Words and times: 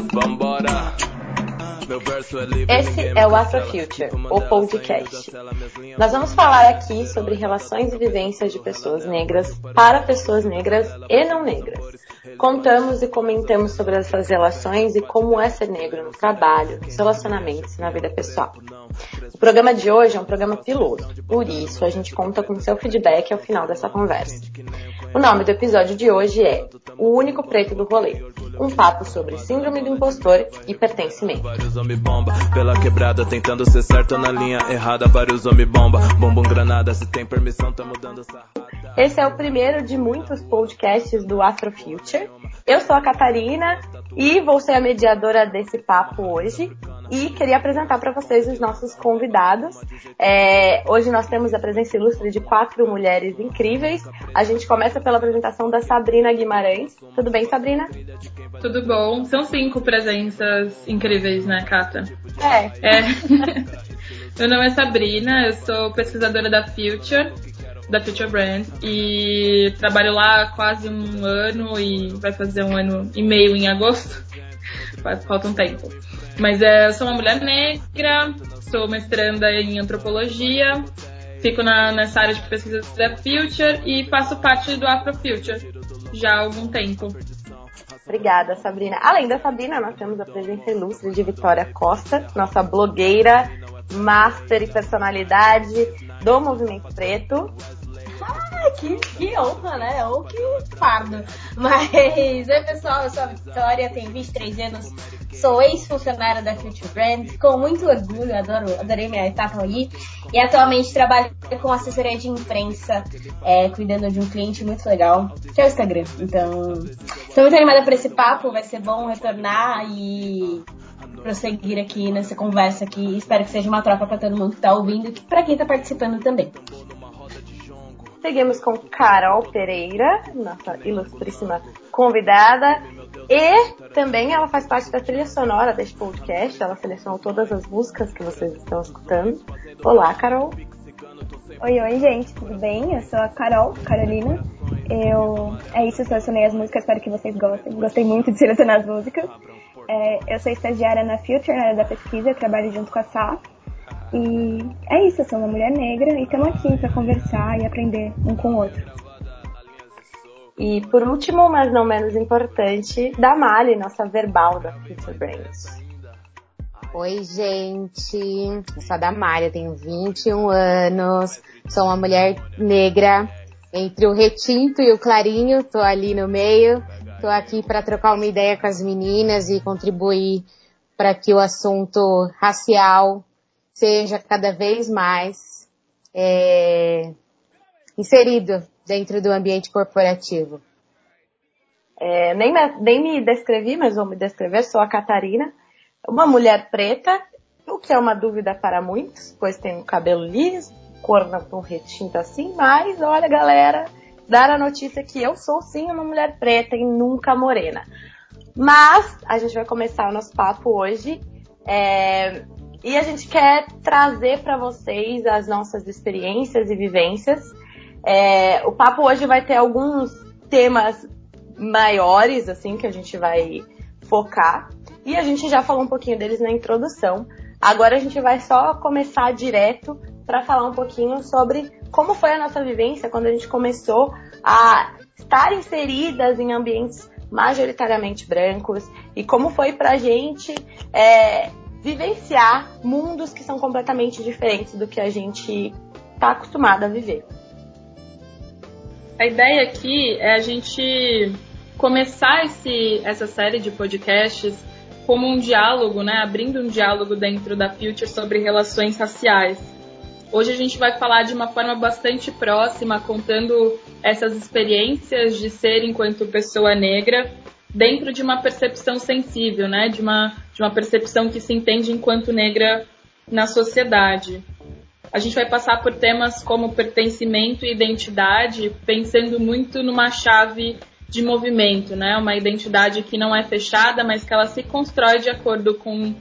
Vambora. 0.00 0.94
Esse 2.68 3.06
é 3.16 3.26
o 3.26 3.34
Afrofuture, 3.34 4.10
o 4.30 4.40
podcast. 4.42 5.32
Nós 5.98 6.12
vamos 6.12 6.34
falar 6.34 6.68
aqui 6.68 7.06
sobre 7.06 7.34
relações 7.34 7.92
e 7.92 7.98
vivências 7.98 8.52
de 8.52 8.58
pessoas 8.58 9.06
negras 9.06 9.58
para 9.74 10.02
pessoas 10.02 10.44
negras 10.44 10.86
e 11.08 11.24
não 11.24 11.42
negras. 11.42 11.78
Contamos 12.36 13.02
e 13.02 13.08
comentamos 13.08 13.72
sobre 13.72 13.96
essas 13.96 14.28
relações 14.28 14.94
e 14.94 15.00
como 15.00 15.40
é 15.40 15.48
ser 15.48 15.68
negro 15.68 16.04
no 16.04 16.10
trabalho, 16.10 16.78
nos 16.84 16.96
relacionamentos 16.96 17.76
e 17.76 17.80
na 17.80 17.90
vida 17.90 18.10
pessoal. 18.10 18.52
O 19.32 19.38
programa 19.38 19.72
de 19.72 19.90
hoje 19.90 20.16
é 20.16 20.20
um 20.20 20.24
programa 20.24 20.56
piloto, 20.56 21.22
por 21.24 21.48
isso 21.48 21.84
a 21.84 21.90
gente 21.90 22.14
conta 22.14 22.42
com 22.42 22.60
seu 22.60 22.76
feedback 22.76 23.32
ao 23.32 23.38
final 23.38 23.66
dessa 23.66 23.88
conversa. 23.88 24.40
O 25.14 25.18
nome 25.18 25.44
do 25.44 25.50
episódio 25.50 25.96
de 25.96 26.10
hoje 26.10 26.42
é 26.42 26.68
O 26.98 27.16
Único 27.16 27.46
Preto 27.46 27.74
do 27.74 27.84
Rolê, 27.84 28.22
um 28.60 28.70
papo 28.70 29.04
sobre 29.04 29.38
síndrome 29.38 29.80
do 29.82 29.90
impostor 29.90 30.46
e 30.66 30.74
pertencimento. 30.74 31.42
Vários 31.42 31.76
homem 31.76 31.96
bomba 31.96 32.32
pela 32.52 32.78
quebrada 32.80 33.24
tentando 33.24 33.68
ser 33.68 33.82
certo 33.82 34.18
na 34.18 34.30
linha 34.30 34.58
errada, 34.70 35.06
vários 35.06 35.46
homem 35.46 35.66
bomba, 35.66 36.00
bombom 36.18 36.42
granada, 36.42 36.92
se 36.94 37.06
tem 37.06 37.24
permissão 37.24 37.74
Esse 38.96 39.20
é 39.20 39.26
o 39.26 39.36
primeiro 39.36 39.84
de 39.84 39.96
muitos 39.96 40.42
podcasts 40.42 41.24
do 41.24 41.40
Afrofuture. 41.40 42.30
Eu 42.66 42.80
sou 42.80 42.96
a 42.96 43.00
Catarina 43.00 43.80
e 44.16 44.40
vou 44.40 44.60
ser 44.60 44.72
a 44.72 44.80
mediadora 44.80 45.46
desse 45.46 45.78
papo 45.78 46.22
hoje 46.22 46.70
e 47.10 47.30
queria 47.30 47.56
apresentar 47.56 47.98
para 47.98 48.12
vocês 48.12 48.46
os 48.46 48.58
nossos 48.58 48.94
convidados. 48.94 49.76
É, 50.18 50.82
hoje 50.88 51.10
nós 51.10 51.26
temos 51.26 51.54
a 51.54 51.58
presença 51.58 51.96
ilustre 51.96 52.30
de 52.30 52.40
quatro 52.40 52.86
mulheres 52.86 53.38
incríveis. 53.38 54.08
A 54.34 54.44
gente 54.44 54.66
começa 54.66 55.00
pela 55.00 55.18
apresentação 55.18 55.70
da 55.70 55.80
Sabrina 55.80 56.32
Guimarães. 56.32 56.96
Tudo 57.14 57.30
bem, 57.30 57.44
Sabrina? 57.46 57.88
Tudo 58.60 58.86
bom. 58.86 59.24
São 59.24 59.44
cinco 59.44 59.80
presenças 59.80 60.86
incríveis, 60.86 61.46
né, 61.46 61.64
Cata? 61.64 62.04
É. 62.40 62.66
é. 62.86 63.88
Meu 64.38 64.48
nome 64.48 64.66
é 64.66 64.70
Sabrina, 64.70 65.46
eu 65.46 65.52
sou 65.52 65.92
pesquisadora 65.92 66.48
da 66.48 66.64
Future, 66.68 67.32
da 67.90 68.00
Future 68.00 68.30
Brand, 68.30 68.66
e 68.82 69.74
trabalho 69.78 70.12
lá 70.12 70.42
há 70.42 70.52
quase 70.54 70.88
um 70.88 71.24
ano 71.24 71.78
e 71.78 72.10
vai 72.20 72.32
fazer 72.32 72.62
um 72.62 72.76
ano 72.76 73.10
e 73.16 73.22
meio 73.22 73.56
em 73.56 73.66
agosto. 73.66 74.24
Falta 75.26 75.48
um 75.48 75.54
tempo. 75.54 75.88
Mas 76.38 76.62
é, 76.62 76.86
eu 76.86 76.92
sou 76.92 77.06
uma 77.06 77.16
mulher 77.16 77.40
negra, 77.40 78.34
sou 78.70 78.88
mestranda 78.88 79.50
em 79.50 79.78
antropologia, 79.80 80.84
fico 81.40 81.62
na, 81.62 81.92
nessa 81.92 82.20
área 82.20 82.34
de 82.34 82.42
pesquisa 82.42 82.80
da 82.96 83.16
Future 83.16 83.82
e 83.84 84.04
faço 84.08 84.36
parte 84.36 84.76
do 84.76 84.86
Afrofuture 84.86 85.72
já 86.12 86.34
há 86.34 86.40
algum 86.40 86.68
tempo. 86.68 87.08
Obrigada, 88.06 88.56
Sabrina. 88.56 88.96
Além 89.02 89.28
da 89.28 89.38
Sabrina, 89.38 89.80
nós 89.80 89.94
temos 89.96 90.18
a 90.18 90.24
presença 90.24 90.70
ilustre 90.70 91.10
de 91.10 91.22
Vitória 91.22 91.66
Costa, 91.66 92.26
nossa 92.34 92.62
blogueira, 92.62 93.50
master 93.92 94.62
e 94.62 94.66
personalidade 94.66 95.74
do 96.22 96.40
Movimento 96.40 96.94
Preto. 96.94 97.52
Que, 98.78 98.96
que 98.96 99.38
honra, 99.38 99.78
né? 99.78 100.06
Ou 100.06 100.24
que 100.24 100.36
fardo. 100.76 101.24
Mas, 101.56 102.48
oi 102.48 102.64
pessoal, 102.64 103.02
eu 103.04 103.10
sou 103.10 103.22
a 103.22 103.26
Vitória, 103.26 103.90
tenho 103.90 104.10
23 104.10 104.58
anos, 104.60 104.92
Sou 105.32 105.62
ex-funcionária 105.62 106.42
da 106.42 106.56
Future 106.56 106.88
Brand, 106.92 107.28
com 107.38 107.58
muito 107.58 107.86
orgulho, 107.86 108.36
adoro, 108.36 108.80
adorei 108.80 109.08
minha 109.08 109.26
etapa 109.26 109.62
aí. 109.62 109.88
E 110.32 110.40
atualmente 110.40 110.92
trabalho 110.92 111.30
com 111.62 111.70
assessoria 111.70 112.18
de 112.18 112.28
imprensa, 112.28 113.04
é, 113.44 113.68
cuidando 113.68 114.10
de 114.10 114.18
um 114.18 114.28
cliente 114.28 114.64
muito 114.64 114.84
legal, 114.88 115.30
que 115.54 115.60
é 115.60 115.64
o 115.64 115.68
Instagram. 115.68 116.04
Então, 116.18 116.72
estou 117.28 117.44
muito 117.44 117.56
animada 117.56 117.84
por 117.84 117.92
esse 117.92 118.08
papo, 118.08 118.50
vai 118.50 118.64
ser 118.64 118.80
bom 118.80 119.06
retornar 119.06 119.86
e 119.90 120.64
prosseguir 121.22 121.78
aqui 121.78 122.10
nessa 122.10 122.34
conversa 122.34 122.84
aqui. 122.84 123.16
Espero 123.16 123.44
que 123.44 123.50
seja 123.50 123.68
uma 123.68 123.82
troca 123.82 124.06
para 124.06 124.18
todo 124.18 124.36
mundo 124.36 124.50
que 124.50 124.56
está 124.56 124.74
ouvindo 124.74 125.08
e 125.08 125.12
para 125.12 125.44
quem 125.44 125.54
está 125.54 125.64
participando 125.64 126.20
também. 126.20 126.50
Seguimos 128.28 128.60
com 128.60 128.76
Carol 128.76 129.42
Pereira, 129.50 130.22
nossa 130.34 130.76
ilustríssima 130.84 131.62
convidada. 131.90 132.82
E 133.26 133.88
também 133.94 134.34
ela 134.34 134.46
faz 134.48 134.66
parte 134.66 134.90
da 134.90 135.00
trilha 135.00 135.24
sonora 135.24 135.72
deste 135.72 135.96
podcast. 135.96 136.62
Ela 136.62 136.76
selecionou 136.76 137.18
todas 137.18 137.50
as 137.50 137.66
músicas 137.66 138.12
que 138.12 138.22
vocês 138.22 138.52
estão 138.52 138.82
escutando. 138.82 139.42
Olá, 139.82 140.12
Carol. 140.12 140.50
Oi, 141.62 141.80
oi, 141.80 142.00
gente, 142.00 142.34
tudo 142.34 142.58
bem? 142.58 142.96
Eu 142.96 143.00
sou 143.00 143.18
a 143.18 143.28
Carol, 143.28 143.72
Carolina. 143.82 144.44
Eu. 144.90 145.56
É 145.72 145.86
isso, 145.86 146.02
eu 146.02 146.04
selecionei 146.04 146.44
as 146.44 146.52
músicas, 146.52 146.82
espero 146.82 147.00
que 147.00 147.08
vocês 147.08 147.34
gostem. 147.34 147.72
Gostei 147.72 148.04
muito 148.04 148.30
de 148.30 148.38
selecionar 148.38 148.80
as 148.80 148.86
músicas. 148.86 149.24
É, 149.88 150.34
eu 150.34 150.38
sou 150.38 150.52
estagiária 150.52 151.02
na 151.02 151.16
Future, 151.16 151.56
na 151.56 151.68
área 151.68 151.76
da 151.76 151.84
pesquisa, 151.86 152.28
eu 152.28 152.34
trabalho 152.34 152.70
junto 152.72 152.92
com 152.92 152.98
a 152.98 153.04
Sá. 153.04 153.38
E 154.12 154.18
é 154.98 155.06
isso, 155.06 155.20
eu 155.20 155.28
sou 155.28 155.38
uma 155.38 155.48
mulher 155.48 155.70
negra 155.70 156.18
e 156.18 156.24
estamos 156.24 156.48
aqui 156.48 156.76
para 156.76 156.92
conversar 156.92 157.60
e 157.60 157.66
aprender 157.66 158.12
um 158.26 158.34
com 158.34 158.54
o 158.54 158.56
outro. 158.56 158.84
E 160.58 160.80
por 160.88 161.04
último, 161.04 161.48
mas 161.48 161.72
não 161.72 161.84
menos 161.84 162.16
importante, 162.16 163.12
da 163.12 163.36
Mali, 163.36 163.76
nossa 163.76 164.04
verbal 164.06 164.58
da 164.58 164.72
Future 164.72 165.16
Brains. 165.16 165.80
Oi, 166.92 167.22
gente. 167.22 168.18
Eu 168.74 168.82
sou 168.82 168.94
a 168.94 168.98
Damária, 168.98 169.52
tenho 169.52 169.76
21 169.76 170.48
anos, 170.48 171.40
sou 171.68 171.84
uma 171.84 171.96
mulher 171.96 172.34
negra 172.58 173.28
entre 173.72 174.04
o 174.04 174.12
retinto 174.12 174.82
e 174.82 174.92
o 174.92 174.98
clarinho, 174.98 175.62
tô 175.62 175.78
ali 175.78 176.12
no 176.12 176.26
meio. 176.26 176.82
Tô 177.20 177.28
aqui 177.28 177.62
para 177.62 177.82
trocar 177.82 178.14
uma 178.14 178.26
ideia 178.26 178.56
com 178.56 178.66
as 178.66 178.82
meninas 178.82 179.48
e 179.48 179.60
contribuir 179.60 180.42
para 180.96 181.14
que 181.14 181.32
o 181.32 181.38
assunto 181.38 182.28
racial 182.40 183.22
seja 183.78 184.18
cada 184.18 184.50
vez 184.52 184.90
mais 184.90 185.68
é, 186.12 187.12
inserido 187.96 188.66
dentro 188.84 189.22
do 189.22 189.30
ambiente 189.30 189.70
corporativo? 189.70 190.60
É, 192.00 192.34
nem, 192.34 192.52
nem 192.80 193.02
me 193.02 193.24
descrevi, 193.24 193.76
mas 193.76 193.94
vou 193.94 194.04
me 194.04 194.16
descrever. 194.16 194.64
Sou 194.64 194.80
a 194.80 194.88
Catarina, 194.88 195.52
uma 196.08 196.26
mulher 196.26 196.70
preta, 196.70 197.22
o 197.68 197.78
que 197.78 197.92
é 197.92 197.98
uma 197.98 198.14
dúvida 198.14 198.52
para 198.52 198.82
muitos, 198.82 199.36
pois 199.38 199.56
tenho 199.56 199.84
cabelo 199.84 200.24
liso, 200.24 200.74
cor 201.00 201.28
um 201.52 201.60
retinto 201.60 202.18
assim, 202.18 202.54
mas 202.56 203.00
olha 203.00 203.28
galera, 203.28 203.84
dar 204.28 204.50
a 204.50 204.58
notícia 204.58 205.04
que 205.04 205.22
eu 205.22 205.36
sou 205.36 205.62
sim 205.62 205.84
uma 205.84 206.02
mulher 206.02 206.36
preta 206.40 206.74
e 206.74 206.84
nunca 206.84 207.36
morena. 207.36 207.84
Mas 208.56 209.16
a 209.24 209.38
gente 209.38 209.54
vai 209.54 209.64
começar 209.64 210.08
o 210.08 210.12
nosso 210.12 210.32
papo 210.34 210.70
hoje 210.70 211.20
é, 211.64 212.44
e 212.82 212.96
a 212.96 213.02
gente 213.02 213.28
quer 213.28 213.66
trazer 213.82 214.40
para 214.40 214.56
vocês 214.56 215.26
as 215.26 215.48
nossas 215.48 215.86
experiências 215.86 216.70
e 216.70 216.76
vivências 216.76 217.42
é, 218.04 218.66
o 218.66 218.72
papo 218.72 219.02
hoje 219.02 219.26
vai 219.26 219.44
ter 219.44 219.56
alguns 219.56 220.10
temas 220.48 221.06
maiores, 221.58 222.48
assim, 222.48 222.76
que 222.76 222.86
a 222.86 222.90
gente 222.90 223.16
vai 223.16 223.62
focar. 224.02 224.70
E 225.04 225.16
a 225.16 225.22
gente 225.22 225.48
já 225.48 225.62
falou 225.62 225.82
um 225.82 225.88
pouquinho 225.88 226.18
deles 226.18 226.40
na 226.40 226.50
introdução. 226.50 227.26
Agora 227.60 227.96
a 227.96 227.98
gente 227.98 228.20
vai 228.20 228.40
só 228.40 228.74
começar 228.74 229.32
direto 229.32 230.00
para 230.26 230.42
falar 230.42 230.68
um 230.68 230.72
pouquinho 230.72 231.22
sobre 231.22 231.72
como 231.90 232.14
foi 232.14 232.32
a 232.32 232.38
nossa 232.38 232.62
vivência 232.62 233.08
quando 233.08 233.26
a 233.26 233.30
gente 233.30 233.48
começou 233.48 234.14
a 234.44 234.94
estar 235.16 235.52
inseridas 235.52 236.38
em 236.38 236.52
ambientes 236.52 237.10
majoritariamente 237.30 238.26
brancos 238.26 238.88
e 239.16 239.24
como 239.24 239.50
foi 239.50 239.72
para 239.72 239.92
a 239.92 239.96
gente 239.96 240.54
é, 240.92 241.50
vivenciar 241.88 242.78
mundos 242.84 243.32
que 243.32 243.42
são 243.42 243.58
completamente 243.58 244.22
diferentes 244.22 244.74
do 244.74 244.86
que 244.86 245.00
a 245.00 245.08
gente 245.08 245.72
está 246.14 246.32
acostumado 246.32 246.84
a 246.84 246.88
viver. 246.88 247.24
A 249.18 249.26
ideia 249.26 249.62
aqui 249.62 250.16
é 250.20 250.34
a 250.34 250.38
gente 250.38 251.32
começar 251.78 252.44
esse, 252.44 253.00
essa 253.04 253.26
série 253.26 253.58
de 253.58 253.70
podcasts 253.70 254.54
como 255.06 255.26
um 255.26 255.38
diálogo, 255.38 256.02
né, 256.02 256.20
abrindo 256.22 256.60
um 256.60 256.66
diálogo 256.66 257.16
dentro 257.16 257.56
da 257.56 257.70
Future 257.70 258.06
sobre 258.06 258.40
relações 258.40 258.98
raciais. 258.98 259.58
Hoje 260.30 260.52
a 260.52 260.56
gente 260.56 260.76
vai 260.76 260.98
falar 260.98 261.22
de 261.22 261.32
uma 261.32 261.48
forma 261.48 261.74
bastante 261.74 262.30
próxima, 262.30 263.00
contando 263.00 263.78
essas 264.02 264.36
experiências 264.36 265.38
de 265.38 265.48
ser 265.48 265.82
enquanto 265.84 266.26
pessoa 266.26 266.74
negra 266.74 267.32
dentro 267.70 268.12
de 268.12 268.22
uma 268.22 268.42
percepção 268.42 268.98
sensível, 268.98 269.66
né, 269.66 269.88
de 269.88 270.02
uma, 270.02 270.36
de 270.58 270.62
uma 270.64 270.74
percepção 270.74 271.28
que 271.30 271.40
se 271.40 271.54
entende 271.54 271.92
enquanto 271.92 272.32
negra 272.32 272.84
na 273.30 273.46
sociedade. 273.46 274.42
A 275.12 275.20
gente 275.20 275.36
vai 275.36 275.48
passar 275.48 275.80
por 275.80 275.94
temas 275.94 276.42
como 276.42 276.74
pertencimento 276.74 277.64
e 277.64 277.72
identidade, 277.72 278.72
pensando 278.84 279.38
muito 279.38 279.84
numa 279.84 280.10
chave 280.10 280.76
de 281.08 281.22
movimento, 281.22 281.94
né? 281.94 282.16
Uma 282.16 282.34
identidade 282.34 283.04
que 283.04 283.16
não 283.16 283.34
é 283.34 283.44
fechada, 283.44 284.02
mas 284.02 284.24
que 284.24 284.34
ela 284.34 284.46
se 284.46 284.64
constrói 284.64 285.20
de 285.20 285.30
acordo 285.30 285.74
com 285.74 286.12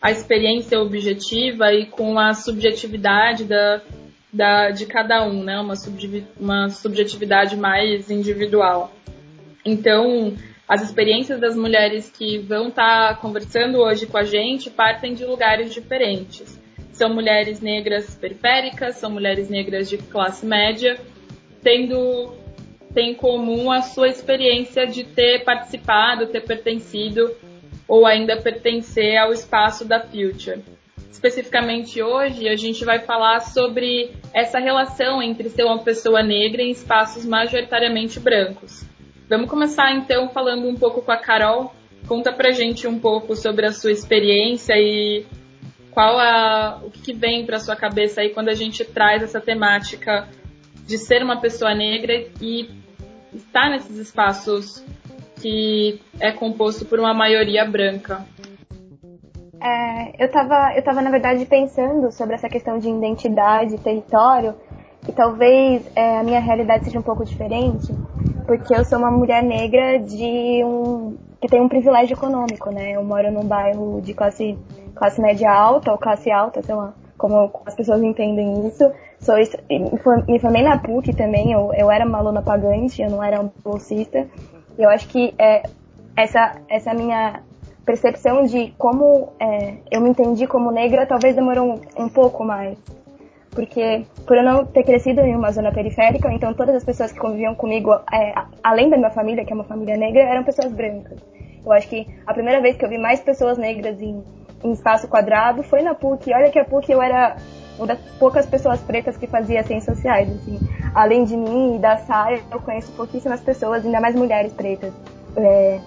a 0.00 0.10
experiência 0.10 0.78
objetiva 0.78 1.72
e 1.72 1.86
com 1.86 2.18
a 2.18 2.34
subjetividade 2.34 3.44
da, 3.44 3.80
da, 4.30 4.70
de 4.72 4.84
cada 4.84 5.26
um, 5.26 5.42
né? 5.42 5.58
Uma, 6.38 6.68
subjetividade 6.68 7.56
mais 7.56 8.10
individual. 8.10 8.92
Então, 9.64 10.36
as 10.68 10.82
experiências 10.82 11.40
das 11.40 11.54
mulheres 11.54 12.10
que 12.10 12.38
vão 12.38 12.68
estar 12.68 13.14
tá 13.14 13.20
conversando 13.20 13.78
hoje 13.78 14.06
com 14.06 14.18
a 14.18 14.24
gente 14.24 14.68
partem 14.68 15.14
de 15.14 15.24
lugares 15.24 15.72
diferentes. 15.72 16.60
São 16.92 17.12
mulheres 17.12 17.60
negras 17.60 18.14
periféricas, 18.14 18.96
são 18.96 19.10
mulheres 19.10 19.48
negras 19.48 19.88
de 19.88 19.98
classe 19.98 20.44
média, 20.44 20.98
tendo 21.62 22.34
tem 22.96 23.10
em 23.10 23.14
comum 23.14 23.70
a 23.70 23.82
sua 23.82 24.08
experiência 24.08 24.86
de 24.86 25.04
ter 25.04 25.44
participado, 25.44 26.28
ter 26.28 26.40
pertencido 26.40 27.30
ou 27.86 28.06
ainda 28.06 28.40
pertencer 28.40 29.18
ao 29.18 29.34
espaço 29.34 29.84
da 29.84 30.00
Future. 30.00 30.62
Especificamente 31.10 32.02
hoje, 32.02 32.48
a 32.48 32.56
gente 32.56 32.86
vai 32.86 33.00
falar 33.00 33.40
sobre 33.40 34.12
essa 34.32 34.58
relação 34.58 35.22
entre 35.22 35.50
ser 35.50 35.64
uma 35.64 35.82
pessoa 35.82 36.22
negra 36.22 36.62
em 36.62 36.70
espaços 36.70 37.26
majoritariamente 37.26 38.18
brancos. 38.18 38.85
Vamos 39.28 39.50
começar 39.50 39.92
então 39.92 40.28
falando 40.28 40.68
um 40.68 40.76
pouco 40.76 41.02
com 41.02 41.10
a 41.10 41.16
Carol. 41.16 41.72
Conta 42.06 42.32
pra 42.32 42.52
gente 42.52 42.86
um 42.86 42.98
pouco 42.98 43.34
sobre 43.34 43.66
a 43.66 43.72
sua 43.72 43.90
experiência 43.90 44.74
e 44.76 45.26
qual 45.90 46.18
a, 46.18 46.80
o 46.84 46.90
que 46.90 47.12
vem 47.12 47.44
pra 47.44 47.58
sua 47.58 47.74
cabeça 47.74 48.20
aí 48.20 48.30
quando 48.30 48.50
a 48.50 48.54
gente 48.54 48.84
traz 48.84 49.22
essa 49.22 49.40
temática 49.40 50.28
de 50.86 50.98
ser 50.98 51.22
uma 51.22 51.40
pessoa 51.40 51.74
negra 51.74 52.12
e 52.40 52.70
estar 53.34 53.70
nesses 53.70 53.96
espaços 53.96 54.84
que 55.40 56.00
é 56.20 56.30
composto 56.30 56.84
por 56.84 57.00
uma 57.00 57.12
maioria 57.12 57.64
branca. 57.64 58.24
É, 59.60 60.22
eu 60.22 60.26
estava 60.26 60.74
eu 60.76 60.84
tava, 60.84 61.02
na 61.02 61.10
verdade, 61.10 61.44
pensando 61.46 62.12
sobre 62.12 62.34
essa 62.34 62.48
questão 62.48 62.78
de 62.78 62.88
identidade, 62.88 63.78
território, 63.78 64.54
e 65.08 65.12
talvez 65.12 65.84
é, 65.96 66.18
a 66.18 66.22
minha 66.22 66.40
realidade 66.40 66.84
seja 66.84 66.98
um 66.98 67.02
pouco 67.02 67.24
diferente, 67.24 67.92
porque 68.46 68.74
eu 68.74 68.84
sou 68.84 68.98
uma 68.98 69.10
mulher 69.10 69.42
negra 69.42 69.98
de 69.98 70.62
um 70.64 71.16
que 71.40 71.48
tem 71.48 71.60
um 71.60 71.68
privilégio 71.68 72.14
econômico, 72.14 72.70
né? 72.70 72.92
Eu 72.92 73.04
moro 73.04 73.30
num 73.30 73.44
bairro 73.44 74.00
de 74.00 74.14
classe 74.14 74.56
classe 74.94 75.20
média 75.20 75.52
alta 75.52 75.92
ou 75.92 75.98
classe 75.98 76.30
alta, 76.30 76.62
sei 76.62 76.74
lá, 76.74 76.94
como 77.18 77.50
as 77.66 77.74
pessoas 77.74 78.02
entendem 78.02 78.66
isso. 78.66 78.90
Sou 79.20 79.34
me 80.28 80.38
formei 80.38 80.62
na 80.62 80.78
PUC 80.78 81.14
também, 81.14 81.52
eu, 81.52 81.72
eu 81.74 81.90
era 81.90 82.06
uma 82.06 82.18
aluna 82.18 82.42
pagante, 82.42 83.02
eu 83.02 83.10
não 83.10 83.22
era 83.22 83.40
um 83.40 83.50
bolsista. 83.62 84.26
E 84.78 84.82
eu 84.82 84.88
acho 84.88 85.08
que 85.08 85.34
é, 85.38 85.62
essa 86.16 86.56
essa 86.68 86.94
minha 86.94 87.42
percepção 87.84 88.44
de 88.44 88.72
como 88.78 89.32
é, 89.38 89.74
eu 89.90 90.00
me 90.00 90.10
entendi 90.10 90.46
como 90.46 90.70
negra 90.70 91.06
talvez 91.06 91.34
demorou 91.34 91.74
um, 91.74 92.04
um 92.04 92.08
pouco 92.08 92.44
mais 92.44 92.76
porque 93.56 94.04
por 94.26 94.36
eu 94.36 94.44
não 94.44 94.66
ter 94.66 94.84
crescido 94.84 95.22
em 95.22 95.34
uma 95.34 95.50
zona 95.50 95.72
periférica, 95.72 96.30
então 96.30 96.52
todas 96.52 96.74
as 96.76 96.84
pessoas 96.84 97.10
que 97.10 97.18
conviviam 97.18 97.54
comigo, 97.54 97.90
é, 98.12 98.34
além 98.62 98.90
da 98.90 98.98
minha 98.98 99.10
família, 99.10 99.44
que 99.44 99.52
é 99.52 99.56
uma 99.56 99.64
família 99.64 99.96
negra, 99.96 100.22
eram 100.22 100.44
pessoas 100.44 100.70
brancas. 100.70 101.18
Eu 101.64 101.72
acho 101.72 101.88
que 101.88 102.06
a 102.26 102.34
primeira 102.34 102.60
vez 102.60 102.76
que 102.76 102.84
eu 102.84 102.88
vi 102.88 102.98
mais 102.98 103.18
pessoas 103.20 103.56
negras 103.56 104.00
em, 104.00 104.22
em 104.62 104.72
espaço 104.72 105.08
quadrado 105.08 105.62
foi 105.62 105.80
na 105.80 105.94
PUC. 105.94 106.32
Olha 106.32 106.50
que 106.50 106.58
a 106.58 106.64
PUC 106.64 106.92
eu 106.92 107.02
era 107.02 107.36
uma 107.78 107.86
das 107.86 107.98
poucas 108.18 108.46
pessoas 108.46 108.80
pretas 108.82 109.16
que 109.16 109.26
fazia 109.26 109.64
ciências 109.64 109.96
sociais, 109.96 110.30
assim. 110.30 110.60
Além 110.94 111.24
de 111.24 111.36
mim 111.36 111.76
e 111.76 111.78
da 111.78 111.96
Sara, 111.96 112.38
eu 112.52 112.60
conheço 112.60 112.92
pouquíssimas 112.92 113.40
pessoas, 113.40 113.84
ainda 113.84 114.00
mais 114.00 114.14
mulheres 114.14 114.52
pretas. 114.52 114.92
É, 115.34 115.80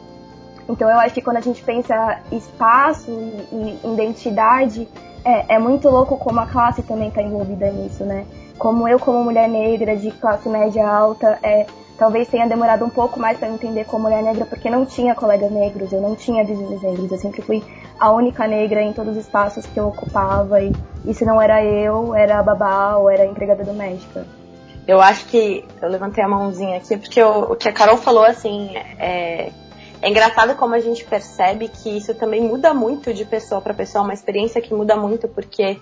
então 0.67 0.89
eu 0.89 0.99
acho 0.99 1.13
que 1.13 1.21
quando 1.21 1.37
a 1.37 1.41
gente 1.41 1.63
pensa 1.63 2.19
espaço 2.31 3.09
e, 3.11 3.79
e 3.85 3.93
identidade, 3.93 4.87
é, 5.23 5.55
é 5.55 5.59
muito 5.59 5.89
louco 5.89 6.17
como 6.17 6.39
a 6.39 6.45
classe 6.45 6.81
também 6.83 7.09
está 7.09 7.21
envolvida 7.21 7.69
nisso, 7.71 8.03
né? 8.03 8.25
Como 8.57 8.87
eu, 8.87 8.99
como 8.99 9.23
mulher 9.23 9.47
negra 9.47 9.95
de 9.95 10.11
classe 10.11 10.49
média 10.49 10.87
alta, 10.87 11.39
é, 11.41 11.65
talvez 11.97 12.27
tenha 12.27 12.47
demorado 12.47 12.85
um 12.85 12.89
pouco 12.89 13.19
mais 13.19 13.37
para 13.37 13.49
entender 13.49 13.85
como 13.85 14.03
mulher 14.03 14.23
negra, 14.23 14.45
porque 14.45 14.69
não 14.69 14.85
tinha 14.85 15.13
colegas 15.13 15.51
negros, 15.51 15.91
eu 15.91 16.01
não 16.01 16.15
tinha 16.15 16.43
vizinhos 16.43 16.81
negros, 16.81 17.11
eu 17.11 17.17
sempre 17.17 17.41
fui 17.41 17.63
a 17.99 18.11
única 18.11 18.47
negra 18.47 18.81
em 18.81 18.93
todos 18.93 19.17
os 19.17 19.23
espaços 19.23 19.65
que 19.65 19.79
eu 19.79 19.87
ocupava, 19.87 20.61
e, 20.61 20.73
e 21.05 21.13
se 21.13 21.25
não 21.25 21.41
era 21.41 21.63
eu, 21.63 22.15
era 22.15 22.39
a 22.39 22.43
babá 22.43 22.95
ou 22.97 23.09
era 23.09 23.23
a 23.23 23.25
empregada 23.25 23.63
doméstica. 23.63 24.25
Eu 24.87 24.99
acho 24.99 25.25
que 25.27 25.63
eu 25.81 25.87
levantei 25.87 26.23
a 26.23 26.27
mãozinha 26.27 26.77
aqui 26.77 26.97
porque 26.97 27.21
eu, 27.21 27.51
o 27.51 27.55
que 27.55 27.69
a 27.69 27.71
Carol 27.71 27.97
falou 27.97 28.23
assim 28.23 28.75
é, 28.97 29.51
é 30.01 30.09
engraçado 30.09 30.55
como 30.55 30.75
a 30.75 30.79
gente 30.79 31.03
percebe 31.03 31.67
que 31.67 31.89
isso 31.97 32.15
também 32.15 32.41
muda 32.41 32.73
muito 32.73 33.13
de 33.13 33.25
pessoa 33.25 33.59
para 33.59 33.73
pessoa, 33.73 34.03
uma 34.03 34.13
experiência 34.13 34.61
que 34.61 34.73
muda 34.73 34.95
muito 34.95 35.27
porque 35.27 35.77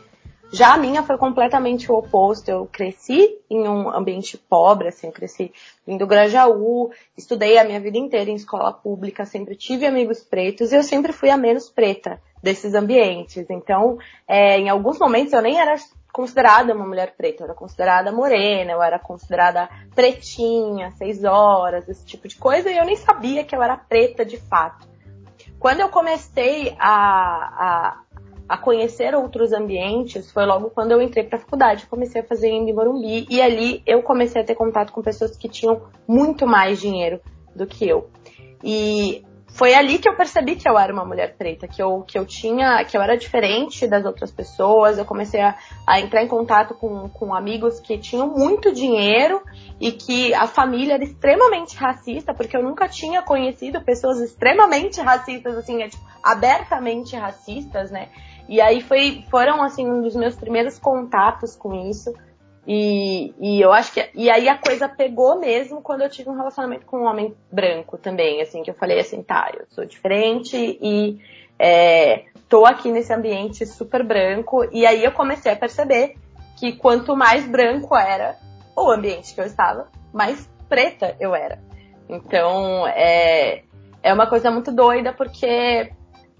já 0.52 0.74
a 0.74 0.78
minha 0.78 1.04
foi 1.04 1.18
completamente 1.18 1.92
o 1.92 1.96
oposto. 1.96 2.50
Eu 2.50 2.66
cresci 2.72 3.38
em 3.50 3.68
um 3.68 3.90
ambiente 3.90 4.38
pobre, 4.38 4.88
assim, 4.88 5.08
eu 5.08 5.14
cresci 5.14 5.52
vindo 5.86 6.00
do 6.00 6.08
Grajaú, 6.08 6.90
estudei 7.18 7.58
a 7.58 7.64
minha 7.64 7.80
vida 7.80 7.98
inteira 7.98 8.30
em 8.30 8.36
escola 8.36 8.72
pública, 8.72 9.26
sempre 9.26 9.56
tive 9.56 9.86
amigos 9.86 10.22
pretos 10.22 10.72
e 10.72 10.76
eu 10.76 10.84
sempre 10.84 11.12
fui 11.12 11.30
a 11.30 11.38
menos 11.38 11.70
preta 11.70 12.22
desses 12.42 12.74
ambientes. 12.74 13.46
Então, 13.50 13.98
é, 14.28 14.58
em 14.58 14.70
alguns 14.70 14.98
momentos 14.98 15.34
eu 15.34 15.42
nem 15.42 15.60
era 15.60 15.76
considerada 16.18 16.74
uma 16.74 16.88
mulher 16.88 17.14
preta, 17.16 17.44
eu 17.44 17.46
era 17.46 17.54
considerada 17.54 18.12
morena, 18.12 18.72
eu 18.72 18.82
era 18.82 18.98
considerada 18.98 19.70
pretinha, 19.94 20.90
seis 20.98 21.24
horas, 21.24 21.88
esse 21.88 22.04
tipo 22.04 22.28
de 22.28 22.36
coisa, 22.36 22.72
e 22.72 22.76
eu 22.76 22.84
nem 22.84 22.96
sabia 22.96 23.44
que 23.44 23.56
eu 23.56 23.62
era 23.62 23.78
preta 23.78 24.26
de 24.26 24.38
fato. 24.38 24.88
Quando 25.60 25.82
eu 25.82 25.90
comecei 25.90 26.76
a, 26.80 26.90
a, 26.90 28.02
a 28.50 28.58
conhecer 28.58 29.14
outros 29.14 29.54
ambientes, 29.54 30.32
foi 30.32 30.48
logo 30.48 30.72
quando 30.72 30.92
eu 30.92 31.00
entrei 31.04 31.24
para 31.24 31.38
a 31.38 31.42
faculdade, 31.42 31.86
comecei 31.86 32.22
a 32.22 32.26
fazer 32.26 32.50
em 32.50 32.74
Morumbi, 32.74 33.28
e 33.30 33.40
ali 33.40 33.84
eu 33.86 34.02
comecei 34.02 34.42
a 34.42 34.46
ter 34.46 34.56
contato 34.56 34.92
com 34.92 35.04
pessoas 35.04 35.38
que 35.38 35.48
tinham 35.48 35.84
muito 36.08 36.48
mais 36.48 36.80
dinheiro 36.80 37.22
do 37.56 37.68
que 37.68 37.88
eu. 37.88 38.10
E 38.64 39.24
foi 39.48 39.74
ali 39.74 39.98
que 39.98 40.08
eu 40.08 40.16
percebi 40.16 40.56
que 40.56 40.70
eu 40.70 40.78
era 40.78 40.94
uma 40.94 41.06
mulher 41.06 41.36
preta, 41.36 41.68
que 41.68 41.82
eu, 41.82 42.04
que 42.04 42.18
eu 42.18 42.26
tinha, 42.26 42.84
que 42.84 42.96
eu 42.96 43.02
era 43.02 43.18
diferente 43.18 43.88
das 43.88 44.06
outras 44.06 44.32
pessoas. 44.32 44.98
Eu 44.98 45.06
comecei 45.06 45.42
a, 45.42 45.56
a 45.86 46.00
entrar 46.00 46.22
em 46.22 46.28
contato 46.28 46.76
com, 46.76 47.10
com 47.10 47.34
amigos 47.34 47.80
que 47.80 47.98
tinham 47.98 48.28
muito 48.28 48.72
dinheiro 48.74 49.42
e 49.80 49.92
que 49.92 50.34
a 50.34 50.48
família 50.48 50.96
era 50.96 51.04
extremamente 51.04 51.76
racista, 51.76 52.34
porque 52.34 52.56
eu 52.56 52.62
nunca 52.62 52.88
tinha 52.88 53.22
conhecido 53.22 53.82
pessoas 53.82 54.20
extremamente 54.20 55.02
racistas, 55.02 55.58
assim, 55.58 55.82
é, 55.82 55.90
tipo, 55.90 56.04
abertamente 56.22 57.16
racistas, 57.16 57.90
né? 57.90 58.10
E 58.50 58.62
aí 58.62 58.82
foi, 58.82 59.26
foram, 59.30 59.64
assim, 59.64 59.90
um 59.90 60.02
dos 60.02 60.16
meus 60.16 60.36
primeiros 60.36 60.78
contatos 60.78 61.56
com 61.56 61.74
isso. 61.90 62.14
E, 62.68 63.34
e 63.40 63.62
eu 63.62 63.72
acho 63.72 63.94
que. 63.94 64.10
E 64.14 64.30
aí 64.30 64.50
a 64.50 64.58
coisa 64.58 64.90
pegou 64.90 65.40
mesmo 65.40 65.82
quando 65.82 66.02
eu 66.02 66.10
tive 66.10 66.30
um 66.30 66.36
relacionamento 66.36 66.86
com 66.86 67.00
um 67.00 67.06
homem 67.06 67.34
branco 67.50 67.98
também, 67.98 68.42
assim, 68.42 68.62
que 68.62 68.70
eu 68.70 68.76
falei 68.76 69.00
assim, 69.00 69.24
tá, 69.24 69.50
eu 69.58 69.66
sou 69.70 69.86
diferente 69.86 70.78
e 70.82 71.18
é, 71.58 72.26
tô 72.50 72.66
aqui 72.66 72.92
nesse 72.92 73.14
ambiente 73.14 73.66
super 73.66 74.04
branco. 74.04 74.68
E 74.74 74.86
aí 74.86 75.02
eu 75.02 75.14
comecei 75.14 75.50
a 75.50 75.56
perceber 75.56 76.16
que 76.60 76.74
quanto 76.74 77.16
mais 77.16 77.48
branco 77.48 77.96
era 77.96 78.36
o 78.76 78.92
ambiente 78.92 79.34
que 79.34 79.40
eu 79.40 79.46
estava, 79.46 79.88
mais 80.12 80.50
preta 80.68 81.16
eu 81.22 81.34
era. 81.34 81.60
Então 82.10 82.86
é, 82.86 83.64
é 84.04 84.14
uma 84.14 84.28
coisa 84.28 84.52
muito 84.52 84.74
doida 84.74 85.14
porque 85.14 85.94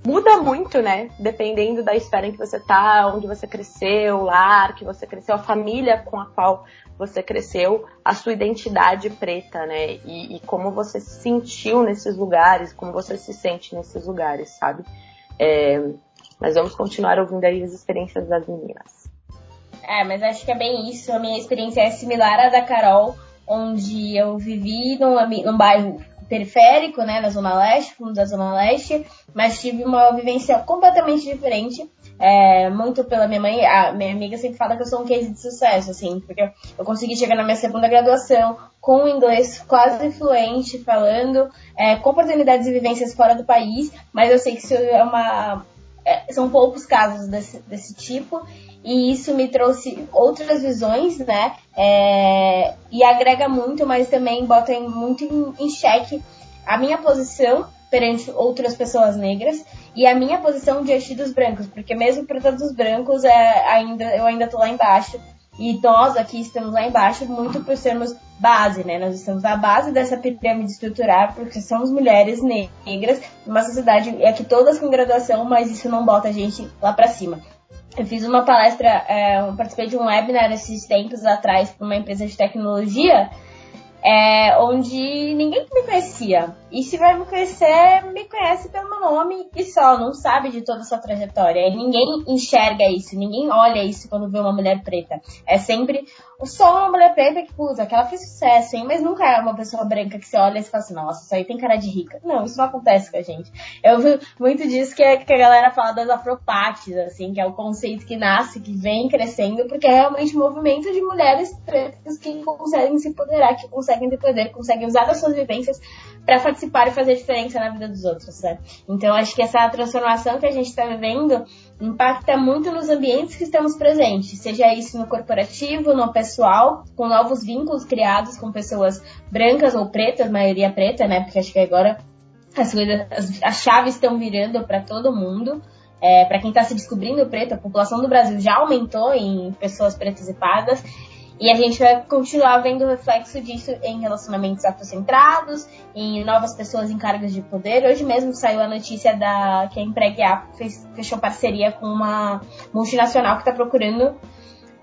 muda 0.06 0.38
muito, 0.38 0.82
né? 0.82 1.10
Dependendo 1.20 1.84
da 1.84 1.96
esfera 1.96 2.28
em 2.28 2.32
que 2.32 2.38
você 2.38 2.60
tá, 2.60 3.12
onde 3.14 3.28
você 3.28 3.48
cresceu, 3.48 4.18
o 4.18 4.24
lar 4.24 4.76
que 4.76 4.86
você 4.86 5.06
cresceu, 5.06 5.36
a 5.36 5.40
família 5.40 5.98
com 6.00 6.20
a 6.20 6.26
qual 6.26 6.66
você 6.98 7.22
cresceu, 7.22 7.86
a 8.04 8.14
sua 8.14 8.34
identidade 8.34 9.10
preta, 9.10 9.66
né? 9.66 10.00
E, 10.06 10.36
e 10.36 10.40
como 10.42 10.72
você 10.72 11.00
se 11.00 11.22
sentiu 11.22 11.84
nesses 11.84 12.18
lugares, 12.18 12.74
como 12.74 12.92
você 12.92 13.18
se 13.18 13.34
sente 13.34 13.76
nesses 13.76 14.06
lugares, 14.08 14.50
sabe? 14.58 14.84
É, 15.40 15.80
mas 16.40 16.56
vamos 16.56 16.76
continuar 16.76 17.20
ouvindo 17.20 17.44
aí 17.44 17.64
as 17.64 17.74
experiências 17.74 18.28
das 18.28 18.48
meninas. 18.48 19.08
É, 19.84 20.04
mas 20.04 20.22
acho 20.24 20.44
que 20.44 20.52
é 20.52 20.58
bem 20.58 20.90
isso. 20.90 21.12
A 21.12 21.20
minha 21.20 21.38
experiência 21.38 21.82
é 21.82 21.92
similar 21.92 22.40
à 22.40 22.50
da 22.50 22.62
Carol, 22.62 23.16
onde 23.48 24.18
eu 24.18 24.38
vivi 24.38 24.98
num, 25.00 25.16
num 25.46 25.58
bairro 25.58 26.02
periférico, 26.28 27.02
né, 27.04 27.20
na 27.20 27.30
Zona 27.30 27.56
Leste, 27.56 27.96
fundo 27.96 28.14
da 28.14 28.26
Zona 28.26 28.54
Leste, 28.54 29.06
mas 29.34 29.60
tive 29.60 29.84
uma 29.84 30.12
vivência 30.12 30.60
completamente 30.60 31.24
diferente. 31.24 31.90
É, 32.20 32.68
muito 32.70 33.04
pela 33.04 33.28
minha 33.28 33.40
mãe, 33.40 33.64
a 33.64 33.92
minha 33.92 34.12
amiga 34.12 34.38
sempre 34.38 34.58
fala 34.58 34.76
que 34.76 34.82
eu 34.82 34.88
sou 34.88 35.02
um 35.02 35.06
case 35.06 35.32
de 35.32 35.40
sucesso, 35.40 35.92
assim, 35.92 36.20
porque 36.20 36.50
eu 36.78 36.84
consegui 36.84 37.16
chegar 37.16 37.36
na 37.36 37.44
minha 37.44 37.56
segunda 37.56 37.88
graduação 37.88 38.58
com 38.82 39.04
o 39.04 39.08
inglês 39.08 39.64
quase 39.68 40.12
fluente, 40.12 40.80
falando, 40.80 41.50
é, 41.78 41.98
com 41.98 42.10
oportunidades 42.10 42.66
e 42.66 42.72
vivências 42.72 43.14
fora 43.14 43.36
do 43.36 43.44
país, 43.44 43.92
mas 44.12 44.32
eu 44.32 44.40
sei 44.40 44.56
que 44.56 44.64
isso 44.64 44.74
é 44.74 45.04
uma. 45.04 45.66
É, 46.04 46.32
são 46.32 46.50
poucos 46.50 46.86
casos 46.86 47.28
desse, 47.28 47.60
desse 47.68 47.94
tipo, 47.94 48.42
e 48.88 49.12
isso 49.12 49.36
me 49.36 49.50
trouxe 49.50 50.08
outras 50.14 50.62
visões, 50.62 51.18
né? 51.18 51.58
É, 51.76 52.74
e 52.90 53.04
agrega 53.04 53.50
muito, 53.50 53.86
mas 53.86 54.08
também 54.08 54.46
bota 54.46 54.80
muito 54.80 55.26
em, 55.26 55.66
em 55.66 55.70
xeque 55.70 56.24
a 56.66 56.78
minha 56.78 56.98
posição 56.98 57.68
perante 57.92 58.32
outras 58.32 58.78
pessoas 58.78 59.18
negras 59.18 59.66
e 59.94 60.08
a 60.08 60.16
minha 60.16 60.38
posição 60.38 60.84
diante 60.84 61.14
dos 61.16 61.34
brancos, 61.34 61.68
porque 61.68 61.94
mesmo 61.94 62.26
para 62.26 62.40
todos 62.40 62.62
os 62.62 62.72
brancos 62.72 63.26
é, 63.26 63.68
ainda, 63.68 64.06
eu 64.16 64.26
ainda 64.26 64.48
tô 64.48 64.58
lá 64.58 64.70
embaixo 64.70 65.20
E 65.60 65.78
nós 65.82 66.16
aqui 66.16 66.40
estamos 66.40 66.72
lá 66.72 66.88
embaixo 66.88 67.26
muito 67.26 67.62
por 67.66 67.76
sermos 67.76 68.16
base, 68.40 68.86
né? 68.86 68.98
Nós 68.98 69.16
estamos 69.16 69.44
na 69.44 69.58
base 69.58 69.92
dessa 69.92 70.16
pirâmide 70.16 70.72
estrutural 70.72 71.34
porque 71.36 71.60
somos 71.60 71.92
mulheres 71.92 72.42
negras, 72.42 73.20
uma 73.46 73.64
sociedade 73.64 74.16
é 74.24 74.32
que 74.32 74.46
todas 74.46 74.80
com 74.80 74.90
graduação, 74.90 75.44
mas 75.44 75.70
isso 75.70 75.90
não 75.90 76.06
bota 76.06 76.30
a 76.30 76.32
gente 76.32 76.70
lá 76.82 76.94
para 76.94 77.10
cima. 77.10 77.42
Eu 77.98 78.06
fiz 78.06 78.24
uma 78.24 78.46
palestra, 78.46 79.06
é, 79.08 79.40
eu 79.40 79.56
participei 79.56 79.88
de 79.88 79.98
um 79.98 80.06
webinar 80.06 80.52
esses 80.52 80.86
tempos 80.86 81.26
atrás 81.26 81.72
para 81.72 81.86
uma 81.86 81.96
empresa 81.96 82.28
de 82.28 82.38
tecnologia 82.38 83.30
é, 84.04 84.58
onde 84.60 85.34
ninguém 85.34 85.66
me 85.74 85.84
conhecia. 85.84 86.56
E 86.72 86.84
se 86.84 86.98
vai 86.98 87.18
me 87.18 87.26
conhecer, 87.26 88.04
me 88.14 88.26
conhece 88.26 88.70
pelo 88.70 89.00
nome 89.00 89.50
e 89.56 89.64
só, 89.66 89.98
não 89.98 90.14
sabe 90.14 90.50
de 90.50 90.62
toda 90.62 90.82
a 90.82 90.84
sua 90.84 90.98
trajetória. 91.00 91.68
E 91.68 91.76
ninguém 91.76 92.24
enxerga 92.28 92.90
isso, 92.90 93.18
ninguém 93.18 93.50
olha 93.52 93.84
isso 93.84 94.08
quando 94.08 94.30
vê 94.30 94.40
uma 94.40 94.54
mulher 94.54 94.84
preta. 94.84 95.20
É 95.46 95.58
sempre 95.58 96.06
só 96.46 96.72
uma 96.72 96.92
mulher 96.92 97.16
preta 97.16 97.42
que, 97.42 97.54
puta, 97.54 97.86
que 97.86 97.96
ela 97.96 98.06
fez 98.06 98.22
sucesso, 98.22 98.76
hein? 98.76 98.86
Mas 98.88 99.02
nunca 99.02 99.26
é 99.26 99.40
uma 99.40 99.56
pessoa 99.56 99.84
branca 99.84 100.20
que 100.20 100.26
você 100.26 100.38
olha 100.38 100.60
e 100.60 100.64
fala 100.64 100.84
assim, 100.84 100.94
nossa, 100.94 101.24
isso 101.24 101.34
aí 101.34 101.44
tem 101.46 101.58
cara 101.58 101.78
de 101.78 101.90
rica. 101.90 102.20
Não, 102.24 102.44
isso 102.44 102.58
não 102.58 102.66
acontece 102.66 103.10
com 103.10 103.18
a 103.18 103.22
gente. 103.22 103.52
Eu 103.84 104.00
vi 104.00 104.20
muito 104.40 104.68
disso 104.68 104.96
que, 104.96 105.02
é, 105.02 105.18
que 105.18 105.34
a 105.34 105.38
galera 105.38 105.72
fala 105.72 105.94
das 105.94 106.10
afropates, 106.10 106.96
assim, 106.98 107.34
que 107.34 107.42
é 107.42 107.46
o 107.46 107.54
conceito 107.54 108.06
que 108.06 108.16
nasce, 108.16 108.60
que 108.60 108.72
vem 108.72 109.08
crescendo, 109.08 109.68
porque 109.68 109.88
é 109.88 109.94
realmente 109.94 110.36
um 110.36 110.40
movimento 110.40 110.92
de 110.92 111.02
mulheres 111.02 111.52
pretas 111.66 112.18
que 112.20 112.44
conseguem 112.44 112.98
se 113.00 113.10
empoderar, 113.10 113.56
que 113.56 113.68
conseguem 113.68 114.10
ter 114.10 114.18
poder, 114.18 114.52
conseguem 114.52 114.86
usar 114.86 115.06
das 115.06 115.18
suas 115.18 115.34
vivências 115.34 115.80
para 116.26 116.40
participar 116.40 116.88
e 116.88 116.92
fazer 116.92 117.16
diferença 117.16 117.60
na 117.60 117.70
vida 117.70 117.88
dos 117.88 118.04
outros, 118.04 118.42
né? 118.42 118.60
Então, 118.88 119.16
acho 119.16 119.34
que 119.34 119.42
essa 119.42 119.68
transformação 119.70 120.40
que 120.40 120.46
a 120.46 120.52
gente 120.52 120.68
está 120.68 120.86
vivendo 120.86 121.46
impacta 121.80 122.36
muito 122.36 122.72
nos 122.72 122.90
ambientes 122.90 123.36
que 123.36 123.44
estamos 123.44 123.76
presentes, 123.76 124.40
seja 124.40 124.74
isso 124.74 124.98
no 124.98 125.08
corporativo, 125.08 125.94
no 125.94 126.12
pessoal, 126.12 126.84
com 126.96 127.08
novos 127.08 127.44
vínculos 127.44 127.86
criados 127.86 128.38
com 128.38 128.52
pessoas 128.52 129.02
brancas 129.32 129.76
ou 129.76 129.90
pretas, 129.90 130.30
maioria 130.32 130.72
preta, 130.72 131.08
né? 131.08 131.22
Porque 131.22 131.40
acho 131.40 131.54
que 131.54 131.60
agora 131.60 132.00
as 132.56 132.74
coisas, 132.74 133.06
as, 133.12 133.44
as 133.44 133.62
chaves 133.62 133.96
estão 133.96 134.18
virando 134.18 134.66
para 134.66 134.82
todo 134.82 135.16
mundo. 135.16 135.62
É, 136.00 136.26
para 136.26 136.40
quem 136.40 136.50
está 136.50 136.64
se 136.64 136.76
descobrindo 136.76 137.26
preto, 137.26 137.54
a 137.54 137.58
população 137.58 138.02
do 138.02 138.08
Brasil 138.08 138.40
já 138.40 138.56
aumentou 138.58 139.14
em 139.14 139.52
pessoas 139.54 139.96
pretas 139.96 140.28
e 140.30 140.34
pardas. 140.34 140.84
E 141.40 141.52
a 141.52 141.56
gente 141.56 141.78
vai 141.78 142.02
continuar 142.04 142.58
vendo 142.60 142.84
o 142.84 142.88
reflexo 142.88 143.40
disso 143.40 143.72
em 143.84 144.02
relacionamentos 144.02 144.66
afrocentrados, 144.66 145.68
em 145.96 146.24
novas 146.24 146.56
pessoas 146.56 146.90
em 146.90 146.98
cargos 146.98 147.32
de 147.32 147.42
poder. 147.42 147.86
Hoje 147.86 148.04
mesmo 148.04 148.34
saiu 148.34 148.60
a 148.60 148.68
notícia 148.68 149.16
da 149.16 149.70
que 149.72 149.80
a 149.80 149.84
Empregue 149.84 150.24
fechou 150.96 151.20
parceria 151.20 151.72
com 151.72 151.86
uma 151.86 152.42
multinacional 152.74 153.36
que 153.36 153.42
está 153.42 153.52
procurando 153.52 154.16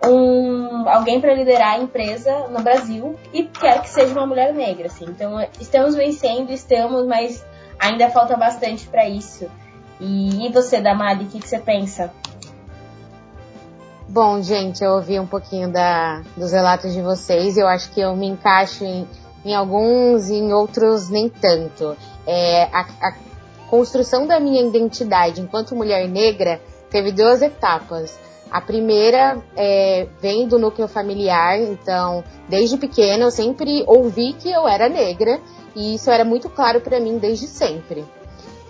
um, 0.06 0.88
alguém 0.88 1.20
para 1.20 1.34
liderar 1.34 1.74
a 1.74 1.78
empresa 1.78 2.48
no 2.48 2.62
Brasil 2.62 3.16
e 3.32 3.44
quer 3.44 3.80
que 3.82 3.88
seja 3.88 4.12
uma 4.12 4.26
mulher 4.26 4.52
negra. 4.54 4.86
Assim. 4.86 5.06
Então, 5.06 5.44
estamos 5.60 5.96
vencendo, 5.96 6.52
estamos, 6.52 7.04
mas 7.06 7.44
ainda 7.80 8.08
falta 8.10 8.36
bastante 8.36 8.86
para 8.86 9.08
isso. 9.08 9.50
E, 10.00 10.46
e 10.46 10.52
você, 10.52 10.80
Damali, 10.80 11.24
o 11.24 11.28
que, 11.28 11.40
que 11.40 11.48
você 11.48 11.58
pensa? 11.58 12.12
Bom, 14.14 14.40
gente, 14.40 14.84
eu 14.84 14.92
ouvi 14.92 15.18
um 15.18 15.26
pouquinho 15.26 15.72
da, 15.72 16.22
dos 16.36 16.52
relatos 16.52 16.92
de 16.92 17.02
vocês. 17.02 17.56
Eu 17.56 17.66
acho 17.66 17.90
que 17.90 18.00
eu 18.00 18.14
me 18.14 18.28
encaixo 18.28 18.84
em, 18.84 19.08
em 19.44 19.52
alguns 19.56 20.28
e 20.28 20.34
em 20.34 20.52
outros 20.52 21.10
nem 21.10 21.28
tanto. 21.28 21.96
É, 22.24 22.62
a, 22.72 22.86
a 23.02 23.14
construção 23.68 24.24
da 24.24 24.38
minha 24.38 24.62
identidade 24.62 25.40
enquanto 25.40 25.74
mulher 25.74 26.08
negra 26.08 26.60
teve 26.90 27.10
duas 27.10 27.42
etapas. 27.42 28.16
A 28.52 28.60
primeira 28.60 29.42
é, 29.56 30.06
vem 30.20 30.46
do 30.46 30.60
núcleo 30.60 30.86
familiar, 30.86 31.60
então, 31.60 32.22
desde 32.48 32.76
pequena 32.76 33.24
eu 33.24 33.32
sempre 33.32 33.82
ouvi 33.84 34.32
que 34.34 34.48
eu 34.48 34.68
era 34.68 34.88
negra 34.88 35.40
e 35.74 35.96
isso 35.96 36.08
era 36.08 36.24
muito 36.24 36.48
claro 36.48 36.80
para 36.80 37.00
mim 37.00 37.18
desde 37.18 37.48
sempre. 37.48 38.04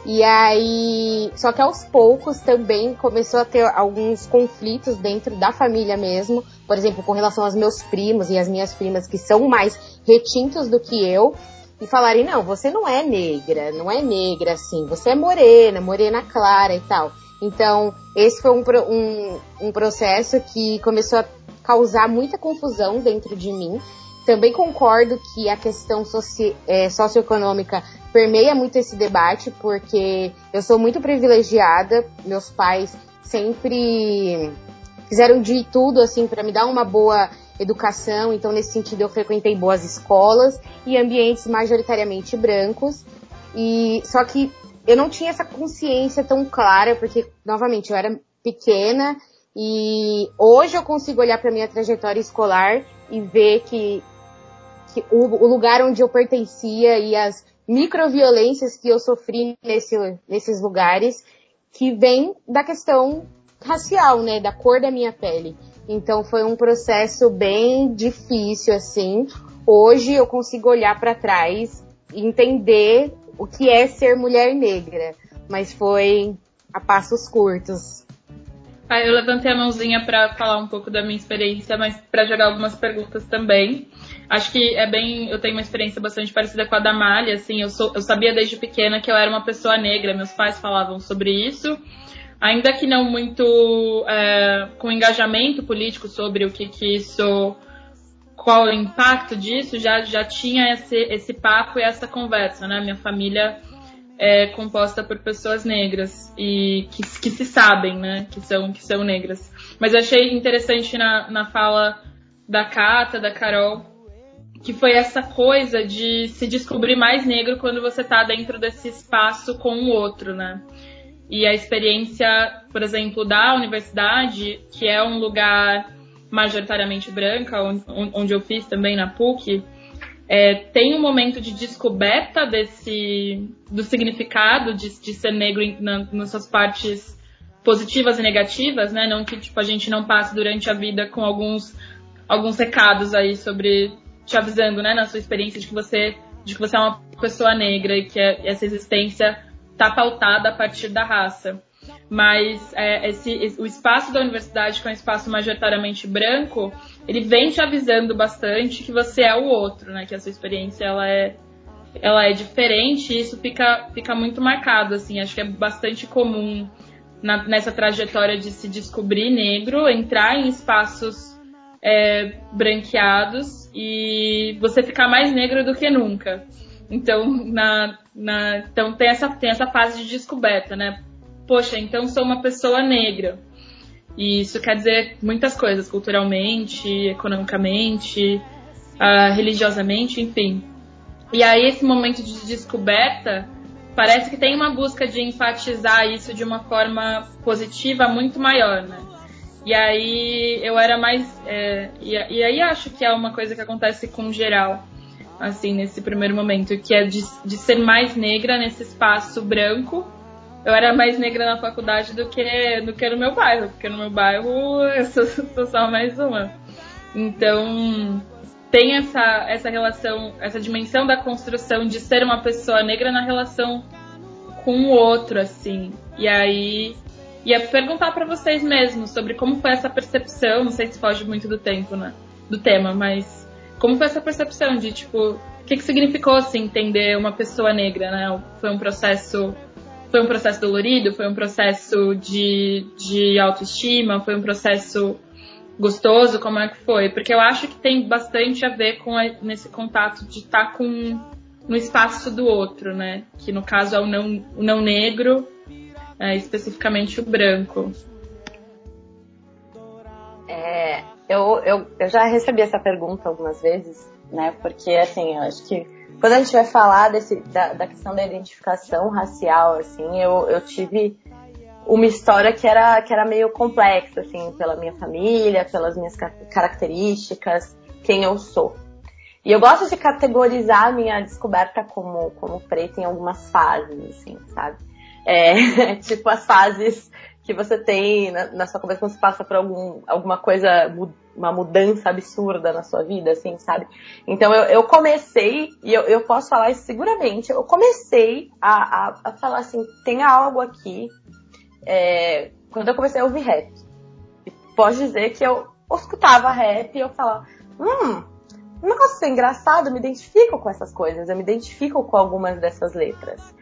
E 0.07 0.23
aí, 0.23 1.33
só 1.35 1.51
que 1.51 1.63
aos 1.63 1.85
poucos 1.85 2.39
também 2.41 2.95
começou 2.95 3.41
a 3.41 3.45
ter 3.45 3.65
alguns 3.65 4.27
conflitos 4.27 4.97
dentro 4.97 5.35
da 5.37 5.51
família 5.51 5.97
mesmo, 5.97 6.45
por 6.67 6.77
exemplo, 6.77 7.03
com 7.03 7.13
relação 7.13 7.45
aos 7.45 7.55
meus 7.55 7.83
primos 7.85 8.29
e 8.29 8.39
as 8.39 8.47
minhas 8.47 8.75
primas 8.75 9.07
que 9.07 9.17
são 9.17 9.49
mais 9.49 10.01
retintos 10.07 10.69
do 10.69 10.79
que 10.79 11.09
eu, 11.09 11.35
e 11.81 11.87
falarem: 11.87 12.25
não, 12.25 12.43
você 12.43 12.71
não 12.71 12.87
é 12.87 13.03
negra, 13.03 13.73
não 13.73 13.91
é 13.91 14.03
negra 14.03 14.53
assim, 14.53 14.87
você 14.87 15.11
é 15.11 15.15
morena, 15.15 15.81
morena 15.81 16.23
clara 16.23 16.75
e 16.75 16.81
tal. 16.81 17.13
Então, 17.43 17.95
esse 18.17 18.41
foi 18.41 18.51
um, 18.51 18.63
um, 18.89 19.41
um 19.61 19.73
processo 19.73 20.41
que 20.41 20.79
começou 20.81 21.19
a 21.19 21.25
causar 21.63 22.09
muita 22.09 22.39
confusão 22.39 23.01
dentro 23.01 23.35
de 23.37 23.53
mim. 23.53 23.81
Também 24.25 24.53
concordo 24.53 25.21
que 25.35 25.49
a 25.49 25.57
questão 25.57 26.05
soci, 26.05 26.57
é, 26.67 26.89
socioeconômica 26.89 27.83
permeia 28.13 28.55
muito 28.55 28.77
esse 28.77 28.97
debate, 28.97 29.51
porque 29.51 30.33
eu 30.53 30.63
sou 30.63 30.79
muito 30.79 31.01
privilegiada, 31.01 32.09
meus 32.25 32.49
pais 32.51 32.97
sempre 33.23 34.53
fizeram 35.09 35.43
de 35.43 35.65
tudo 35.65 36.01
assim 36.01 36.27
para 36.27 36.43
me 36.43 36.53
dar 36.53 36.67
uma 36.67 36.85
boa 36.85 37.29
educação, 37.59 38.33
então 38.33 38.53
nesse 38.53 38.73
sentido 38.73 39.03
eu 39.03 39.09
frequentei 39.09 39.57
boas 39.57 39.85
escolas 39.85 40.61
e 40.87 40.97
ambientes 40.97 41.47
majoritariamente 41.47 42.37
brancos. 42.37 43.05
E 43.55 44.03
só 44.05 44.25
que 44.25 44.53
eu 44.87 44.97
não 44.97 45.09
tinha 45.09 45.31
essa 45.31 45.45
consciência 45.45 46.25
tão 46.25 46.45
clara, 46.45 46.97
porque 46.97 47.27
novamente 47.45 47.91
eu 47.91 47.97
era 47.97 48.19
pequena. 48.43 49.17
E 49.57 50.29
hoje 50.37 50.77
eu 50.77 50.83
consigo 50.83 51.21
olhar 51.21 51.39
para 51.39 51.51
minha 51.51 51.69
trajetória 51.69 52.21
escolar 52.21 52.85
e 53.09 53.21
ver 53.21 53.61
que, 53.61 54.03
que 54.95 55.05
o, 55.11 55.25
o, 55.25 55.47
lugar 55.49 55.83
onde 55.83 56.01
eu 56.01 56.09
pertencia 56.09 56.99
e 57.01 57.17
as 57.17 57.45
microviolências 57.67 58.77
que 58.77 58.89
eu 58.89 59.01
sofri 59.01 59.59
nesse, 59.63 59.97
nesses 60.29 60.63
lugares 60.63 61.25
que 61.73 61.93
vem 61.93 62.35
da 62.47 62.63
questão 62.63 63.27
racial, 63.61 64.23
né, 64.23 64.41
da 64.41 64.53
cor 64.53 64.81
da 64.81 64.91
minha 64.91 65.13
pele. 65.13 65.57
Então 65.89 66.23
foi 66.23 66.45
um 66.45 66.55
processo 66.55 67.29
bem 67.29 67.93
difícil 67.93 68.73
assim. 68.73 69.27
Hoje 69.67 70.13
eu 70.13 70.27
consigo 70.27 70.71
olhar 70.71 70.99
para 71.01 71.15
trás 71.15 71.85
e 72.13 72.25
entender 72.25 73.13
o 73.37 73.47
que 73.47 73.69
é 73.69 73.89
ser 73.89 74.15
mulher 74.15 74.55
negra, 74.55 75.15
mas 75.49 75.73
foi 75.73 76.37
a 76.73 76.81
passos 76.81 77.29
curtos. 77.29 78.04
Ah, 78.89 79.01
eu 79.01 79.15
levantei 79.15 79.51
a 79.51 79.57
mãozinha 79.57 80.05
para 80.05 80.35
falar 80.35 80.59
um 80.59 80.69
pouco 80.69 80.91
da 80.91 81.03
minha 81.03 81.17
experiência, 81.17 81.77
mas 81.79 81.99
para 82.13 82.27
jogar 82.27 82.47
algumas 82.47 82.77
perguntas 82.77 83.27
também. 83.27 83.89
Acho 84.29 84.53
que 84.53 84.77
é 84.77 84.87
bem. 84.87 85.31
Eu 85.31 85.41
tenho 85.41 85.55
uma 85.55 85.63
experiência 85.63 86.01
bastante 86.01 86.33
parecida 86.33 86.67
com 86.67 86.75
a 86.75 86.81
da 86.81 86.93
Malha, 86.93 87.35
assim. 87.35 87.63
Eu, 87.63 87.71
sou, 87.71 87.93
eu 87.95 88.03
sabia 88.03 88.35
desde 88.35 88.57
pequena 88.57 89.01
que 89.01 89.11
eu 89.11 89.17
era 89.17 89.31
uma 89.31 89.43
pessoa 89.43 89.79
negra, 89.79 90.15
meus 90.15 90.33
pais 90.33 90.61
falavam 90.61 91.01
sobre 91.01 91.31
isso. 91.31 91.79
Ainda 92.39 92.75
que 92.75 92.87
não 92.87 93.05
muito 93.05 94.05
é, 94.07 94.69
com 94.79 94.93
engajamento 94.93 95.63
político 95.63 96.07
sobre 96.07 96.45
o 96.45 96.51
que, 96.51 96.69
que 96.69 96.97
isso. 96.97 97.57
qual 98.37 98.67
o 98.67 98.73
impacto 98.73 99.35
disso, 99.35 99.79
já, 99.79 100.03
já 100.03 100.25
tinha 100.25 100.75
esse, 100.75 100.97
esse 100.97 101.33
papo 101.33 101.79
e 101.79 101.83
essa 101.83 102.07
conversa, 102.07 102.69
né? 102.69 102.83
Minha 102.83 102.97
família 102.97 103.59
é 104.19 104.47
composta 104.49 105.03
por 105.03 105.19
pessoas 105.19 105.65
negras 105.65 106.33
e 106.39 106.87
que, 106.91 107.03
que 107.21 107.31
se 107.31 107.45
sabem, 107.45 107.99
né? 107.99 108.27
Que 108.31 108.41
são, 108.41 108.73
que 108.73 108.85
são 108.85 109.03
negras. 109.03 109.53
Mas 109.79 109.93
eu 109.93 110.01
achei 110.01 110.33
interessante 110.33 110.97
na, 110.97 111.31
na 111.31 111.47
fala 111.47 112.01
da 112.49 112.65
Cata, 112.65 113.19
da 113.19 113.31
Carol, 113.31 113.85
que 114.63 114.73
foi 114.73 114.93
essa 114.93 115.23
coisa 115.23 115.85
de 115.85 116.29
se 116.29 116.47
descobrir 116.47 116.97
mais 116.97 117.27
negro 117.27 117.59
quando 117.59 117.81
você 117.81 118.03
está 118.03 118.25
dentro 118.25 118.59
desse 118.59 118.89
espaço 118.89 119.59
com 119.59 119.75
o 119.75 119.89
outro, 119.89 120.35
né? 120.35 120.63
E 121.29 121.47
a 121.47 121.53
experiência, 121.53 122.29
por 122.71 122.83
exemplo, 122.83 123.25
da 123.25 123.55
universidade, 123.55 124.61
que 124.71 124.87
é 124.87 125.03
um 125.03 125.19
lugar 125.19 125.93
majoritariamente 126.31 127.11
branca, 127.11 127.63
onde 128.13 128.33
eu 128.33 128.41
fiz 128.41 128.67
também 128.67 128.97
na 128.97 129.09
PUC, 129.09 129.63
é, 130.29 130.55
tem 130.55 130.95
um 130.95 131.01
momento 131.01 131.41
de 131.41 131.53
descoberta 131.53 132.47
desse 132.47 133.49
do 133.71 133.83
significado 133.83 134.75
de, 134.75 135.01
de 135.01 135.13
ser 135.13 135.33
negro 135.33 135.63
na, 135.81 136.09
nas 136.13 136.31
suas 136.31 136.49
partes 136.49 137.19
positivas 137.63 138.19
e 138.19 138.23
negativas, 138.23 138.93
né? 138.93 139.07
Não 139.07 139.25
que 139.25 139.39
tipo 139.39 139.59
a 139.59 139.63
gente 139.63 139.91
não 139.91 140.05
passe 140.05 140.35
durante 140.35 140.71
a 140.71 140.75
vida 140.75 141.07
com 141.07 141.23
alguns 141.23 141.75
alguns 142.29 142.59
recados 142.59 143.15
aí 143.15 143.37
sobre 143.37 143.93
te 144.25 144.37
avisando, 144.37 144.83
né, 144.83 144.95
na 144.95 145.05
sua 145.05 145.19
experiência 145.19 145.61
de 145.61 145.67
que 145.67 145.75
você, 145.75 146.17
de 146.45 146.55
que 146.55 146.61
você 146.61 146.77
é 146.77 146.81
uma 146.81 147.01
pessoa 147.21 147.55
negra 147.55 147.97
e 147.97 148.07
que 148.07 148.19
é, 148.19 148.47
essa 148.49 148.65
existência 148.65 149.39
está 149.73 149.91
pautada 149.91 150.49
a 150.49 150.53
partir 150.53 150.89
da 150.89 151.05
raça. 151.05 151.63
Mas 152.09 152.73
é, 152.75 153.09
esse, 153.09 153.33
esse, 153.33 153.61
o 153.61 153.67
espaço 153.67 154.13
da 154.13 154.21
universidade, 154.21 154.81
que 154.81 154.89
é 154.89 154.91
um 154.91 154.95
espaço 154.95 155.31
majoritariamente 155.31 156.07
branco, 156.07 156.73
ele 157.09 157.21
vem 157.21 157.51
te 157.51 157.61
avisando 157.61 158.15
bastante 158.15 158.83
que 158.83 158.93
você 158.93 159.23
é 159.23 159.35
o 159.35 159.45
outro, 159.45 159.93
né? 159.93 160.07
Que 160.07 160.15
a 160.15 160.21
sua 160.21 160.31
experiência 160.31 160.85
ela 160.85 161.09
é, 161.09 161.37
ela 162.01 162.25
é 162.25 162.33
diferente 162.33 163.13
e 163.13 163.21
isso 163.21 163.39
fica, 163.41 163.89
fica 163.95 164.15
muito 164.15 164.41
marcado, 164.41 164.95
assim. 164.95 165.21
Acho 165.21 165.35
que 165.35 165.41
é 165.41 165.45
bastante 165.45 166.07
comum 166.07 166.69
na, 167.23 167.43
nessa 167.45 167.73
trajetória 167.73 168.37
de 168.39 168.51
se 168.51 168.69
descobrir 168.69 169.31
negro, 169.31 169.89
entrar 169.89 170.37
em 170.37 170.49
espaços 170.49 171.35
é, 171.83 172.39
branqueados 172.53 173.71
e 173.75 174.57
você 174.61 174.83
ficar 174.83 175.09
mais 175.09 175.33
negro 175.33 175.65
do 175.65 175.75
que 175.75 175.91
nunca. 175.91 176.47
Então, 176.91 177.27
na, 177.27 177.99
na, 178.15 178.59
então 178.59 178.95
tem, 178.95 179.09
essa, 179.09 179.29
tem 179.29 179.51
essa 179.51 179.67
fase 179.67 180.03
de 180.03 180.09
descoberta, 180.09 180.75
né? 180.75 181.03
Poxa, 181.47 181.79
então 181.79 182.09
sou 182.09 182.23
uma 182.23 182.41
pessoa 182.41 182.83
negra. 182.83 183.39
E 184.17 184.41
isso 184.41 184.61
quer 184.61 184.77
dizer 184.77 185.17
muitas 185.23 185.57
coisas, 185.57 185.91
culturalmente, 185.91 186.89
economicamente, 187.09 188.41
uh, 188.95 189.35
religiosamente, 189.35 190.21
enfim. 190.21 190.63
E 191.33 191.43
aí 191.43 191.67
esse 191.67 191.85
momento 191.85 192.23
de 192.23 192.47
descoberta 192.47 193.49
parece 193.95 194.31
que 194.31 194.37
tem 194.37 194.55
uma 194.55 194.71
busca 194.71 195.07
de 195.07 195.21
enfatizar 195.21 196.07
isso 196.07 196.35
de 196.35 196.45
uma 196.45 196.61
forma 196.61 197.29
positiva 197.43 198.09
muito 198.09 198.39
maior, 198.39 198.83
né? 198.83 198.99
E 199.65 199.73
aí 199.73 200.61
eu 200.63 200.79
era 200.79 200.99
mais. 200.99 201.27
É, 201.47 201.91
e, 202.01 202.13
e, 202.13 202.45
aí 202.45 202.61
acho 202.61 202.91
que 202.91 203.05
é 203.05 203.13
uma 203.13 203.33
coisa 203.33 203.55
que 203.55 203.61
acontece 203.61 204.09
com 204.09 204.31
geral, 204.31 204.85
assim, 205.41 205.73
nesse 205.73 206.03
primeiro 206.03 206.35
momento, 206.35 206.77
que 206.79 206.95
é 206.95 207.05
de, 207.05 207.25
de 207.45 207.57
ser 207.57 207.79
mais 207.79 208.15
negra 208.15 208.59
nesse 208.59 208.83
espaço 208.83 209.41
branco. 209.41 210.07
Eu 210.65 210.73
era 210.75 210.95
mais 210.95 211.19
negra 211.19 211.45
na 211.45 211.61
faculdade 211.61 212.15
do 212.15 212.29
que, 212.29 212.81
do 212.81 212.95
que 212.95 213.09
no 213.11 213.19
meu 213.19 213.35
bairro, 213.35 213.69
porque 213.69 213.89
no 213.89 213.99
meu 213.99 214.11
bairro 214.11 214.83
eu 214.97 215.05
sou, 215.07 215.27
sou 215.27 215.67
só 215.67 215.91
mais 215.91 216.19
uma. 216.19 216.53
Então, 217.15 218.23
tem 218.71 218.97
essa, 218.97 219.47
essa 219.49 219.71
relação, 219.71 220.35
essa 220.41 220.59
dimensão 220.59 221.07
da 221.07 221.17
construção 221.17 221.87
de 221.87 222.01
ser 222.01 222.25
uma 222.25 222.43
pessoa 222.43 222.83
negra 222.83 223.13
na 223.13 223.25
relação 223.25 223.85
com 224.65 224.87
o 224.87 224.91
outro, 224.91 225.39
assim. 225.39 225.93
E 226.19 226.27
aí 226.27 226.97
ia 227.45 227.61
perguntar 227.69 228.13
para 228.13 228.25
vocês 228.25 228.63
mesmos 228.63 229.11
sobre 229.11 229.35
como 229.35 229.61
foi 229.61 229.73
essa 229.73 229.91
percepção, 229.91 230.65
não 230.65 230.73
sei 230.73 230.87
se 230.87 230.99
foge 230.99 231.25
muito 231.25 231.47
do 231.47 231.59
tempo, 231.59 231.95
né? 231.95 232.15
Do 232.49 232.59
tema, 232.59 232.95
mas 232.95 233.49
como 233.79 233.97
foi 233.97 234.07
essa 234.07 234.21
percepção 234.21 234.77
de 234.77 234.93
tipo, 234.93 235.19
o 235.33 235.65
que, 235.67 235.77
que 235.77 235.83
significou 235.83 236.35
assim 236.35 236.65
entender 236.65 237.17
uma 237.17 237.33
pessoa 237.33 237.73
negra, 237.73 238.11
né? 238.11 238.43
Foi 238.61 238.71
um 238.71 238.79
processo 238.79 239.55
foi 240.15 240.23
um 240.23 240.27
processo 240.27 240.61
dolorido, 240.61 241.13
foi 241.13 241.27
um 241.27 241.35
processo 241.35 242.15
de, 242.15 242.87
de 242.97 243.37
autoestima, 243.37 244.21
foi 244.21 244.37
um 244.37 244.43
processo 244.43 245.19
gostoso? 245.77 246.39
Como 246.39 246.57
é 246.61 246.69
que 246.69 246.77
foi? 246.85 247.09
Porque 247.09 247.35
eu 247.35 247.41
acho 247.41 247.67
que 247.67 247.75
tem 247.75 248.07
bastante 248.07 248.65
a 248.65 248.69
ver 248.69 248.99
com 248.99 249.19
a, 249.19 249.25
nesse 249.43 249.69
contato 249.69 250.25
de 250.25 250.39
estar 250.39 250.67
tá 250.67 250.73
com 250.79 251.21
no 251.67 251.75
espaço 251.75 252.31
do 252.31 252.47
outro, 252.47 252.95
né? 252.95 253.25
Que 253.39 253.51
no 253.51 253.65
caso 253.65 253.97
é 253.97 254.01
o 254.01 254.07
não, 254.07 254.41
o 254.57 254.63
não 254.63 254.81
negro, 254.81 255.49
é, 256.21 256.37
especificamente 256.37 257.19
o 257.19 257.25
branco. 257.25 257.91
É, 260.47 261.03
eu, 261.29 261.61
eu, 261.65 261.87
eu 261.99 262.09
já 262.09 262.23
recebi 262.27 262.63
essa 262.63 262.79
pergunta 262.79 263.29
algumas 263.29 263.61
vezes, 263.61 264.09
né? 264.31 264.55
Porque 264.63 264.93
assim, 264.93 265.35
eu 265.35 265.43
acho 265.43 265.67
que 265.67 265.85
quando 266.21 266.33
a 266.33 266.39
gente 266.39 266.53
vai 266.53 266.65
falar 266.65 267.11
desse, 267.11 267.37
da, 267.37 267.75
da 267.75 267.87
questão 267.87 268.15
da 268.15 268.25
identificação 268.25 269.11
racial, 269.11 269.79
assim, 269.79 270.21
eu, 270.21 270.49
eu 270.49 270.61
tive 270.61 271.17
uma 271.87 272.07
história 272.07 272.53
que 272.53 272.67
era, 272.67 273.01
que 273.03 273.13
era 273.13 273.25
meio 273.25 273.51
complexa, 273.51 274.21
assim, 274.21 274.53
pela 274.57 274.77
minha 274.77 274.95
família, 274.95 275.65
pelas 275.65 275.97
minhas 275.97 276.17
características, 276.17 277.77
quem 278.03 278.25
eu 278.25 278.39
sou. 278.39 278.77
E 279.45 279.53
eu 279.53 279.61
gosto 279.61 279.91
de 279.91 279.97
categorizar 279.97 280.87
a 280.87 280.93
minha 280.93 281.21
descoberta 281.21 281.85
como, 281.85 282.31
como 282.33 282.61
preta 282.61 283.01
em 283.01 283.05
algumas 283.05 283.51
fases, 283.51 284.17
assim, 284.17 284.39
sabe? 284.55 284.79
É, 285.27 285.97
tipo 286.01 286.29
as 286.29 286.47
fases 286.47 287.11
que 287.45 287.53
você 287.53 287.77
tem 287.77 288.31
na, 288.33 288.47
na, 288.53 288.67
sua 288.67 288.81
cabeça 288.81 288.99
quando 288.99 289.13
você 289.13 289.19
passa 289.19 289.45
por 289.45 289.57
algum, 289.57 290.03
alguma 290.07 290.39
coisa, 290.39 290.69
uma 291.37 291.53
mudança 291.53 292.09
absurda 292.09 292.73
na 292.73 292.83
sua 292.83 293.05
vida, 293.05 293.33
assim, 293.33 293.59
sabe? 293.59 293.87
Então 294.27 294.53
eu, 294.53 294.65
eu 294.65 294.85
comecei, 294.85 295.69
e 295.83 295.93
eu, 295.93 296.03
eu 296.03 296.23
posso 296.23 296.49
falar 296.49 296.71
isso 296.71 296.83
seguramente, 296.83 297.53
eu 297.53 297.63
comecei 297.63 298.51
a, 298.61 298.73
a, 298.73 299.21
a 299.25 299.33
falar 299.33 299.59
assim, 299.59 299.85
tem 300.05 300.23
algo 300.23 300.61
aqui 300.61 301.09
é, 301.87 302.51
quando 302.71 302.89
eu 302.89 302.95
comecei 302.95 303.21
a 303.21 303.25
ouvir 303.25 303.41
rap. 303.41 303.73
Pode 304.75 304.97
dizer 304.97 305.31
que 305.31 305.45
eu 305.45 305.69
escutava 305.93 306.51
rap 306.51 306.97
e 306.97 307.01
eu 307.01 307.11
falava, 307.11 307.47
hum, 307.79 308.25
um 308.83 308.89
negócio 308.89 309.29
engraçado, 309.29 309.89
eu 309.89 309.93
me 309.93 309.99
identifico 309.99 310.59
com 310.59 310.71
essas 310.71 310.93
coisas, 310.93 311.29
eu 311.29 311.37
me 311.37 311.43
identifico 311.43 312.03
com 312.05 312.17
algumas 312.17 312.59
dessas 312.59 312.95
letras. 312.95 313.55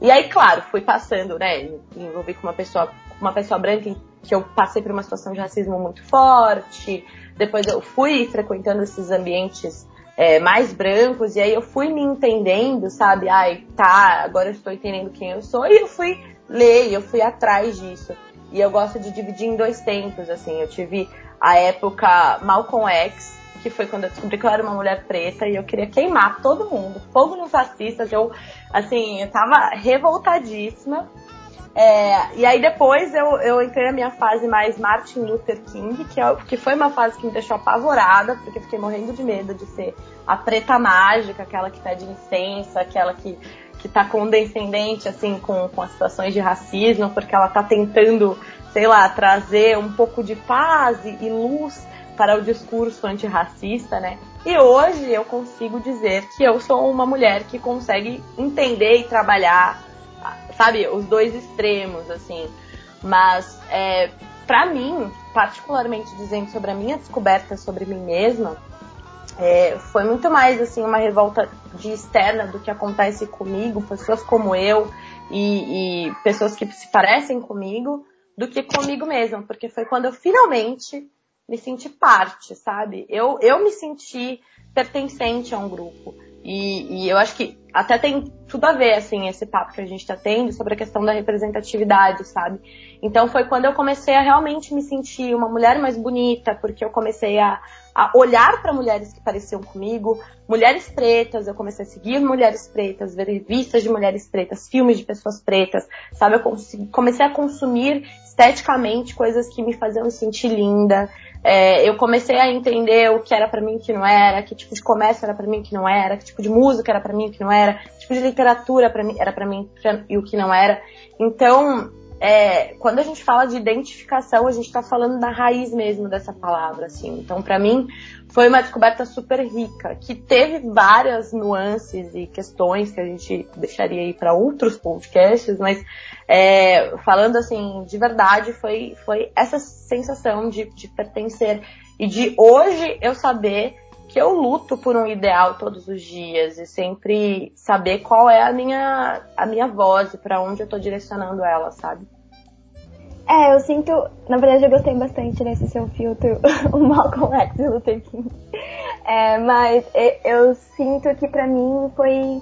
E 0.00 0.10
aí, 0.10 0.28
claro, 0.28 0.62
fui 0.70 0.80
passando, 0.80 1.38
né, 1.38 1.62
me 1.94 2.04
envolvi 2.04 2.34
com 2.34 2.46
uma 2.46 2.52
pessoa, 2.52 2.88
uma 3.20 3.32
pessoa 3.32 3.58
branca 3.58 3.94
que 4.22 4.34
eu 4.34 4.42
passei 4.42 4.82
por 4.82 4.92
uma 4.92 5.02
situação 5.02 5.32
de 5.32 5.38
racismo 5.38 5.78
muito 5.78 6.02
forte, 6.04 7.04
depois 7.36 7.66
eu 7.66 7.80
fui 7.80 8.26
frequentando 8.26 8.82
esses 8.82 9.10
ambientes 9.10 9.86
é, 10.16 10.40
mais 10.40 10.72
brancos, 10.72 11.36
e 11.36 11.40
aí 11.40 11.54
eu 11.54 11.62
fui 11.62 11.88
me 11.88 12.02
entendendo, 12.02 12.90
sabe? 12.90 13.28
Ai, 13.28 13.64
tá, 13.76 14.22
agora 14.24 14.48
eu 14.48 14.52
estou 14.52 14.72
entendendo 14.72 15.10
quem 15.10 15.30
eu 15.30 15.42
sou, 15.42 15.66
e 15.66 15.76
eu 15.76 15.86
fui 15.86 16.20
ler, 16.48 16.92
eu 16.92 17.00
fui 17.00 17.22
atrás 17.22 17.78
disso. 17.78 18.12
E 18.50 18.60
eu 18.60 18.70
gosto 18.70 18.98
de 18.98 19.10
dividir 19.12 19.46
em 19.46 19.56
dois 19.56 19.80
tempos, 19.80 20.28
assim. 20.30 20.60
Eu 20.60 20.68
tive 20.68 21.08
a 21.40 21.56
época 21.56 22.40
Malcolm 22.42 22.90
X, 22.90 23.38
que 23.62 23.70
foi 23.70 23.86
quando 23.86 24.04
eu 24.04 24.10
descobri 24.10 24.38
que 24.38 24.46
eu 24.46 24.50
era 24.50 24.62
uma 24.62 24.74
mulher 24.74 25.04
preta 25.04 25.46
e 25.46 25.56
eu 25.56 25.64
queria 25.64 25.86
queimar 25.86 26.40
todo 26.40 26.70
mundo, 26.70 27.00
fogo 27.12 27.36
nos 27.36 27.50
fascistas. 27.50 28.10
Eu, 28.10 28.32
assim, 28.72 29.20
eu 29.20 29.30
tava 29.30 29.70
revoltadíssima. 29.76 31.08
É, 31.80 32.34
e 32.34 32.44
aí 32.44 32.60
depois 32.60 33.14
eu, 33.14 33.36
eu 33.36 33.62
entrei 33.62 33.86
na 33.86 33.92
minha 33.92 34.10
fase 34.10 34.48
mais 34.48 34.76
Martin 34.76 35.20
Luther 35.20 35.60
King, 35.60 36.04
que, 36.06 36.20
é, 36.20 36.34
que 36.48 36.56
foi 36.56 36.74
uma 36.74 36.90
fase 36.90 37.16
que 37.16 37.24
me 37.24 37.30
deixou 37.30 37.54
apavorada, 37.54 38.34
porque 38.42 38.58
fiquei 38.58 38.80
morrendo 38.80 39.12
de 39.12 39.22
medo 39.22 39.54
de 39.54 39.64
ser 39.64 39.94
a 40.26 40.36
preta 40.36 40.76
mágica, 40.76 41.44
aquela 41.44 41.70
que 41.70 41.78
pede 41.78 42.04
licença, 42.04 42.80
aquela 42.80 43.14
que, 43.14 43.38
que 43.78 43.88
tá 43.88 44.04
condescendente, 44.04 45.08
assim, 45.08 45.38
com, 45.38 45.68
com 45.68 45.80
as 45.80 45.92
situações 45.92 46.34
de 46.34 46.40
racismo, 46.40 47.10
porque 47.10 47.32
ela 47.32 47.46
tá 47.46 47.62
tentando, 47.62 48.36
sei 48.72 48.88
lá, 48.88 49.08
trazer 49.08 49.78
um 49.78 49.92
pouco 49.92 50.24
de 50.24 50.34
paz 50.34 50.98
e 51.04 51.30
luz 51.30 51.86
para 52.16 52.36
o 52.36 52.42
discurso 52.42 53.06
antirracista, 53.06 54.00
né? 54.00 54.18
E 54.44 54.58
hoje 54.58 55.12
eu 55.12 55.24
consigo 55.24 55.78
dizer 55.78 56.26
que 56.36 56.42
eu 56.42 56.58
sou 56.58 56.90
uma 56.90 57.06
mulher 57.06 57.44
que 57.44 57.56
consegue 57.56 58.20
entender 58.36 58.96
e 58.96 59.04
trabalhar 59.04 59.87
sabe, 60.56 60.86
os 60.88 61.04
dois 61.06 61.34
extremos, 61.34 62.10
assim. 62.10 62.48
Mas, 63.02 63.60
é, 63.70 64.10
para 64.46 64.66
mim, 64.66 65.12
particularmente 65.32 66.14
dizendo 66.16 66.50
sobre 66.50 66.70
a 66.70 66.74
minha 66.74 66.96
descoberta 66.96 67.56
sobre 67.56 67.84
mim 67.84 68.00
mesma, 68.00 68.56
é, 69.38 69.78
foi 69.78 70.04
muito 70.04 70.28
mais, 70.30 70.60
assim, 70.60 70.82
uma 70.82 70.98
revolta 70.98 71.48
de 71.74 71.92
externa 71.92 72.46
do 72.46 72.58
que 72.58 72.70
acontece 72.70 73.26
comigo, 73.26 73.82
pessoas 73.82 74.22
como 74.22 74.54
eu 74.54 74.90
e, 75.30 76.08
e 76.08 76.14
pessoas 76.24 76.56
que 76.56 76.66
se 76.72 76.88
parecem 76.88 77.40
comigo, 77.40 78.04
do 78.36 78.48
que 78.48 78.62
comigo 78.62 79.06
mesma, 79.06 79.42
porque 79.42 79.68
foi 79.68 79.84
quando 79.84 80.06
eu 80.06 80.12
finalmente 80.12 81.08
me 81.48 81.56
senti 81.56 81.88
parte, 81.88 82.54
sabe? 82.54 83.06
Eu, 83.08 83.38
eu 83.40 83.62
me 83.64 83.70
senti 83.70 84.40
pertencente 84.74 85.54
a 85.54 85.58
um 85.58 85.68
grupo. 85.68 86.14
E, 86.44 87.04
e, 87.04 87.08
eu 87.08 87.16
acho 87.16 87.34
que 87.34 87.58
até 87.72 87.98
tem 87.98 88.24
tudo 88.46 88.64
a 88.64 88.72
ver, 88.72 88.94
assim, 88.94 89.28
esse 89.28 89.44
papo 89.44 89.72
que 89.72 89.80
a 89.80 89.86
gente 89.86 90.00
está 90.00 90.16
tendo 90.16 90.52
sobre 90.52 90.74
a 90.74 90.76
questão 90.76 91.04
da 91.04 91.12
representatividade, 91.12 92.26
sabe? 92.26 92.60
Então 93.02 93.28
foi 93.28 93.44
quando 93.44 93.66
eu 93.66 93.74
comecei 93.74 94.14
a 94.14 94.22
realmente 94.22 94.74
me 94.74 94.82
sentir 94.82 95.34
uma 95.34 95.48
mulher 95.48 95.78
mais 95.78 95.96
bonita, 95.96 96.54
porque 96.54 96.84
eu 96.84 96.90
comecei 96.90 97.38
a, 97.38 97.60
a 97.94 98.10
olhar 98.14 98.62
para 98.62 98.72
mulheres 98.72 99.12
que 99.12 99.20
pareciam 99.20 99.62
comigo, 99.62 100.18
mulheres 100.48 100.88
pretas, 100.88 101.46
eu 101.46 101.54
comecei 101.54 101.84
a 101.84 101.88
seguir 101.88 102.20
mulheres 102.20 102.66
pretas, 102.68 103.14
ver 103.14 103.28
revistas 103.28 103.82
de 103.82 103.88
mulheres 103.90 104.26
pretas, 104.26 104.68
filmes 104.68 104.98
de 104.98 105.04
pessoas 105.04 105.40
pretas, 105.40 105.86
sabe? 106.14 106.36
Eu 106.36 106.42
comecei 106.90 107.26
a 107.26 107.30
consumir 107.30 108.08
esteticamente 108.24 109.14
coisas 109.14 109.52
que 109.52 109.62
me 109.62 109.72
faziam 109.72 110.08
sentir 110.10 110.48
linda. 110.48 111.10
É, 111.42 111.88
eu 111.88 111.96
comecei 111.96 112.36
a 112.36 112.50
entender 112.50 113.10
o 113.10 113.20
que 113.20 113.32
era 113.32 113.46
para 113.46 113.60
mim 113.60 113.76
o 113.76 113.78
que 113.78 113.92
não 113.92 114.04
era, 114.04 114.42
que 114.42 114.54
tipo 114.54 114.74
de 114.74 114.82
comércio 114.82 115.24
era 115.24 115.34
para 115.34 115.46
mim 115.46 115.60
o 115.60 115.62
que 115.62 115.72
não 115.72 115.88
era, 115.88 116.16
que 116.16 116.24
tipo 116.24 116.42
de 116.42 116.48
música 116.48 116.90
era 116.90 117.00
para 117.00 117.12
mim 117.12 117.26
o 117.26 117.30
que 117.30 117.40
não 117.40 117.50
era, 117.50 117.74
que 117.74 118.00
tipo 118.00 118.14
de 118.14 118.20
literatura 118.20 118.92
era 119.18 119.32
para 119.32 119.46
mim 119.46 119.68
e 120.08 120.18
o 120.18 120.22
que 120.22 120.36
não 120.36 120.52
era. 120.52 120.80
Então, 121.18 121.90
é, 122.20 122.74
quando 122.74 122.98
a 122.98 123.02
gente 123.02 123.22
fala 123.22 123.46
de 123.46 123.56
identificação, 123.56 124.46
a 124.46 124.50
gente 124.50 124.66
está 124.66 124.82
falando 124.82 125.20
da 125.20 125.30
raiz 125.30 125.72
mesmo 125.72 126.08
dessa 126.08 126.32
palavra, 126.32 126.86
assim. 126.86 127.18
Então, 127.20 127.40
para 127.40 127.58
mim, 127.58 127.86
foi 128.28 128.48
uma 128.48 128.60
descoberta 128.60 129.04
super 129.04 129.40
rica, 129.40 129.94
que 129.94 130.14
teve 130.14 130.68
várias 130.68 131.32
nuances 131.32 132.14
e 132.14 132.26
questões 132.26 132.90
que 132.90 133.00
a 133.00 133.04
gente 133.04 133.48
deixaria 133.56 134.00
aí 134.00 134.12
para 134.12 134.34
outros 134.34 134.76
podcasts, 134.76 135.58
mas 135.58 135.82
é, 136.26 136.96
falando 137.04 137.36
assim, 137.36 137.84
de 137.86 137.96
verdade, 137.96 138.52
foi, 138.52 138.96
foi 139.04 139.30
essa 139.36 139.58
sensação 139.58 140.50
de, 140.50 140.64
de 140.74 140.88
pertencer 140.88 141.62
e 141.98 142.06
de 142.06 142.34
hoje 142.36 142.98
eu 143.00 143.14
saber 143.14 143.76
que 144.08 144.18
eu 144.18 144.32
luto 144.32 144.76
por 144.78 144.96
um 144.96 145.06
ideal 145.06 145.58
todos 145.58 145.86
os 145.86 146.00
dias 146.00 146.58
e 146.58 146.66
sempre 146.66 147.52
saber 147.54 147.98
qual 147.98 148.28
é 148.28 148.42
a 148.42 148.52
minha, 148.52 149.20
a 149.36 149.46
minha 149.46 149.68
voz 149.68 150.14
e 150.14 150.18
para 150.18 150.40
onde 150.40 150.62
eu 150.62 150.66
tô 150.66 150.78
direcionando 150.78 151.44
ela, 151.44 151.70
sabe? 151.70 152.06
É, 153.28 153.54
eu 153.54 153.60
sinto. 153.60 153.92
Na 154.26 154.38
verdade, 154.38 154.64
eu 154.64 154.70
gostei 154.70 154.94
bastante 154.94 155.44
nesse 155.44 155.68
seu 155.68 155.86
filtro, 155.88 156.40
o 156.72 156.78
Malcolm 156.78 157.34
X 157.36 157.58
e 157.58 157.68
Luther 157.68 158.00
King. 158.00 158.30
É, 159.04 159.36
mas 159.36 159.84
eu 160.24 160.54
sinto 160.54 161.14
que 161.16 161.28
pra 161.28 161.46
mim 161.46 161.92
foi. 161.94 162.40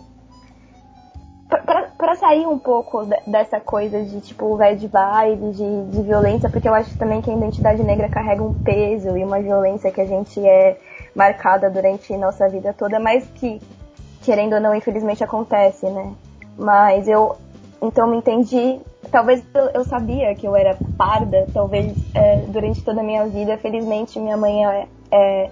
Pra 1.98 2.14
sair 2.16 2.46
um 2.46 2.58
pouco 2.58 3.06
dessa 3.26 3.60
coisa 3.60 4.02
de 4.02 4.20
tipo 4.20 4.56
bad 4.56 4.86
vibe, 4.86 5.50
de, 5.52 5.84
de 5.90 6.02
violência, 6.02 6.50
porque 6.50 6.68
eu 6.68 6.74
acho 6.74 6.96
também 6.98 7.20
que 7.20 7.30
a 7.30 7.34
identidade 7.34 7.82
negra 7.82 8.08
carrega 8.08 8.42
um 8.42 8.52
peso 8.52 9.16
e 9.16 9.24
uma 9.24 9.40
violência 9.40 9.90
que 9.90 10.00
a 10.00 10.06
gente 10.06 10.44
é 10.44 10.76
marcada 11.16 11.68
durante 11.70 12.16
nossa 12.16 12.48
vida 12.48 12.72
toda, 12.72 13.00
mas 13.00 13.26
que, 13.34 13.60
querendo 14.22 14.54
ou 14.54 14.60
não, 14.60 14.74
infelizmente 14.74 15.24
acontece, 15.24 15.88
né? 15.88 16.12
Mas 16.56 17.08
eu 17.08 17.36
então 17.82 18.06
me 18.06 18.16
entendi 18.16 18.80
talvez 19.10 19.42
eu, 19.74 19.84
sabia 19.84 20.34
que 20.34 20.46
eu 20.46 20.54
era 20.54 20.76
parda, 20.96 21.46
talvez 21.52 21.96
é, 22.14 22.44
durante 22.48 22.82
toda 22.84 23.00
a 23.00 23.04
minha 23.04 23.26
vida. 23.26 23.56
Felizmente, 23.58 24.18
minha 24.18 24.36
mãe 24.36 24.66
é, 24.66 24.88
é, 25.10 25.44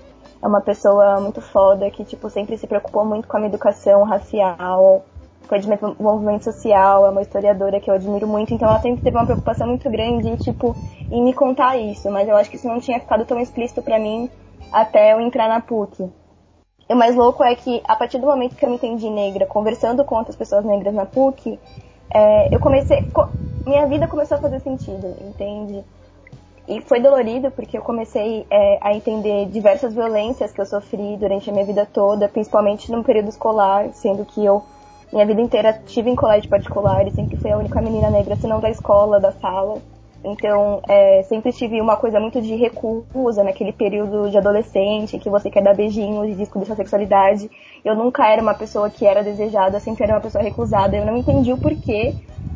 é, 0.42 0.46
uma 0.46 0.60
pessoa 0.60 1.20
muito 1.20 1.40
foda 1.40 1.90
que, 1.90 2.04
tipo, 2.04 2.28
sempre 2.28 2.56
se 2.58 2.66
preocupou 2.66 3.04
muito 3.04 3.28
com 3.28 3.36
a 3.36 3.40
minha 3.40 3.50
educação 3.50 4.02
racial, 4.02 5.04
com 5.48 5.56
o 5.98 6.02
movimento 6.02 6.44
social, 6.44 7.06
é 7.06 7.10
uma 7.10 7.22
historiadora 7.22 7.80
que 7.80 7.90
eu 7.90 7.94
admiro 7.94 8.26
muito, 8.26 8.54
então 8.54 8.68
ela 8.68 8.80
sempre 8.80 9.02
teve 9.02 9.16
uma 9.16 9.26
preocupação 9.26 9.66
muito 9.66 9.88
grande, 9.90 10.36
tipo, 10.38 10.74
em 11.10 11.22
me 11.22 11.34
contar 11.34 11.76
isso, 11.76 12.10
mas 12.10 12.28
eu 12.28 12.36
acho 12.36 12.50
que 12.50 12.56
isso 12.56 12.66
não 12.66 12.80
tinha 12.80 12.98
ficado 12.98 13.26
tão 13.26 13.38
explícito 13.38 13.82
para 13.82 13.98
mim 13.98 14.30
até 14.74 15.12
eu 15.12 15.20
entrar 15.20 15.48
na 15.48 15.60
PUC. 15.60 16.10
O 16.88 16.94
mais 16.94 17.14
louco 17.14 17.42
é 17.42 17.54
que, 17.54 17.80
a 17.86 17.94
partir 17.96 18.18
do 18.18 18.26
momento 18.26 18.56
que 18.56 18.64
eu 18.64 18.68
me 18.68 18.74
entendi 18.74 19.08
negra, 19.08 19.46
conversando 19.46 20.04
com 20.04 20.16
outras 20.16 20.36
pessoas 20.36 20.64
negras 20.64 20.92
na 20.92 21.06
PUC, 21.06 21.58
é, 22.12 22.54
eu 22.54 22.58
comecei. 22.58 23.08
Minha 23.64 23.86
vida 23.86 24.06
começou 24.06 24.36
a 24.36 24.40
fazer 24.40 24.60
sentido, 24.60 25.16
entende? 25.22 25.82
E 26.68 26.80
foi 26.82 27.00
dolorido 27.00 27.50
porque 27.50 27.78
eu 27.78 27.82
comecei 27.82 28.46
é, 28.50 28.78
a 28.80 28.92
entender 28.94 29.46
diversas 29.46 29.94
violências 29.94 30.52
que 30.52 30.60
eu 30.60 30.66
sofri 30.66 31.16
durante 31.16 31.48
a 31.48 31.52
minha 31.52 31.64
vida 31.64 31.86
toda, 31.86 32.28
principalmente 32.28 32.90
no 32.90 33.04
período 33.04 33.28
escolar, 33.28 33.88
sendo 33.92 34.24
que 34.24 34.44
eu, 34.44 34.62
minha 35.12 35.24
vida 35.24 35.40
inteira, 35.40 35.72
tive 35.86 36.10
em 36.10 36.16
colégio 36.16 36.50
particular 36.50 37.06
e 37.06 37.10
sempre 37.10 37.36
fui 37.36 37.50
a 37.50 37.56
única 37.56 37.80
menina 37.80 38.10
negra, 38.10 38.36
se 38.36 38.46
não 38.46 38.60
da 38.60 38.70
escola, 38.70 39.20
da 39.20 39.32
sala. 39.32 39.80
Então, 40.24 40.80
é, 40.88 41.22
sempre 41.24 41.52
tive 41.52 41.78
uma 41.82 41.98
coisa 41.98 42.18
muito 42.18 42.40
de 42.40 42.54
recusa 42.54 43.44
naquele 43.44 43.72
período 43.72 44.30
de 44.30 44.38
adolescente, 44.38 45.18
que 45.18 45.28
você 45.28 45.50
quer 45.50 45.62
dar 45.62 45.74
beijinhos 45.74 46.30
e 46.30 46.34
descobrir 46.34 46.66
sua 46.66 46.76
sexualidade. 46.76 47.50
Eu 47.84 47.94
nunca 47.94 48.26
era 48.26 48.40
uma 48.40 48.54
pessoa 48.54 48.88
que 48.88 49.04
era 49.04 49.22
desejada, 49.22 49.78
sempre 49.78 50.04
era 50.04 50.14
uma 50.14 50.22
pessoa 50.22 50.42
recusada. 50.42 50.96
Eu 50.96 51.04
não 51.04 51.18
entendi 51.18 51.52
o 51.52 51.58
porquê 51.58 52.14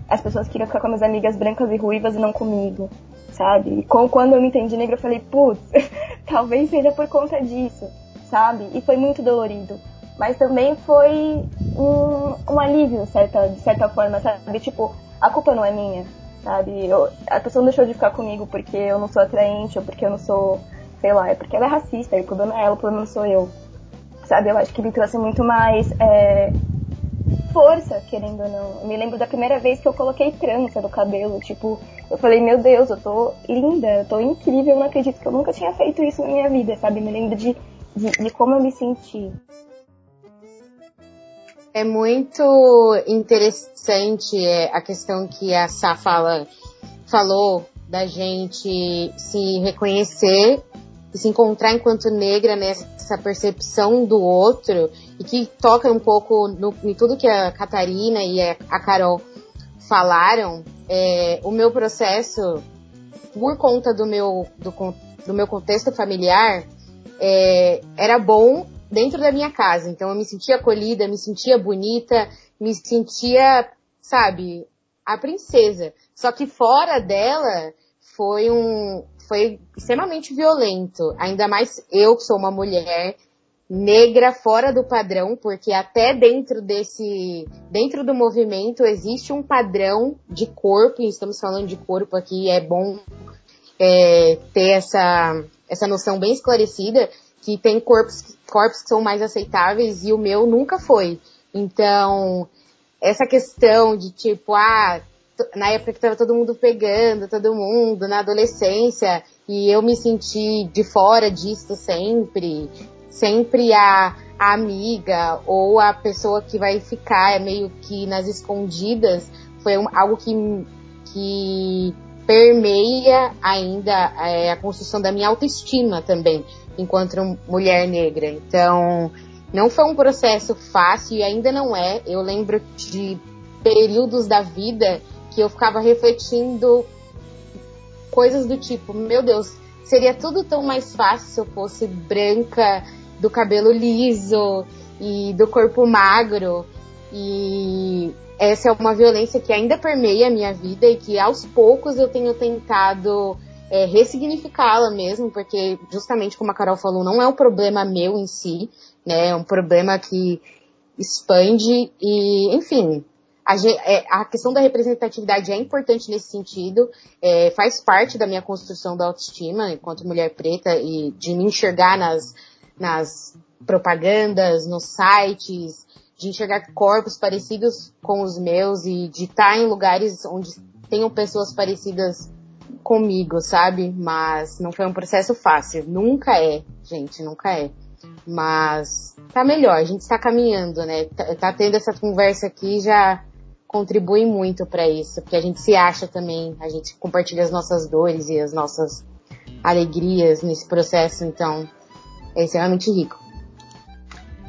as 0.08 0.22
pessoas 0.22 0.48
queriam 0.48 0.66
ficar 0.66 0.80
com 0.80 0.86
minhas 0.86 1.02
amigas 1.02 1.36
brancas 1.36 1.70
e 1.70 1.76
ruivas 1.76 2.14
e 2.14 2.18
não 2.18 2.32
comigo, 2.32 2.88
sabe? 3.32 3.80
E 3.80 3.82
com, 3.84 4.08
quando 4.08 4.34
eu 4.34 4.40
me 4.40 4.48
entendi 4.48 4.74
negra, 4.74 4.96
eu 4.96 5.00
falei, 5.00 5.20
putz, 5.20 5.60
talvez 6.24 6.70
seja 6.70 6.90
por 6.92 7.06
conta 7.06 7.38
disso, 7.42 7.86
sabe? 8.30 8.66
E 8.72 8.80
foi 8.80 8.96
muito 8.96 9.22
dolorido. 9.22 9.78
Mas 10.18 10.38
também 10.38 10.74
foi 10.74 11.44
um, 11.76 12.34
um 12.50 12.58
alívio, 12.58 13.06
certa, 13.06 13.46
de 13.48 13.60
certa 13.60 13.90
forma, 13.90 14.18
sabe? 14.20 14.58
Tipo, 14.58 14.94
a 15.20 15.28
culpa 15.28 15.54
não 15.54 15.64
é 15.64 15.70
minha, 15.70 16.06
sabe? 16.42 16.86
Eu, 16.86 17.08
a 17.28 17.40
pessoa 17.40 17.60
não 17.60 17.68
deixou 17.68 17.86
de 17.86 17.94
ficar 17.94 18.10
comigo 18.10 18.46
porque 18.46 18.76
eu 18.76 18.98
não 18.98 19.08
sou 19.08 19.22
atraente 19.22 19.78
ou 19.78 19.84
porque 19.84 20.04
eu 20.04 20.10
não 20.10 20.18
sou, 20.18 20.60
sei 21.00 21.12
lá, 21.12 21.28
é 21.28 21.34
porque 21.34 21.56
ela 21.56 21.66
é 21.66 21.68
racista, 21.68 22.16
e 22.16 22.20
o 22.20 22.24
problema 22.24 22.58
é 22.58 22.64
ela, 22.64 22.74
o 22.74 22.78
problema 22.78 23.00
não 23.00 23.06
sou 23.06 23.26
eu. 23.26 23.48
Sabe? 24.24 24.50
Eu 24.50 24.58
acho 24.58 24.72
que 24.72 24.82
me 24.82 24.92
trouxe 24.92 25.16
muito 25.16 25.42
mais 25.42 25.92
é, 25.98 26.52
força, 27.52 28.00
querendo 28.08 28.42
ou 28.42 28.48
não. 28.48 28.80
Eu 28.82 28.86
me 28.86 28.96
lembro 28.96 29.18
da 29.18 29.26
primeira 29.26 29.58
vez 29.58 29.80
que 29.80 29.88
eu 29.88 29.94
coloquei 29.94 30.32
trança 30.32 30.80
no 30.80 30.88
cabelo, 30.88 31.40
tipo, 31.40 31.80
eu 32.10 32.18
falei, 32.18 32.40
meu 32.40 32.58
Deus, 32.58 32.90
eu 32.90 33.00
tô 33.00 33.32
linda, 33.48 33.88
eu 33.88 34.04
tô 34.04 34.20
incrível, 34.20 34.74
eu 34.74 34.78
não 34.78 34.86
acredito 34.86 35.20
que 35.20 35.26
eu 35.26 35.32
nunca 35.32 35.52
tinha 35.52 35.72
feito 35.74 36.02
isso 36.02 36.22
na 36.22 36.28
minha 36.28 36.48
vida, 36.48 36.76
sabe? 36.76 37.00
Me 37.00 37.10
lembro 37.10 37.36
de, 37.36 37.56
de, 37.96 38.10
de 38.10 38.30
como 38.30 38.54
eu 38.54 38.60
me 38.60 38.70
senti. 38.72 39.32
É 41.78 41.84
muito 41.84 42.42
interessante 43.06 44.36
é, 44.44 44.64
a 44.74 44.80
questão 44.80 45.28
que 45.28 45.54
a 45.54 45.68
Sá 45.68 45.94
fala, 45.94 46.44
falou 47.06 47.66
da 47.88 48.04
gente 48.04 49.12
se 49.16 49.60
reconhecer 49.60 50.60
e 51.14 51.16
se 51.16 51.28
encontrar 51.28 51.72
enquanto 51.72 52.10
negra 52.10 52.56
nessa 52.56 53.16
percepção 53.16 54.04
do 54.04 54.20
outro 54.20 54.90
e 55.20 55.22
que 55.22 55.46
toca 55.46 55.88
um 55.88 56.00
pouco 56.00 56.48
no, 56.48 56.74
em 56.82 56.94
tudo 56.94 57.16
que 57.16 57.28
a 57.28 57.52
Catarina 57.52 58.24
e 58.24 58.40
a 58.40 58.80
Carol 58.80 59.20
falaram. 59.88 60.64
É, 60.88 61.38
o 61.44 61.52
meu 61.52 61.70
processo, 61.70 62.60
por 63.32 63.56
conta 63.56 63.94
do 63.94 64.04
meu, 64.04 64.48
do, 64.58 64.74
do 65.24 65.32
meu 65.32 65.46
contexto 65.46 65.92
familiar, 65.92 66.64
é, 67.20 67.80
era 67.96 68.18
bom 68.18 68.66
dentro 68.90 69.20
da 69.20 69.32
minha 69.32 69.50
casa. 69.50 69.90
Então 69.90 70.08
eu 70.08 70.14
me 70.14 70.24
sentia 70.24 70.56
acolhida, 70.56 71.08
me 71.08 71.18
sentia 71.18 71.58
bonita, 71.58 72.28
me 72.60 72.74
sentia, 72.74 73.70
sabe, 74.00 74.66
a 75.04 75.16
princesa. 75.16 75.92
Só 76.14 76.32
que 76.32 76.46
fora 76.46 76.98
dela 76.98 77.72
foi 78.16 78.50
um 78.50 79.04
foi 79.28 79.60
extremamente 79.76 80.34
violento, 80.34 81.14
ainda 81.18 81.46
mais 81.46 81.84
eu 81.92 82.16
que 82.16 82.22
sou 82.22 82.38
uma 82.38 82.50
mulher 82.50 83.14
negra 83.68 84.32
fora 84.32 84.72
do 84.72 84.82
padrão, 84.82 85.36
porque 85.36 85.70
até 85.70 86.14
dentro 86.14 86.62
desse 86.62 87.46
dentro 87.70 88.02
do 88.02 88.14
movimento 88.14 88.84
existe 88.84 89.30
um 89.30 89.42
padrão 89.42 90.18
de 90.28 90.46
corpo, 90.46 91.02
e 91.02 91.08
estamos 91.08 91.38
falando 91.38 91.66
de 91.66 91.76
corpo 91.76 92.16
aqui, 92.16 92.48
é 92.48 92.60
bom 92.60 92.98
é, 93.78 94.38
ter 94.54 94.70
essa 94.70 95.44
essa 95.68 95.86
noção 95.86 96.18
bem 96.18 96.32
esclarecida 96.32 97.10
que 97.42 97.58
tem 97.58 97.78
corpos 97.78 98.37
corpos 98.50 98.82
que 98.82 98.88
são 98.88 99.00
mais 99.00 99.22
aceitáveis 99.22 100.04
e 100.04 100.12
o 100.12 100.18
meu 100.18 100.46
nunca 100.46 100.78
foi. 100.78 101.20
Então, 101.54 102.48
essa 103.00 103.26
questão 103.26 103.96
de 103.96 104.10
tipo, 104.10 104.54
ah, 104.54 105.00
na 105.54 105.70
época 105.70 105.92
que 105.92 106.00
tava 106.00 106.16
todo 106.16 106.34
mundo 106.34 106.54
pegando, 106.54 107.28
todo 107.28 107.54
mundo, 107.54 108.08
na 108.08 108.20
adolescência, 108.20 109.22
e 109.48 109.70
eu 109.70 109.80
me 109.82 109.96
senti 109.96 110.68
de 110.72 110.84
fora 110.84 111.30
disso 111.30 111.74
sempre, 111.76 112.68
sempre 113.10 113.72
a, 113.72 114.16
a 114.38 114.54
amiga 114.54 115.40
ou 115.46 115.78
a 115.78 115.94
pessoa 115.94 116.42
que 116.42 116.58
vai 116.58 116.80
ficar 116.80 117.40
meio 117.40 117.70
que 117.82 118.06
nas 118.06 118.26
escondidas, 118.26 119.30
foi 119.62 119.78
um, 119.78 119.86
algo 119.96 120.16
que, 120.16 120.32
que 121.12 121.94
permeia 122.26 123.32
ainda 123.40 124.12
é, 124.20 124.50
a 124.50 124.56
construção 124.56 125.00
da 125.00 125.10
minha 125.12 125.28
autoestima 125.28 126.02
também 126.02 126.44
enquanto 126.78 127.36
mulher 127.46 127.86
negra. 127.86 128.26
Então, 128.26 129.10
não 129.52 129.68
foi 129.68 129.84
um 129.84 129.94
processo 129.94 130.54
fácil 130.54 131.18
e 131.18 131.22
ainda 131.22 131.52
não 131.52 131.76
é. 131.76 132.00
Eu 132.06 132.22
lembro 132.22 132.60
de 132.76 133.18
períodos 133.62 134.26
da 134.26 134.40
vida 134.40 135.02
que 135.34 135.40
eu 135.40 135.50
ficava 135.50 135.80
refletindo 135.80 136.86
coisas 138.10 138.46
do 138.46 138.56
tipo, 138.56 138.94
meu 138.94 139.22
Deus, 139.22 139.52
seria 139.84 140.14
tudo 140.14 140.44
tão 140.44 140.62
mais 140.62 140.94
fácil 140.94 141.28
se 141.28 141.40
eu 141.40 141.44
fosse 141.46 141.86
branca, 141.86 142.84
do 143.20 143.28
cabelo 143.28 143.72
liso 143.72 144.64
e 145.00 145.34
do 145.34 145.46
corpo 145.46 145.86
magro. 145.86 146.64
E 147.12 148.14
essa 148.38 148.68
é 148.68 148.72
uma 148.72 148.94
violência 148.94 149.40
que 149.40 149.52
ainda 149.52 149.76
permeia 149.76 150.28
a 150.28 150.30
minha 150.30 150.52
vida 150.52 150.86
e 150.86 150.96
que 150.96 151.18
aos 151.18 151.44
poucos 151.44 151.96
eu 151.96 152.08
tenho 152.08 152.34
tentado 152.34 153.36
é, 153.70 153.84
ressignificá-la 153.84 154.90
mesmo, 154.90 155.30
porque 155.30 155.78
justamente 155.90 156.36
como 156.36 156.50
a 156.50 156.54
Carol 156.54 156.76
falou, 156.76 157.04
não 157.04 157.20
é 157.20 157.26
um 157.26 157.32
problema 157.32 157.84
meu 157.84 158.18
em 158.18 158.26
si, 158.26 158.70
né? 159.04 159.28
É 159.28 159.34
um 159.36 159.44
problema 159.44 159.98
que 159.98 160.40
expande 160.98 161.92
e, 162.00 162.56
enfim, 162.56 163.04
a, 163.48 163.56
é, 163.56 164.04
a 164.10 164.24
questão 164.24 164.52
da 164.52 164.60
representatividade 164.60 165.50
é 165.50 165.56
importante 165.56 166.10
nesse 166.10 166.30
sentido, 166.30 166.90
é, 167.22 167.50
faz 167.52 167.80
parte 167.80 168.18
da 168.18 168.26
minha 168.26 168.42
construção 168.42 168.96
da 168.96 169.06
autoestima 169.06 169.70
enquanto 169.70 170.06
mulher 170.06 170.34
preta 170.34 170.76
e 170.76 171.12
de 171.12 171.34
me 171.34 171.44
enxergar 171.44 171.96
nas, 171.96 172.34
nas 172.78 173.34
propagandas, 173.66 174.66
nos 174.66 174.84
sites, 174.84 175.86
de 176.18 176.28
enxergar 176.28 176.72
corpos 176.74 177.16
parecidos 177.16 177.92
com 178.02 178.22
os 178.22 178.38
meus 178.38 178.84
e 178.84 179.08
de 179.08 179.24
estar 179.24 179.56
em 179.56 179.66
lugares 179.66 180.24
onde 180.26 180.50
tenham 180.90 181.08
pessoas 181.08 181.52
parecidas 181.52 182.28
comigo, 182.82 183.40
sabe? 183.40 183.92
Mas 183.96 184.58
não 184.60 184.72
foi 184.72 184.86
um 184.86 184.92
processo 184.92 185.34
fácil. 185.34 185.84
Nunca 185.86 186.32
é, 186.38 186.62
gente, 186.82 187.22
nunca 187.22 187.52
é. 187.52 187.70
Mas 188.26 189.16
tá 189.32 189.44
melhor, 189.44 189.76
a 189.76 189.84
gente 189.84 190.00
está 190.00 190.18
caminhando, 190.18 190.84
né? 190.84 191.04
Tá, 191.06 191.34
tá, 191.34 191.52
tendo 191.52 191.76
essa 191.76 191.92
conversa 191.92 192.46
aqui 192.46 192.80
já 192.80 193.24
contribui 193.66 194.24
muito 194.24 194.64
para 194.64 194.88
isso, 194.88 195.20
porque 195.20 195.36
a 195.36 195.40
gente 195.40 195.60
se 195.60 195.74
acha 195.74 196.06
também, 196.06 196.56
a 196.60 196.68
gente 196.68 196.96
compartilha 196.96 197.42
as 197.42 197.50
nossas 197.50 197.88
dores 197.88 198.28
e 198.28 198.40
as 198.40 198.52
nossas 198.52 199.04
alegrias 199.62 200.42
nesse 200.42 200.66
processo, 200.66 201.24
então 201.24 201.68
é 202.34 202.44
extremamente 202.44 202.90
rico. 202.90 203.18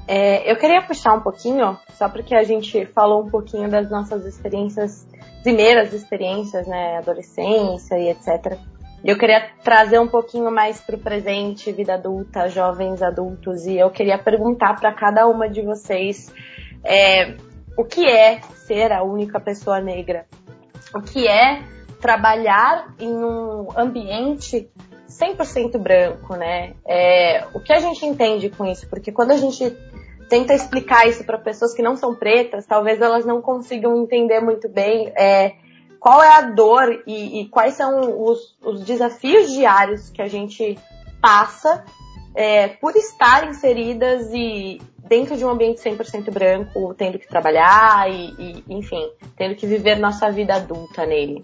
É, 0.08 0.52
eu 0.52 0.56
queria 0.58 0.82
puxar 0.82 1.14
um 1.14 1.22
pouquinho, 1.22 1.78
só 1.94 2.10
porque 2.10 2.34
a 2.34 2.44
gente 2.44 2.86
falou 2.88 3.24
um 3.24 3.30
pouquinho 3.30 3.70
das 3.70 3.92
nossas 3.92 4.26
experiências 4.26 5.06
primeiras 5.44 5.94
experiências, 5.94 6.68
né, 6.68 6.98
adolescência 6.98 7.98
e 7.98 8.10
etc. 8.10 8.58
Eu 9.04 9.18
queria 9.18 9.50
trazer 9.64 10.00
um 10.00 10.08
pouquinho 10.08 10.52
mais 10.52 10.82
para 10.82 10.96
o 10.96 11.00
presente, 11.00 11.72
vida 11.72 11.94
adulta, 11.94 12.50
jovens 12.50 13.02
adultos, 13.02 13.66
e 13.66 13.78
eu 13.78 13.90
queria 13.90 14.18
perguntar 14.18 14.80
para 14.80 14.94
cada 14.94 15.26
uma 15.28 15.50
de 15.50 15.62
vocês 15.62 16.34
é, 16.84 17.36
o 17.78 17.86
que 17.86 18.06
é 18.06 18.42
ser 18.68 18.92
a 18.92 19.04
única 19.04 19.40
pessoa 19.40 19.80
negra, 19.80 20.26
o 20.94 21.02
que 21.02 21.28
é 21.28 21.64
trabalhar 22.02 22.94
em 23.00 23.14
um 23.14 23.68
ambiente 23.78 24.70
100% 25.10 25.78
branco, 25.78 26.36
né? 26.36 26.74
É, 26.86 27.48
o 27.54 27.60
que 27.60 27.74
a 27.74 27.80
gente 27.80 28.06
entende 28.06 28.50
com 28.50 28.66
isso? 28.66 28.88
Porque 28.88 29.12
quando 29.12 29.32
a 29.32 29.38
gente 29.38 29.76
tenta 30.30 30.54
explicar 30.54 31.08
isso 31.08 31.24
para 31.24 31.38
pessoas 31.38 31.74
que 31.74 31.82
não 31.82 31.96
são 31.96 32.16
pretas, 32.16 32.66
talvez 32.66 33.02
elas 33.02 33.26
não 33.26 33.42
consigam 33.42 34.02
entender 34.02 34.40
muito 34.40 34.70
bem 34.70 35.12
é, 35.18 35.56
qual 36.00 36.24
é 36.24 36.38
a 36.38 36.42
dor 36.42 37.04
e, 37.06 37.42
e 37.42 37.50
quais 37.50 37.74
são 37.74 38.24
os, 38.24 38.56
os, 38.64 38.84
desafios 38.84 39.52
diários 39.52 40.10
que 40.10 40.22
a 40.22 40.28
gente 40.28 40.78
passa 41.22 41.84
é, 42.36 42.68
por 42.68 42.96
estar 42.96 43.50
inseridas 43.50 44.30
e 44.32 44.80
dentro 45.08 45.36
de 45.36 45.44
um 45.44 45.50
ambiente 45.50 45.82
100% 45.82 46.32
branco, 46.32 46.94
tendo 46.94 47.18
que 47.18 47.28
trabalhar 47.28 48.10
e, 48.10 48.34
e, 48.38 48.64
enfim, 48.70 49.10
tendo 49.36 49.56
que 49.56 49.66
viver 49.66 49.98
nossa 49.98 50.32
vida 50.32 50.54
adulta 50.56 51.06
nele. 51.06 51.44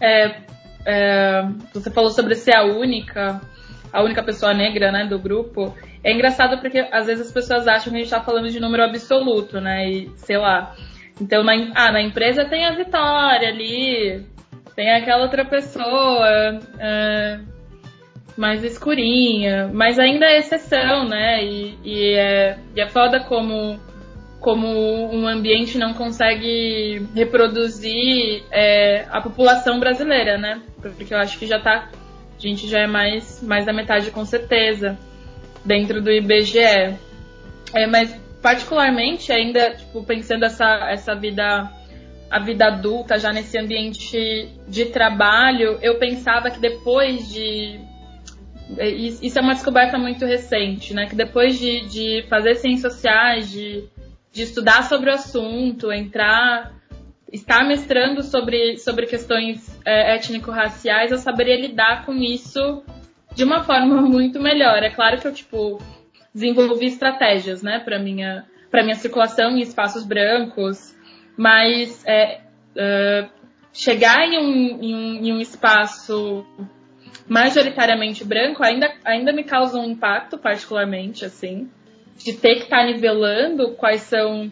É, 0.00 0.40
é, 0.86 1.42
você 1.74 1.90
falou 1.90 2.10
sobre 2.10 2.36
ser 2.36 2.56
a 2.56 2.64
única, 2.64 3.40
a 3.92 4.02
única 4.02 4.22
pessoa 4.22 4.54
negra, 4.54 4.90
né, 4.90 5.06
do 5.06 5.18
grupo. 5.18 5.74
É 6.02 6.12
engraçado 6.12 6.60
porque 6.60 6.78
às 6.90 7.06
vezes 7.06 7.26
as 7.26 7.32
pessoas 7.32 7.68
acham 7.68 7.92
que 7.92 7.98
a 7.98 8.02
gente 8.02 8.10
tá 8.10 8.22
falando 8.22 8.48
de 8.48 8.58
número 8.58 8.82
absoluto, 8.82 9.60
né, 9.60 9.88
e 9.88 10.10
sei 10.16 10.38
lá. 10.38 10.74
Então, 11.20 11.42
na, 11.44 11.52
ah, 11.74 11.92
na 11.92 12.00
empresa 12.00 12.46
tem 12.46 12.64
a 12.64 12.74
Vitória 12.74 13.48
ali, 13.48 14.24
tem 14.74 14.90
aquela 14.90 15.22
outra 15.22 15.44
pessoa 15.44 16.58
é, 16.78 17.40
mais 18.34 18.64
escurinha, 18.64 19.68
mas 19.72 19.98
ainda 19.98 20.24
é 20.24 20.38
exceção, 20.38 21.06
né, 21.06 21.44
e, 21.44 21.78
e, 21.84 22.14
é, 22.14 22.58
e 22.74 22.80
é 22.80 22.88
foda 22.88 23.20
como 23.20 23.78
como 24.40 24.66
um 24.66 25.28
ambiente 25.28 25.76
não 25.76 25.92
consegue 25.92 27.06
reproduzir 27.14 28.42
é, 28.50 29.04
a 29.10 29.20
população 29.20 29.78
brasileira, 29.78 30.38
né? 30.38 30.62
Porque 30.80 31.12
eu 31.12 31.18
acho 31.18 31.38
que 31.38 31.46
já 31.46 31.60
tá. 31.60 31.90
A 31.92 32.40
gente 32.40 32.66
já 32.66 32.78
é 32.78 32.86
mais, 32.86 33.42
mais 33.42 33.66
da 33.66 33.72
metade 33.74 34.10
com 34.10 34.24
certeza 34.24 34.96
dentro 35.64 36.00
do 36.02 36.10
IBGE. 36.10 36.96
É, 37.74 37.86
mas 37.86 38.14
particularmente 38.42 39.32
ainda, 39.32 39.74
tipo, 39.74 40.02
pensando 40.04 40.44
essa, 40.44 40.88
essa 40.90 41.14
vida 41.14 41.70
a 42.30 42.38
vida 42.38 42.66
adulta 42.66 43.18
já 43.18 43.32
nesse 43.32 43.58
ambiente 43.58 44.48
de 44.68 44.86
trabalho, 44.86 45.78
eu 45.82 45.98
pensava 45.98 46.48
que 46.48 46.60
depois 46.60 47.28
de 47.28 47.80
é, 48.78 48.88
isso 48.88 49.36
é 49.36 49.42
uma 49.42 49.54
descoberta 49.54 49.98
muito 49.98 50.24
recente, 50.24 50.94
né? 50.94 51.06
Que 51.06 51.16
depois 51.16 51.58
de, 51.58 51.86
de 51.88 52.24
fazer 52.28 52.54
ciências 52.54 52.92
sociais, 52.92 53.50
de 53.50 53.88
de 54.32 54.42
estudar 54.42 54.84
sobre 54.84 55.10
o 55.10 55.14
assunto, 55.14 55.92
entrar, 55.92 56.72
estar 57.32 57.66
mestrando 57.66 58.22
sobre, 58.22 58.78
sobre 58.78 59.06
questões 59.06 59.78
é, 59.84 60.14
étnico-raciais, 60.14 61.10
eu 61.10 61.18
saberia 61.18 61.60
lidar 61.60 62.06
com 62.06 62.14
isso 62.14 62.82
de 63.34 63.44
uma 63.44 63.64
forma 63.64 64.00
muito 64.02 64.40
melhor. 64.40 64.82
É 64.82 64.90
claro 64.90 65.20
que 65.20 65.26
eu, 65.26 65.32
tipo, 65.32 65.80
desenvolvi 66.34 66.86
estratégias, 66.86 67.62
né, 67.62 67.80
para 67.80 67.98
minha, 67.98 68.44
para 68.70 68.82
minha 68.82 68.96
circulação 68.96 69.50
em 69.50 69.60
espaços 69.60 70.04
brancos, 70.04 70.96
mas 71.36 72.04
é, 72.06 72.40
é, 72.76 73.28
chegar 73.72 74.26
em 74.26 74.38
um, 74.38 74.82
em 74.82 74.94
um, 74.94 75.24
em 75.26 75.32
um 75.32 75.40
espaço 75.40 76.46
majoritariamente 77.28 78.24
branco 78.24 78.62
ainda, 78.62 78.92
ainda 79.04 79.32
me 79.32 79.44
causa 79.44 79.78
um 79.78 79.84
impacto, 79.84 80.36
particularmente, 80.36 81.24
assim 81.24 81.70
de 82.24 82.34
ter 82.34 82.56
que 82.56 82.62
estar 82.64 82.80
tá 82.80 82.86
nivelando 82.86 83.72
quais 83.74 84.02
são. 84.02 84.50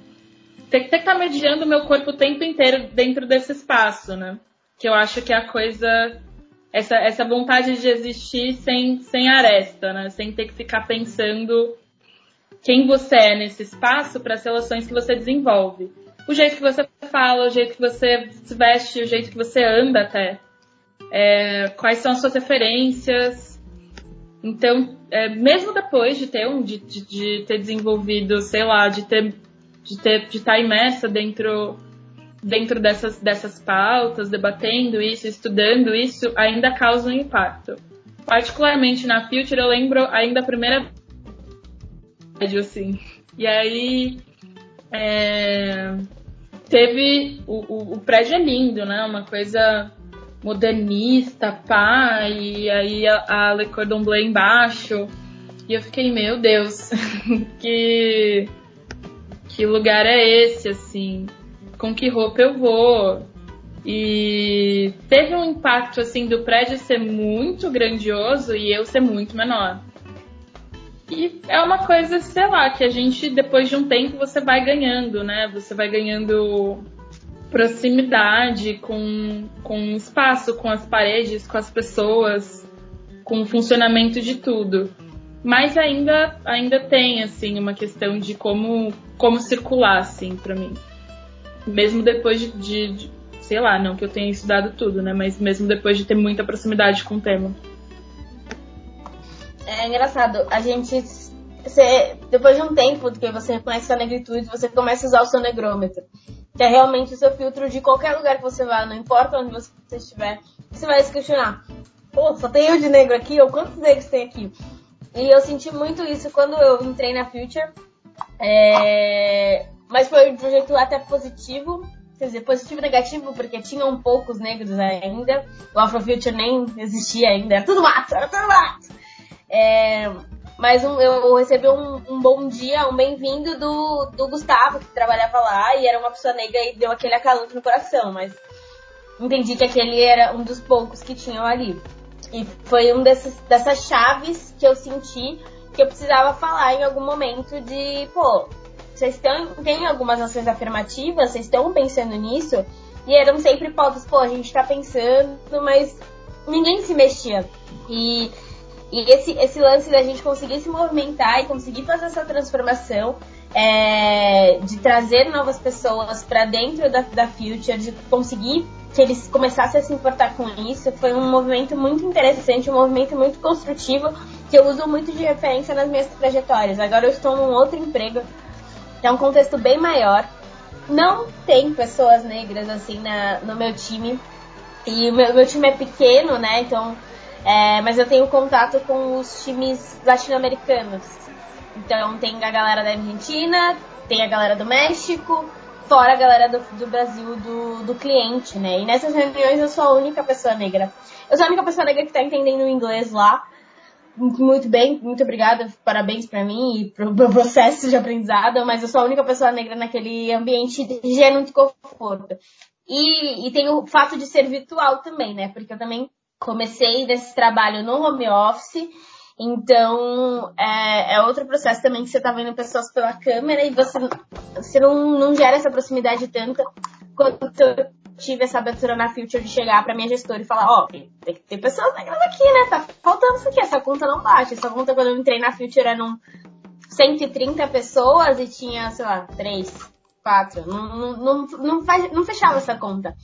Ter, 0.70 0.80
ter 0.80 0.88
que 0.90 0.96
estar 0.96 1.12
tá 1.12 1.18
mediando 1.18 1.64
o 1.64 1.68
meu 1.68 1.82
corpo 1.82 2.10
o 2.10 2.16
tempo 2.16 2.42
inteiro 2.42 2.88
dentro 2.92 3.26
desse 3.26 3.52
espaço, 3.52 4.16
né? 4.16 4.38
Que 4.78 4.88
eu 4.88 4.94
acho 4.94 5.22
que 5.22 5.32
é 5.32 5.36
a 5.36 5.48
coisa. 5.48 6.20
Essa, 6.72 6.96
essa 6.96 7.24
vontade 7.24 7.80
de 7.80 7.88
existir 7.88 8.54
sem, 8.54 9.00
sem 9.00 9.28
aresta, 9.28 9.92
né? 9.92 10.10
Sem 10.10 10.32
ter 10.32 10.46
que 10.46 10.54
ficar 10.54 10.86
pensando 10.86 11.76
quem 12.62 12.86
você 12.86 13.16
é 13.16 13.38
nesse 13.38 13.62
espaço 13.62 14.20
para 14.20 14.34
as 14.34 14.44
relações 14.44 14.86
que 14.86 14.92
você 14.92 15.14
desenvolve. 15.14 15.90
O 16.28 16.34
jeito 16.34 16.56
que 16.56 16.62
você 16.62 16.86
fala, 17.10 17.46
o 17.46 17.50
jeito 17.50 17.74
que 17.74 17.80
você 17.80 18.28
se 18.30 18.54
veste, 18.54 19.02
o 19.02 19.06
jeito 19.06 19.30
que 19.30 19.36
você 19.36 19.64
anda 19.64 20.02
até. 20.02 20.38
É, 21.10 21.68
quais 21.76 21.98
são 21.98 22.12
as 22.12 22.20
suas 22.20 22.34
referências, 22.34 23.58
então, 24.42 24.96
é, 25.10 25.28
mesmo 25.28 25.72
depois 25.72 26.18
de 26.18 26.26
ter 26.26 26.46
um, 26.46 26.62
de, 26.62 26.78
de, 26.78 27.04
de, 27.06 27.44
ter 27.46 27.58
desenvolvido, 27.58 28.40
sei 28.40 28.64
lá, 28.64 28.88
de 28.88 29.04
ter 29.06 29.34
de 29.82 29.96
de 29.96 30.36
estar 30.36 30.52
tá 30.52 30.60
imersa 30.60 31.08
dentro 31.08 31.78
dentro 32.42 32.80
dessas 32.80 33.18
dessas 33.18 33.58
pautas, 33.58 34.28
debatendo 34.28 35.00
isso, 35.00 35.26
estudando 35.26 35.94
isso, 35.94 36.32
ainda 36.36 36.72
causa 36.72 37.08
um 37.08 37.12
impacto. 37.12 37.76
Particularmente 38.24 39.06
na 39.06 39.28
Future, 39.28 39.60
eu 39.60 39.68
lembro 39.68 40.06
ainda 40.10 40.40
a 40.40 40.44
primeira 40.44 40.86
assim. 42.58 43.00
E 43.36 43.46
aí 43.46 44.18
é, 44.92 45.96
teve 46.68 47.40
o, 47.46 47.64
o, 47.72 47.94
o 47.94 48.00
prédio 48.00 48.34
é 48.34 48.38
lindo, 48.38 48.84
né? 48.84 49.04
Uma 49.04 49.24
coisa 49.24 49.90
modernista, 50.42 51.52
pá, 51.52 52.28
e 52.28 52.70
aí 52.70 53.06
a, 53.06 53.24
a 53.28 53.54
Le 53.54 53.66
Cordon 53.66 54.02
Bleu 54.02 54.22
embaixo. 54.22 55.08
E 55.68 55.74
eu 55.74 55.82
fiquei, 55.82 56.10
meu 56.10 56.38
Deus, 56.38 56.90
que, 57.60 58.48
que 59.48 59.66
lugar 59.66 60.06
é 60.06 60.44
esse, 60.44 60.68
assim? 60.68 61.26
Com 61.78 61.94
que 61.94 62.08
roupa 62.08 62.42
eu 62.42 62.58
vou? 62.58 63.22
E 63.86 64.92
teve 65.08 65.34
um 65.34 65.44
impacto, 65.44 66.00
assim, 66.00 66.26
do 66.26 66.40
prédio 66.42 66.76
ser 66.76 66.98
muito 66.98 67.70
grandioso 67.70 68.54
e 68.54 68.74
eu 68.74 68.84
ser 68.84 69.00
muito 69.00 69.36
menor. 69.36 69.80
E 71.10 71.40
é 71.48 71.60
uma 71.62 71.86
coisa, 71.86 72.20
sei 72.20 72.46
lá, 72.46 72.68
que 72.70 72.84
a 72.84 72.90
gente, 72.90 73.30
depois 73.30 73.68
de 73.68 73.76
um 73.76 73.88
tempo, 73.88 74.18
você 74.18 74.40
vai 74.40 74.62
ganhando, 74.62 75.24
né? 75.24 75.48
Você 75.54 75.74
vai 75.74 75.88
ganhando 75.88 76.82
proximidade 77.50 78.74
com, 78.74 79.48
com 79.62 79.78
o 79.78 79.96
espaço, 79.96 80.54
com 80.56 80.68
as 80.68 80.84
paredes, 80.84 81.46
com 81.46 81.56
as 81.56 81.70
pessoas, 81.70 82.68
com 83.24 83.40
o 83.40 83.46
funcionamento 83.46 84.20
de 84.20 84.34
tudo. 84.34 84.90
Mas 85.42 85.78
ainda, 85.78 86.38
ainda 86.44 86.80
tem, 86.80 87.22
assim, 87.22 87.58
uma 87.58 87.72
questão 87.72 88.18
de 88.18 88.34
como, 88.34 88.92
como 89.16 89.40
circular, 89.40 89.98
assim, 89.98 90.36
para 90.36 90.54
mim. 90.54 90.74
Mesmo 91.68 92.02
depois 92.02 92.40
de, 92.40 92.50
de, 92.52 92.92
de, 92.92 93.10
sei 93.40 93.60
lá, 93.60 93.78
não 93.78 93.96
que 93.96 94.04
eu 94.04 94.08
tenha 94.08 94.30
estudado 94.30 94.72
tudo, 94.76 95.02
né? 95.02 95.12
Mas 95.12 95.38
mesmo 95.38 95.66
depois 95.66 95.96
de 95.96 96.04
ter 96.04 96.14
muita 96.14 96.44
proximidade 96.44 97.04
com 97.04 97.16
o 97.16 97.20
tema. 97.20 97.54
É 99.66 99.86
engraçado, 99.86 100.46
a 100.50 100.60
gente 100.60 101.02
você, 101.62 102.16
depois 102.30 102.56
de 102.56 102.62
um 102.62 102.74
tempo 102.74 103.12
que 103.12 103.30
você 103.30 103.54
reconhece 103.54 103.86
sua 103.86 103.96
negritude, 103.96 104.46
você 104.46 104.68
começa 104.68 105.04
a 105.04 105.08
usar 105.08 105.22
o 105.22 105.26
seu 105.26 105.40
negrômetro 105.40 106.02
que 106.58 106.64
é 106.64 106.66
realmente 106.66 107.14
o 107.14 107.16
seu 107.16 107.30
filtro 107.36 107.70
de 107.70 107.80
qualquer 107.80 108.16
lugar 108.16 108.36
que 108.36 108.42
você 108.42 108.64
vá, 108.64 108.84
não 108.84 108.96
importa 108.96 109.38
onde 109.38 109.52
você 109.52 109.70
estiver, 109.92 110.40
você 110.68 110.86
vai 110.86 111.00
se 111.04 111.12
questionar. 111.12 111.64
Pô, 112.10 112.34
só 112.34 112.48
tem 112.48 112.66
eu 112.66 112.80
de 112.80 112.88
negro 112.88 113.14
aqui, 113.14 113.40
ou 113.40 113.48
quantos 113.48 113.76
negros 113.76 114.06
tem 114.06 114.26
aqui? 114.26 114.52
E 115.14 115.30
eu 115.32 115.40
senti 115.40 115.72
muito 115.72 116.02
isso 116.02 116.32
quando 116.32 116.60
eu 116.60 116.82
entrei 116.82 117.14
na 117.14 117.26
Future. 117.26 117.70
É... 118.40 119.68
Mas 119.88 120.08
foi 120.08 120.32
de 120.32 120.44
um 120.44 120.50
jeito 120.50 120.76
até 120.76 120.98
positivo. 120.98 121.82
Quer 122.18 122.26
dizer, 122.26 122.40
positivo 122.40 122.80
e 122.80 122.82
negativo, 122.82 123.32
porque 123.32 123.62
tinham 123.62 124.02
poucos 124.02 124.38
negros 124.38 124.76
ainda. 124.78 125.46
O 125.74 125.78
Afrofuture 125.78 126.34
nem 126.34 126.66
existia 126.76 127.28
ainda. 127.28 127.56
Era 127.56 127.64
tudo 127.64 127.82
mato, 127.82 128.14
era 128.14 128.28
tudo 128.28 128.46
mato. 128.48 128.88
É... 129.48 130.10
Mas 130.58 130.84
um, 130.84 131.00
eu 131.00 131.36
recebi 131.36 131.68
um, 131.68 132.02
um, 132.08 132.20
bom 132.20 132.48
dia, 132.48 132.88
um 132.88 132.96
bem-vindo 132.96 133.56
do, 133.60 134.10
do 134.16 134.28
Gustavo, 134.28 134.80
que 134.80 134.86
trabalhava 134.86 135.38
lá 135.38 135.76
e 135.76 135.86
era 135.86 136.00
uma 136.00 136.10
pessoa 136.10 136.34
negra 136.34 136.58
e 136.64 136.76
deu 136.76 136.90
aquele 136.90 137.14
acalento 137.14 137.54
no 137.54 137.62
coração, 137.62 138.12
mas 138.12 138.34
entendi 139.20 139.54
que 139.54 139.62
aquele 139.62 140.02
era 140.02 140.34
um 140.34 140.42
dos 140.42 140.58
poucos 140.58 141.00
que 141.00 141.14
tinham 141.14 141.46
ali. 141.46 141.80
E 142.32 142.44
foi 142.64 142.92
um 142.92 143.04
desses, 143.04 143.38
dessas 143.42 143.86
chaves 143.86 144.52
que 144.58 144.66
eu 144.66 144.74
senti 144.74 145.38
que 145.72 145.82
eu 145.82 145.86
precisava 145.86 146.34
falar 146.34 146.74
em 146.74 146.82
algum 146.82 147.04
momento 147.04 147.60
de, 147.60 148.08
pô, 148.12 148.48
vocês 148.98 149.20
têm 149.64 149.86
algumas 149.86 150.20
ações 150.20 150.48
afirmativas, 150.48 151.30
vocês 151.30 151.44
estão 151.44 151.72
pensando 151.72 152.14
nisso? 152.16 152.64
E 153.06 153.14
eram 153.14 153.38
sempre 153.38 153.70
pautas, 153.70 154.04
pô, 154.04 154.18
a 154.18 154.28
gente 154.28 154.52
tá 154.52 154.62
pensando, 154.62 155.38
mas 155.62 155.96
ninguém 156.46 156.82
se 156.82 156.94
mexia. 156.94 157.48
E 157.88 158.30
e 158.90 159.12
esse, 159.12 159.32
esse 159.32 159.60
lance 159.60 159.90
da 159.90 160.02
gente 160.02 160.22
conseguir 160.22 160.60
se 160.60 160.68
movimentar 160.68 161.40
e 161.40 161.44
conseguir 161.44 161.82
fazer 161.82 162.06
essa 162.06 162.24
transformação 162.24 163.16
é, 163.54 164.58
de 164.62 164.78
trazer 164.78 165.30
novas 165.30 165.58
pessoas 165.58 166.22
para 166.22 166.46
dentro 166.46 166.90
da, 166.90 167.02
da 167.02 167.26
Future, 167.26 167.76
de 167.76 167.92
conseguir 168.10 168.66
que 168.94 169.02
eles 169.02 169.28
começassem 169.28 169.80
a 169.80 169.84
se 169.84 169.92
importar 169.92 170.34
com 170.36 170.48
isso. 170.48 170.90
Foi 170.92 171.12
um 171.12 171.30
movimento 171.30 171.76
muito 171.76 172.04
interessante, 172.04 172.70
um 172.70 172.74
movimento 172.74 173.14
muito 173.14 173.38
construtivo, 173.40 174.08
que 174.50 174.58
eu 174.58 174.66
uso 174.66 174.88
muito 174.88 175.12
de 175.12 175.22
referência 175.22 175.74
nas 175.74 175.88
minhas 175.88 176.06
trajetórias. 176.06 176.80
Agora 176.80 177.04
eu 177.04 177.10
estou 177.10 177.36
num 177.36 177.52
outro 177.52 177.78
emprego, 177.78 178.22
é 179.02 179.10
um 179.10 179.16
contexto 179.16 179.58
bem 179.58 179.78
maior. 179.78 180.26
Não 180.88 181.26
tem 181.46 181.72
pessoas 181.74 182.24
negras 182.24 182.68
assim 182.68 183.00
na, 183.00 183.40
no 183.40 183.54
meu 183.54 183.74
time. 183.74 184.18
E 184.86 185.10
o 185.10 185.14
meu, 185.14 185.34
meu 185.34 185.46
time 185.46 185.68
é 185.68 185.72
pequeno, 185.72 186.38
né? 186.38 186.60
Então. 186.60 186.96
É, 187.44 187.80
mas 187.82 187.98
eu 187.98 188.06
tenho 188.06 188.26
contato 188.26 188.80
com 188.80 189.18
os 189.18 189.44
times 189.44 190.00
latino-americanos. 190.04 191.04
Então 191.76 192.18
tem 192.18 192.42
a 192.42 192.50
galera 192.50 192.82
da 192.82 192.90
Argentina, 192.90 193.76
tem 194.08 194.22
a 194.22 194.26
galera 194.26 194.56
do 194.56 194.64
México, 194.64 195.48
fora 195.88 196.12
a 196.12 196.16
galera 196.16 196.48
do, 196.48 196.58
do 196.76 196.86
Brasil 196.86 197.36
do, 197.36 197.84
do 197.84 197.94
cliente, 197.94 198.58
né? 198.58 198.80
E 198.80 198.84
nessas 198.84 199.14
reuniões 199.14 199.60
eu 199.60 199.68
sou 199.68 199.84
a 199.84 199.92
única 199.92 200.22
pessoa 200.24 200.54
negra. 200.54 200.92
Eu 201.30 201.36
sou 201.36 201.46
a 201.46 201.48
única 201.48 201.64
pessoa 201.64 201.84
negra 201.84 202.04
que 202.04 202.12
tá 202.12 202.22
entendendo 202.22 202.66
inglês 202.66 203.12
lá. 203.12 203.46
Muito 204.18 204.68
bem, 204.68 204.98
muito 205.00 205.22
obrigada, 205.22 205.68
parabéns 205.84 206.26
para 206.26 206.44
mim 206.44 206.80
e 206.80 206.90
pro, 206.90 207.14
pro 207.14 207.30
processo 207.30 207.88
de 207.88 207.96
aprendizado, 207.96 208.64
mas 208.66 208.82
eu 208.82 208.88
sou 208.88 209.00
a 209.00 209.04
única 209.04 209.24
pessoa 209.24 209.52
negra 209.52 209.76
naquele 209.76 210.32
ambiente 210.32 210.86
gênero 211.04 211.44
de 211.44 211.52
conforto. 211.52 212.36
E, 212.86 213.46
e 213.46 213.50
tem 213.52 213.68
o 213.68 213.86
fato 213.86 214.18
de 214.18 214.26
ser 214.26 214.48
virtual 214.48 215.02
também, 215.02 215.34
né? 215.34 215.48
Porque 215.48 215.72
eu 215.72 215.78
também 215.78 216.10
comecei 216.40 217.06
desse 217.06 217.34
trabalho 217.34 217.84
no 217.84 218.02
home 218.02 218.28
office 218.28 218.88
então, 219.38 220.52
é, 220.58 221.14
é, 221.14 221.22
outro 221.22 221.46
processo 221.46 221.80
também 221.80 222.02
que 222.02 222.10
você 222.10 222.20
tá 222.20 222.32
vendo 222.32 222.54
pessoas 222.54 222.92
pela 222.92 223.12
câmera 223.12 223.64
e 223.64 223.70
você, 223.70 224.00
você 224.56 224.80
não, 224.80 225.16
não 225.16 225.34
gera 225.34 225.56
essa 225.56 225.70
proximidade 225.70 226.26
tanta 226.26 226.64
quanto 227.14 227.48
tive 228.18 228.44
essa 228.44 228.58
abertura 228.58 228.96
na 228.96 229.08
Future 229.08 229.42
de 229.42 229.48
chegar 229.48 229.82
pra 229.84 229.94
minha 229.94 230.08
gestora 230.08 230.42
e 230.42 230.44
falar, 230.44 230.66
ó, 230.68 230.84
oh, 230.84 230.86
tem 230.86 231.10
que 231.24 231.40
ter 231.40 231.58
pessoas 231.58 231.94
negras 231.94 232.18
aqui, 232.20 232.44
né? 232.44 232.66
Tá 232.68 232.80
faltando 233.02 233.36
isso 233.36 233.48
aqui, 233.48 233.60
essa 233.60 233.80
conta 233.80 234.06
não 234.06 234.22
bate. 234.22 234.54
Essa 234.54 234.68
conta 234.68 234.94
quando 234.94 235.08
eu 235.08 235.16
entrei 235.16 235.38
na 235.38 235.52
Future 235.52 235.86
eram 235.86 236.18
130 236.90 237.66
pessoas 237.68 238.38
e 238.38 238.48
tinha, 238.48 238.90
sei 238.90 239.04
lá, 239.04 239.26
3, 239.36 239.72
4. 240.22 240.66
Não, 240.66 240.88
não, 240.88 241.16
não, 241.16 241.46
não, 241.46 241.82
não 242.12 242.24
fechava 242.24 242.58
essa 242.58 242.76
conta. 242.76 243.14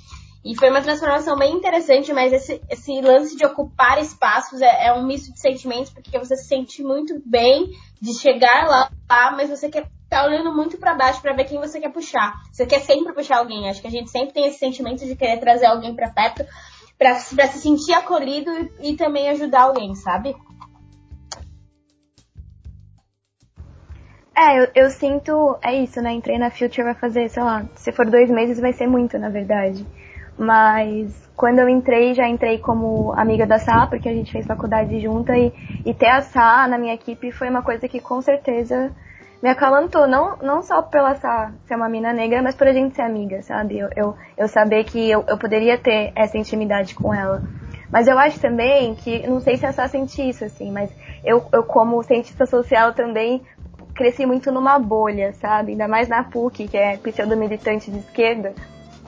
E 0.45 0.55
foi 0.55 0.69
uma 0.69 0.83
transformação 0.83 1.39
bem 1.39 1.55
interessante, 1.55 2.13
mas 2.13 2.31
esse, 2.31 2.61
esse 2.69 3.01
lance 3.01 3.35
de 3.35 3.47
ocupar 3.47 3.99
espaços 3.99 4.61
é, 4.61 4.89
é, 4.89 4.93
um 4.93 5.07
misto 5.07 5.33
de 5.33 5.41
sentimentos, 5.41 5.91
porque 5.91 6.19
você 6.19 6.37
se 6.37 6.47
sente 6.47 6.83
muito 6.83 7.21
bem 7.25 7.71
de 8.01 8.13
chegar 8.13 8.67
lá, 8.69 8.91
mas 9.35 9.49
você 9.49 9.71
quer 9.71 9.89
tá 10.14 10.24
olhando 10.24 10.55
muito 10.55 10.79
para 10.79 10.94
baixo 10.94 11.20
para 11.20 11.33
ver 11.33 11.44
quem 11.44 11.59
você 11.59 11.81
quer 11.81 11.90
puxar. 11.90 12.35
Você 12.53 12.64
quer 12.64 12.81
sempre 12.81 13.12
puxar 13.12 13.38
alguém. 13.38 13.68
Acho 13.68 13.81
que 13.81 13.88
a 13.88 13.90
gente 13.90 14.11
sempre 14.11 14.33
tem 14.33 14.46
esse 14.46 14.59
sentimento 14.59 15.05
de 15.05 15.16
querer 15.16 15.38
trazer 15.40 15.66
alguém 15.66 15.92
para 15.94 16.09
perto 16.09 16.46
para 16.96 17.16
se 17.16 17.59
sentir 17.59 17.92
acolhido 17.92 18.48
e, 18.81 18.92
e 18.92 18.96
também 18.96 19.29
ajudar 19.31 19.62
alguém, 19.62 19.92
sabe? 19.96 20.37
É, 24.37 24.61
eu, 24.61 24.68
eu, 24.74 24.90
sinto, 24.90 25.59
é 25.61 25.74
isso, 25.74 26.00
né? 26.00 26.12
Entrei 26.12 26.38
na 26.38 26.50
Future 26.50 26.85
vai 26.85 26.94
fazer, 26.94 27.29
sei 27.29 27.42
lá, 27.42 27.66
se 27.74 27.90
for 27.90 28.09
dois 28.09 28.31
meses 28.31 28.61
vai 28.61 28.72
ser 28.72 28.87
muito, 28.87 29.18
na 29.18 29.29
verdade. 29.29 29.85
Mas 30.38 31.29
quando 31.37 31.59
eu 31.59 31.68
entrei, 31.68 32.14
já 32.14 32.29
entrei 32.29 32.59
como 32.59 33.12
amiga 33.16 33.46
da 33.46 33.59
Sá, 33.59 33.88
porque 33.88 34.09
a 34.09 34.12
gente 34.12 34.31
fez 34.31 34.46
faculdade 34.46 35.00
junta 35.00 35.37
e, 35.37 35.53
e 35.85 35.92
ter 35.92 36.09
a 36.09 36.20
Sá 36.20 36.68
na 36.68 36.79
minha 36.79 36.94
equipe 36.94 37.33
foi 37.33 37.48
uma 37.48 37.62
coisa 37.62 37.88
que 37.88 38.00
com 38.00 38.22
certeza 38.22 38.92
me 39.45 39.51
acalantou, 39.51 40.09
não, 40.09 40.39
não 40.39 40.63
só 40.63 40.81
pela 40.81 41.15
Sá 41.17 41.53
ser 41.67 41.75
uma 41.75 41.87
mina 41.87 42.15
negra, 42.15 42.41
mas 42.41 42.55
por 42.55 42.67
a 42.67 42.73
gente 42.73 42.95
ser 42.95 43.03
amiga, 43.03 43.43
sabe? 43.43 43.79
Eu, 43.79 43.91
eu, 43.95 44.17
eu 44.39 44.49
saber 44.49 44.85
que 44.85 45.11
eu, 45.11 45.23
eu 45.29 45.37
poderia 45.37 45.77
ter 45.77 46.13
essa 46.17 46.39
intimidade 46.39 46.95
com 46.95 47.13
ela. 47.13 47.43
Mas 47.93 48.09
eu 48.09 48.19
acho 48.19 48.41
também 48.41 48.95
que, 48.95 49.27
não 49.27 49.41
sei 49.41 49.59
se 49.59 49.67
a 49.67 49.73
Sá 49.73 49.87
sente 49.87 50.27
isso, 50.27 50.47
assim, 50.47 50.73
mas 50.73 50.91
eu, 51.23 51.45
eu 51.53 51.63
como 51.63 52.03
cientista 52.03 52.47
social 52.47 52.95
também 52.95 53.43
cresci 53.95 54.25
muito 54.25 54.51
numa 54.51 54.79
bolha, 54.79 55.35
sabe? 55.35 55.73
Ainda 55.73 55.87
mais 55.87 56.09
na 56.09 56.25
PUC, 56.25 56.67
que 56.67 56.77
é 56.79 56.97
pseudo-militante 56.97 57.91
de 57.91 57.99
esquerda 57.99 58.55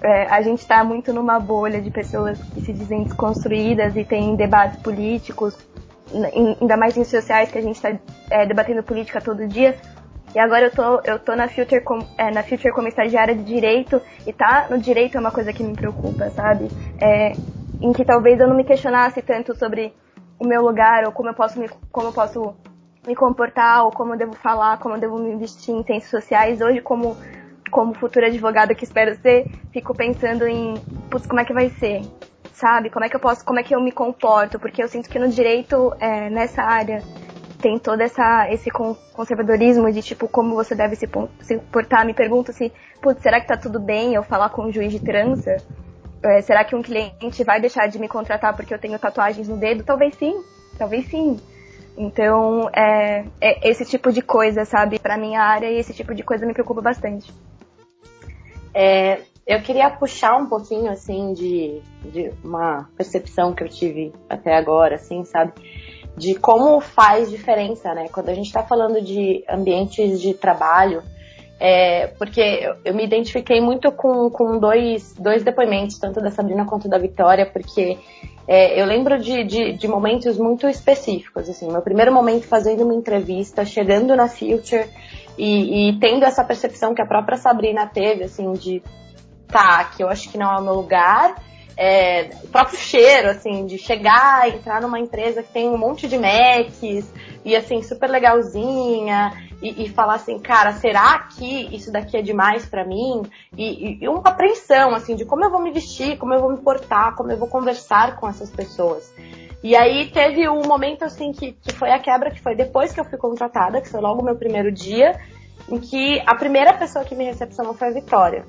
é, 0.03 0.27
a 0.27 0.43
gente 0.43 0.59
está 0.61 0.85
muito 0.85 1.13
numa 1.13 1.41
bolha 1.41 1.81
de 1.81 1.91
pessoas 1.91 2.39
que 2.53 2.61
se 2.61 2.73
dizem 2.73 3.05
desconstruídas 3.05 3.97
e 3.97 4.05
tem 4.05 4.37
debates 4.37 4.79
políticos, 4.81 5.57
ainda 6.61 6.77
mais 6.77 6.97
em 6.97 7.05
sociais 7.05 7.51
que 7.51 7.59
a 7.59 7.63
gente 7.63 7.77
está 7.77 7.97
é, 8.31 8.47
debatendo 8.47 8.83
política 8.83 9.21
todo 9.21 9.47
dia. 9.49 9.77
E 10.37 10.39
agora 10.39 10.67
eu 10.67 10.71
tô, 10.71 11.01
eu 11.03 11.19
tô 11.19 11.35
na 11.35 11.49
Future, 11.49 11.81
com, 11.81 11.99
é, 12.19 12.31
na 12.31 12.43
Future 12.43 12.71
como 12.71 12.87
estagiária 12.87 13.35
de 13.35 13.43
direito, 13.43 14.03
e 14.27 14.35
tá 14.35 14.67
no 14.69 14.79
direito 14.79 15.17
é 15.17 15.21
uma 15.21 15.31
coisa 15.31 15.51
que 15.51 15.63
me 15.63 15.73
preocupa, 15.73 16.29
sabe? 16.29 16.71
É, 17.01 17.33
em 17.81 17.91
que 17.95 18.05
talvez 18.05 18.39
eu 18.39 18.47
não 18.47 18.55
me 18.55 18.63
questionasse 18.63 19.23
tanto 19.23 19.57
sobre 19.57 19.95
o 20.39 20.47
meu 20.47 20.61
lugar, 20.61 21.07
ou 21.07 21.13
como 21.13 21.31
eu 21.31 21.35
posso 21.35 21.59
me, 21.59 21.71
como 21.91 22.09
eu 22.09 22.13
posso 22.13 22.55
me 23.07 23.17
comportar, 23.17 23.87
ou 23.87 23.91
como 23.91 24.13
eu 24.13 24.19
devo 24.19 24.35
falar, 24.35 24.79
como 24.79 24.97
eu 24.97 25.01
devo 25.01 25.19
me 25.19 25.33
investir 25.33 25.75
em 25.75 25.83
ciências 25.83 26.11
sociais. 26.11 26.61
Hoje, 26.61 26.83
como 26.83 27.17
como 27.71 27.95
futura 27.95 28.27
advogada 28.27 28.75
que 28.75 28.85
espero 28.85 29.17
ser, 29.17 29.47
fico 29.73 29.95
pensando 29.95 30.47
em, 30.47 30.75
putz, 31.11 31.27
como 31.27 31.41
é 31.41 31.47
que 31.47 31.55
vai 31.55 31.71
ser? 31.71 32.03
Sabe? 32.53 32.91
Como 32.91 33.07
é 33.07 33.09
que 33.09 33.17
eu 33.17 33.21
posso, 33.21 33.43
como 33.43 33.59
é 33.59 33.63
que 33.63 33.75
eu 33.75 33.81
me 33.81 33.91
comporto? 33.91 34.59
Porque 34.59 34.83
eu 34.83 34.89
sinto 34.89 35.09
que 35.09 35.19
no 35.19 35.29
direito, 35.29 35.95
é, 35.99 36.29
nessa 36.29 36.63
área, 36.63 37.03
tem 37.67 37.81
todo 37.81 38.01
essa, 38.01 38.49
esse 38.49 38.71
conservadorismo 38.71 39.91
de 39.91 40.01
tipo, 40.01 40.29
como 40.29 40.55
você 40.55 40.73
deve 40.73 40.95
se, 40.95 41.09
se 41.41 41.59
portar. 41.59 42.07
Me 42.07 42.15
pergunto 42.15 42.53
se, 42.53 42.73
putz, 43.03 43.21
será 43.21 43.41
que 43.41 43.49
tá 43.49 43.57
tudo 43.57 43.81
bem 43.81 44.15
eu 44.15 44.23
falar 44.23 44.51
com 44.51 44.67
um 44.67 44.73
juiz 44.73 44.93
de 44.93 45.01
trança? 45.01 45.57
É, 46.23 46.41
será 46.43 46.63
que 46.63 46.77
um 46.77 46.83
cliente 46.83 47.43
vai 47.43 47.61
deixar 47.61 47.89
de 47.89 47.99
me 47.99 48.07
contratar 48.07 48.55
porque 48.55 48.73
eu 48.73 48.79
tenho 48.79 48.97
tatuagens 49.01 49.49
no 49.49 49.57
dedo? 49.57 49.83
Talvez 49.83 50.15
sim, 50.15 50.45
talvez 50.79 51.07
sim. 51.07 51.41
Então, 51.99 52.71
é, 52.73 53.25
é 53.41 53.69
esse 53.69 53.85
tipo 53.85 54.13
de 54.13 54.23
coisa, 54.23 54.65
sabe? 54.65 55.01
Pra 55.01 55.19
minha 55.19 55.41
área, 55.41 55.69
e 55.69 55.77
esse 55.77 55.93
tipo 55.93 56.15
de 56.15 56.23
coisa 56.23 56.47
me 56.47 56.53
preocupa 56.53 56.81
bastante. 56.81 57.35
É, 58.73 59.23
eu 59.45 59.61
queria 59.61 59.91
puxar 59.91 60.37
um 60.37 60.47
pouquinho, 60.47 60.89
assim, 60.89 61.33
de, 61.33 61.83
de 62.13 62.33
uma 62.45 62.89
percepção 62.97 63.53
que 63.53 63.65
eu 63.65 63.69
tive 63.69 64.13
até 64.29 64.57
agora, 64.57 64.95
assim, 64.95 65.25
sabe? 65.25 65.53
De 66.17 66.35
como 66.35 66.81
faz 66.81 67.31
diferença, 67.31 67.95
né? 67.95 68.09
Quando 68.11 68.31
a 68.31 68.35
gente 68.35 68.47
está 68.47 68.63
falando 68.63 69.03
de 69.03 69.45
ambientes 69.49 70.21
de 70.21 70.33
trabalho, 70.33 71.03
é, 71.59 72.09
porque 72.19 72.41
eu, 72.41 72.77
eu, 72.85 72.95
me 72.95 73.05
identifiquei 73.05 73.61
muito 73.61 73.91
com, 73.91 74.31
com 74.31 74.59
dois, 74.59 75.15
dois 75.19 75.43
depoimentos, 75.43 75.99
tanto 75.99 76.21
da 76.21 76.31
Sabrina 76.31 76.67
quanto 76.67 76.89
da 76.89 76.99
Vitória, 76.99 77.47
porque 77.47 77.99
é, 78.47 78.81
eu 78.81 78.85
lembro 78.85 79.19
de, 79.19 79.43
de, 79.45 79.73
de, 79.73 79.89
momentos 79.89 80.39
muito 80.39 80.69
específicos, 80.69 81.49
assim, 81.49 81.71
meu 81.71 81.83
primeiro 81.83 82.13
momento 82.13 82.47
fazendo 82.47 82.85
uma 82.85 82.95
entrevista, 82.95 83.65
chegando 83.65 84.15
na 84.15 84.29
Future, 84.29 84.87
e, 85.39 85.89
e, 85.89 85.99
tendo 85.99 86.25
essa 86.25 86.45
percepção 86.45 86.95
que 86.95 87.03
a 87.03 87.07
própria 87.07 87.37
Sabrina 87.37 87.87
teve, 87.87 88.25
assim, 88.25 88.53
de 88.53 88.83
tá, 89.49 89.85
que 89.85 90.03
eu 90.03 90.09
acho 90.09 90.31
que 90.31 90.39
não 90.39 90.51
é 90.53 90.59
o 90.59 90.63
meu 90.63 90.75
lugar. 90.75 91.43
É, 91.77 92.31
o 92.43 92.49
próprio 92.49 92.79
cheiro, 92.79 93.29
assim, 93.29 93.67
de 93.67 93.77
chegar, 93.77 94.49
entrar 94.49 94.81
numa 94.81 94.99
empresa 94.99 95.43
que 95.43 95.53
tem 95.53 95.69
um 95.69 95.77
monte 95.77 96.09
de 96.09 96.17
Macs 96.17 97.13
e 97.45 97.55
assim, 97.55 97.83
super 97.83 98.09
legalzinha, 98.09 99.33
e, 99.63 99.85
e 99.85 99.89
falar 99.89 100.15
assim, 100.15 100.39
cara, 100.39 100.73
será 100.73 101.19
que 101.21 101.75
isso 101.75 101.91
daqui 101.91 102.17
é 102.17 102.23
demais 102.23 102.67
para 102.67 102.85
mim? 102.85 103.23
E, 103.57 103.99
e, 104.03 104.09
uma 104.09 104.21
apreensão, 104.21 104.95
assim, 104.95 105.15
de 105.15 105.25
como 105.25 105.45
eu 105.45 105.51
vou 105.51 105.61
me 105.61 105.71
vestir, 105.71 106.19
como 106.19 106.35
eu 106.35 106.41
vou 106.41 106.51
me 106.51 106.59
portar, 106.59 107.15
como 107.15 107.31
eu 107.31 107.39
vou 107.39 107.49
conversar 107.49 108.17
com 108.17 108.29
essas 108.29 108.51
pessoas. 108.51 109.13
E 109.63 109.75
aí 109.75 110.11
teve 110.11 110.49
um 110.49 110.63
momento 110.63 111.05
assim 111.05 111.33
que, 111.33 111.53
que 111.53 111.73
foi 111.73 111.91
a 111.91 111.99
quebra, 111.99 112.31
que 112.31 112.41
foi 112.41 112.55
depois 112.55 112.93
que 112.93 113.01
eu 113.01 113.05
fui 113.05 113.19
contratada, 113.19 113.81
que 113.81 113.89
foi 113.89 114.01
logo 114.01 114.21
o 114.21 114.25
meu 114.25 114.37
primeiro 114.37 114.71
dia, 114.71 115.19
em 115.69 115.81
que 115.81 116.23
a 116.27 116.35
primeira 116.35 116.73
pessoa 116.75 117.05
que 117.05 117.15
me 117.15 117.25
recepcionou 117.25 117.75
foi 117.75 117.89
a 117.89 117.93
Vitória. 117.93 118.45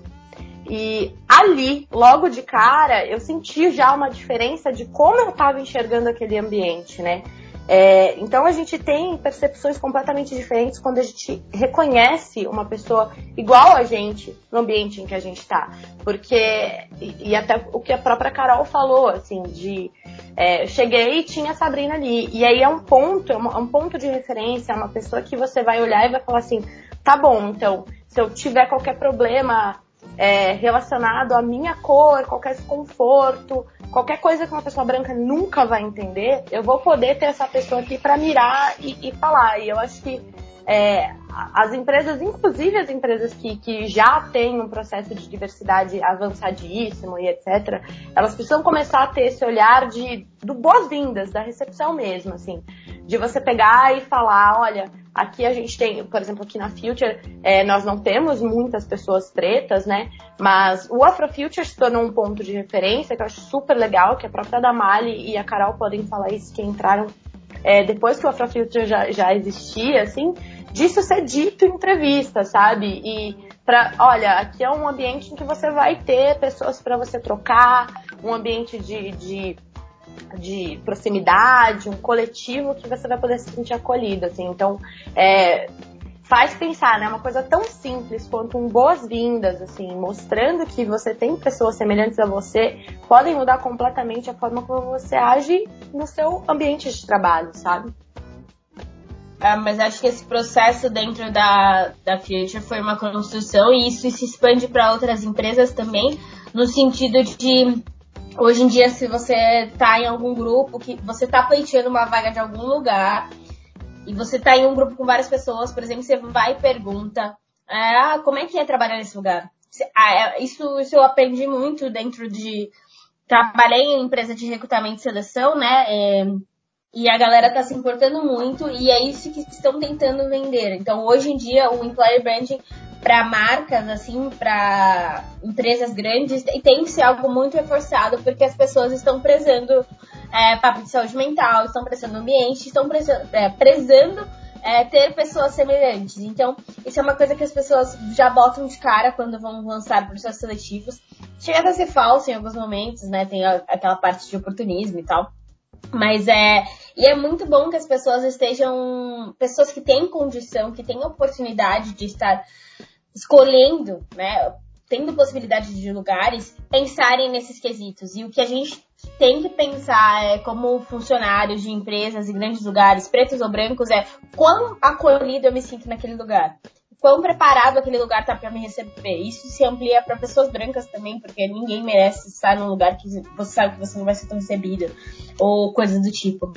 E 0.69 1.15
ali, 1.27 1.87
logo 1.91 2.29
de 2.29 2.41
cara, 2.41 3.05
eu 3.05 3.19
senti 3.19 3.71
já 3.71 3.93
uma 3.93 4.09
diferença 4.09 4.71
de 4.71 4.85
como 4.85 5.17
eu 5.17 5.29
estava 5.29 5.59
enxergando 5.59 6.09
aquele 6.09 6.37
ambiente, 6.37 7.01
né? 7.01 7.23
É, 7.69 8.17
então 8.19 8.45
a 8.45 8.51
gente 8.53 8.79
tem 8.79 9.17
percepções 9.17 9.77
completamente 9.77 10.33
diferentes 10.33 10.79
quando 10.79 10.99
a 10.99 11.03
gente 11.03 11.43
reconhece 11.51 12.47
uma 12.47 12.63
pessoa 12.63 13.11
igual 13.35 13.75
a 13.75 13.83
gente 13.83 14.33
no 14.49 14.59
ambiente 14.59 15.01
em 15.01 15.05
que 15.05 15.13
a 15.13 15.19
gente 15.19 15.39
está. 15.39 15.69
Porque, 16.01 16.35
e, 17.01 17.31
e, 17.31 17.35
até 17.35 17.67
o 17.73 17.81
que 17.81 17.91
a 17.91 17.97
própria 17.97 18.31
Carol 18.31 18.63
falou, 18.63 19.09
assim, 19.09 19.43
de 19.43 19.91
é, 20.35 20.63
eu 20.63 20.67
cheguei 20.67 21.19
e 21.19 21.23
tinha 21.23 21.51
a 21.51 21.55
Sabrina 21.55 21.95
ali. 21.95 22.29
E 22.31 22.45
aí 22.45 22.61
é 22.61 22.69
um 22.69 22.79
ponto, 22.79 23.33
é 23.33 23.35
é 23.35 23.37
um 23.37 23.67
ponto 23.67 23.97
de 23.97 24.07
referência, 24.07 24.71
é 24.71 24.75
uma 24.75 24.87
pessoa 24.87 25.21
que 25.21 25.35
você 25.35 25.61
vai 25.61 25.81
olhar 25.81 26.07
e 26.07 26.11
vai 26.11 26.21
falar 26.21 26.39
assim, 26.39 26.63
tá 27.03 27.17
bom, 27.17 27.49
então, 27.49 27.83
se 28.07 28.21
eu 28.21 28.29
tiver 28.29 28.67
qualquer 28.67 28.97
problema 28.97 29.75
é, 30.17 30.53
relacionado 30.53 31.33
à 31.33 31.41
minha 31.41 31.75
cor, 31.75 32.23
qualquer 32.25 32.55
desconforto, 32.55 33.65
qualquer 33.91 34.19
coisa 34.19 34.47
que 34.47 34.51
uma 34.51 34.61
pessoa 34.61 34.85
branca 34.85 35.13
nunca 35.13 35.65
vai 35.65 35.83
entender, 35.83 36.43
eu 36.51 36.63
vou 36.63 36.79
poder 36.79 37.17
ter 37.19 37.25
essa 37.25 37.47
pessoa 37.47 37.81
aqui 37.81 37.97
para 37.97 38.17
mirar 38.17 38.75
e, 38.79 38.97
e, 39.07 39.11
falar. 39.13 39.59
E 39.59 39.69
eu 39.69 39.79
acho 39.79 40.01
que 40.01 40.21
é, 40.67 41.15
as 41.53 41.73
empresas, 41.73 42.21
inclusive 42.21 42.75
as 42.75 42.89
empresas 42.89 43.33
que, 43.33 43.55
que 43.55 43.87
já 43.87 44.19
têm 44.33 44.59
um 44.59 44.67
processo 44.67 45.15
de 45.15 45.29
diversidade 45.29 46.03
avançadíssimo 46.03 47.17
e 47.17 47.29
etc., 47.29 47.81
elas 48.13 48.35
precisam 48.35 48.61
começar 48.61 49.03
a 49.03 49.07
ter 49.07 49.27
esse 49.27 49.45
olhar 49.45 49.87
de 49.87 50.27
do 50.43 50.53
boas-vindas, 50.53 51.31
da 51.31 51.41
recepção 51.41 51.93
mesmo, 51.93 52.33
assim, 52.33 52.61
de 53.05 53.17
você 53.17 53.39
pegar 53.39 53.97
e 53.97 54.01
falar, 54.01 54.59
olha, 54.59 54.85
aqui 55.15 55.45
a 55.45 55.53
gente 55.53 55.77
tem, 55.77 56.03
por 56.03 56.21
exemplo, 56.21 56.43
aqui 56.43 56.57
na 56.57 56.69
Future, 56.69 57.17
é, 57.43 57.63
nós 57.63 57.85
não 57.85 57.97
temos 57.97 58.41
muitas 58.41 58.85
pessoas 58.85 59.31
pretas, 59.31 59.85
né? 59.85 60.09
Mas 60.37 60.87
o 60.91 61.03
Afrofuture 61.03 61.65
se 61.65 61.77
tornou 61.77 62.03
um 62.03 62.11
ponto 62.11 62.43
de 62.43 62.51
referência 62.51 63.15
que 63.15 63.21
eu 63.21 63.25
acho 63.25 63.39
super 63.39 63.75
legal, 63.75 64.17
que 64.17 64.25
a 64.25 64.29
própria 64.29 64.59
Damali 64.59 65.31
e 65.31 65.37
a 65.37 65.43
Carol 65.45 65.75
podem 65.75 66.05
falar 66.05 66.31
isso, 66.31 66.53
que 66.53 66.61
entraram 66.61 67.07
é, 67.63 67.83
depois 67.83 68.19
que 68.19 68.25
o 68.25 68.29
Afrofuture 68.29 68.85
já, 68.85 69.11
já 69.11 69.33
existia, 69.33 70.03
assim, 70.03 70.33
disso 70.71 71.01
ser 71.01 71.23
dito 71.23 71.65
em 71.65 71.69
entrevista, 71.69 72.43
sabe? 72.43 73.01
E 73.03 73.47
para, 73.65 73.93
olha, 73.99 74.33
aqui 74.39 74.63
é 74.63 74.69
um 74.71 74.87
ambiente 74.87 75.31
em 75.31 75.35
que 75.35 75.43
você 75.43 75.69
vai 75.71 76.01
ter 76.01 76.39
pessoas 76.39 76.81
para 76.81 76.97
você 76.97 77.19
trocar, 77.19 78.03
um 78.23 78.33
ambiente 78.33 78.79
de, 78.79 79.11
de, 79.11 79.57
de, 80.37 80.79
proximidade, 80.85 81.89
um 81.89 81.97
coletivo 81.97 82.75
que 82.75 82.87
você 82.87 83.07
vai 83.07 83.19
poder 83.19 83.39
se 83.39 83.49
sentir 83.51 83.73
acolhido, 83.73 84.25
assim. 84.25 84.47
Então, 84.47 84.79
é, 85.15 85.67
faz 86.23 86.53
pensar, 86.55 86.99
né? 86.99 87.07
Uma 87.07 87.19
coisa 87.19 87.41
tão 87.41 87.63
simples 87.63 88.27
quanto 88.27 88.57
um 88.57 88.67
boas-vindas, 88.67 89.61
assim, 89.61 89.95
mostrando 89.95 90.65
que 90.65 90.85
você 90.85 91.13
tem 91.13 91.35
pessoas 91.35 91.75
semelhantes 91.75 92.19
a 92.19 92.25
você, 92.25 92.85
podem 93.07 93.35
mudar 93.35 93.59
completamente 93.59 94.29
a 94.29 94.33
forma 94.33 94.61
como 94.61 94.91
você 94.91 95.15
age 95.15 95.67
no 95.93 96.05
seu 96.05 96.43
ambiente 96.47 96.91
de 96.91 97.05
trabalho, 97.05 97.51
sabe? 97.53 97.93
Ah, 99.39 99.55
mas 99.55 99.79
acho 99.79 100.01
que 100.01 100.07
esse 100.07 100.25
processo 100.25 100.89
dentro 100.89 101.31
da, 101.31 101.93
da 102.03 102.17
Future 102.17 102.59
foi 102.59 102.81
uma 102.81 102.97
construção 102.97 103.71
e 103.71 103.87
isso 103.87 104.09
se 104.09 104.25
expande 104.25 104.67
para 104.67 104.91
outras 104.91 105.23
empresas 105.23 105.71
também, 105.71 106.19
no 106.53 106.65
sentido 106.65 107.23
de 107.23 107.83
hoje 108.35 108.63
em 108.63 108.67
dia 108.67 108.89
se 108.89 109.07
você 109.07 109.35
está 109.71 109.99
em 109.99 110.07
algum 110.07 110.33
grupo 110.33 110.79
que 110.79 110.95
você 111.03 111.25
está 111.25 111.43
pleiteando 111.43 111.89
uma 111.89 112.05
vaga 112.05 112.31
de 112.31 112.39
algum 112.39 112.63
lugar 112.63 113.29
e 114.07 114.13
você 114.13 114.37
está 114.37 114.57
em 114.57 114.65
um 114.65 114.73
grupo 114.73 114.95
com 114.95 115.05
várias 115.05 115.27
pessoas, 115.27 115.71
por 115.71 115.83
exemplo, 115.83 116.03
você 116.03 116.17
vai 116.17 116.53
e 116.53 116.55
pergunta, 116.55 117.35
ah, 117.67 118.19
como 118.23 118.39
é 118.39 118.45
que 118.45 118.57
é 118.57 118.65
trabalhar 118.65 118.97
nesse 118.97 119.15
lugar? 119.15 119.51
Ah, 119.95 120.13
é, 120.13 120.43
isso, 120.43 120.79
isso 120.79 120.95
eu 120.95 121.03
aprendi 121.03 121.45
muito 121.45 121.89
dentro 121.91 122.27
de 122.27 122.71
trabalhei 123.27 123.81
em 123.81 124.01
empresa 124.01 124.33
de 124.33 124.47
recrutamento 124.47 124.95
e 124.95 125.03
seleção, 125.03 125.55
né? 125.55 125.85
É, 125.87 126.25
e 126.97 127.07
a 127.07 127.15
galera 127.15 127.53
tá 127.53 127.61
se 127.61 127.75
importando 127.75 128.23
muito 128.23 128.67
e 128.67 128.89
é 128.89 129.03
isso 129.03 129.31
que 129.31 129.41
estão 129.41 129.79
tentando 129.79 130.27
vender. 130.27 130.73
Então, 130.73 131.05
hoje 131.05 131.31
em 131.31 131.37
dia, 131.37 131.69
o 131.69 131.85
employer 131.85 132.23
branding 132.23 132.59
para 132.99 133.23
marcas, 133.23 133.87
assim, 133.87 134.31
para 134.31 135.23
empresas 135.43 135.93
grandes, 135.93 136.41
tem 136.41 136.83
que 136.83 136.89
ser 136.89 137.03
algo 137.03 137.31
muito 137.31 137.55
reforçado, 137.55 138.17
porque 138.23 138.43
as 138.43 138.55
pessoas 138.55 138.91
estão 138.91 139.21
prezando 139.21 139.85
é, 140.33 140.55
papo 140.55 140.81
de 140.81 140.89
saúde 140.89 141.15
mental, 141.15 141.65
estão 141.65 141.83
prezando 141.83 142.17
ambiente, 142.17 142.65
estão 142.65 142.89
prezando, 142.89 143.29
é, 143.31 143.47
prezando 143.47 144.27
é, 144.63 144.83
ter 144.83 145.13
pessoas 145.13 145.53
semelhantes. 145.53 146.17
Então, 146.17 146.57
isso 146.83 146.99
é 146.99 147.03
uma 147.03 147.13
coisa 147.13 147.35
que 147.35 147.43
as 147.43 147.51
pessoas 147.51 147.95
já 148.15 148.31
botam 148.31 148.65
de 148.65 148.77
cara 148.79 149.11
quando 149.11 149.39
vão 149.39 149.63
lançar 149.63 150.07
processos 150.07 150.39
seletivos. 150.39 150.99
Chega 151.39 151.69
a 151.69 151.73
ser 151.73 151.85
falso 151.85 152.31
em 152.31 152.33
alguns 152.33 152.55
momentos, 152.55 153.03
né? 153.03 153.23
Tem 153.23 153.45
aquela 153.45 153.97
parte 153.97 154.27
de 154.27 154.35
oportunismo 154.35 154.97
e 154.97 155.03
tal. 155.03 155.31
Mas 155.91 156.27
é. 156.27 156.63
E 156.97 157.05
é 157.05 157.15
muito 157.15 157.45
bom 157.45 157.69
que 157.69 157.75
as 157.75 157.87
pessoas 157.87 158.23
estejam. 158.23 159.35
Pessoas 159.37 159.71
que 159.71 159.79
têm 159.79 160.09
condição, 160.09 160.71
que 160.71 160.83
têm 160.83 160.97
oportunidade 161.05 161.93
de 161.93 162.05
estar 162.05 162.43
escolhendo, 163.15 164.03
né? 164.15 164.55
Tendo 164.89 165.13
possibilidade 165.13 165.79
de 165.79 165.93
lugares, 165.93 166.57
pensarem 166.71 167.29
nesses 167.29 167.59
quesitos. 167.59 168.15
E 168.15 168.23
o 168.23 168.31
que 168.31 168.41
a 168.41 168.47
gente 168.47 168.83
tem 169.19 169.43
que 169.43 169.49
pensar 169.49 170.23
é 170.23 170.39
como 170.39 170.79
funcionários 170.79 171.61
de 171.61 171.69
empresas 171.69 172.29
e 172.29 172.33
grandes 172.33 172.65
lugares, 172.65 173.07
pretos 173.07 173.41
ou 173.41 173.49
brancos, 173.49 173.91
é 173.91 174.07
quão 174.35 174.75
acolhido 174.81 175.45
eu 175.45 175.53
me 175.53 175.61
sinto 175.61 175.87
naquele 175.87 176.15
lugar 176.15 176.57
quão 176.99 177.21
preparado 177.21 177.77
aquele 177.77 177.97
lugar 177.97 178.25
tá 178.25 178.35
para 178.35 178.49
me 178.49 178.59
receber. 178.59 179.17
Isso 179.17 179.47
se 179.47 179.63
amplia 179.63 180.01
para 180.01 180.17
pessoas 180.17 180.49
brancas 180.49 180.87
também, 180.87 181.19
porque 181.19 181.47
ninguém 181.47 181.83
merece 181.83 182.29
estar 182.29 182.55
num 182.57 182.67
lugar 182.67 182.97
que 182.97 183.07
você 183.35 183.51
sabe 183.51 183.75
que 183.75 183.79
você 183.79 183.97
não 183.97 184.05
vai 184.05 184.15
ser 184.15 184.27
tão 184.27 184.37
recebida, 184.37 184.91
ou 185.39 185.73
coisas 185.73 186.01
do 186.01 186.11
tipo. 186.11 186.51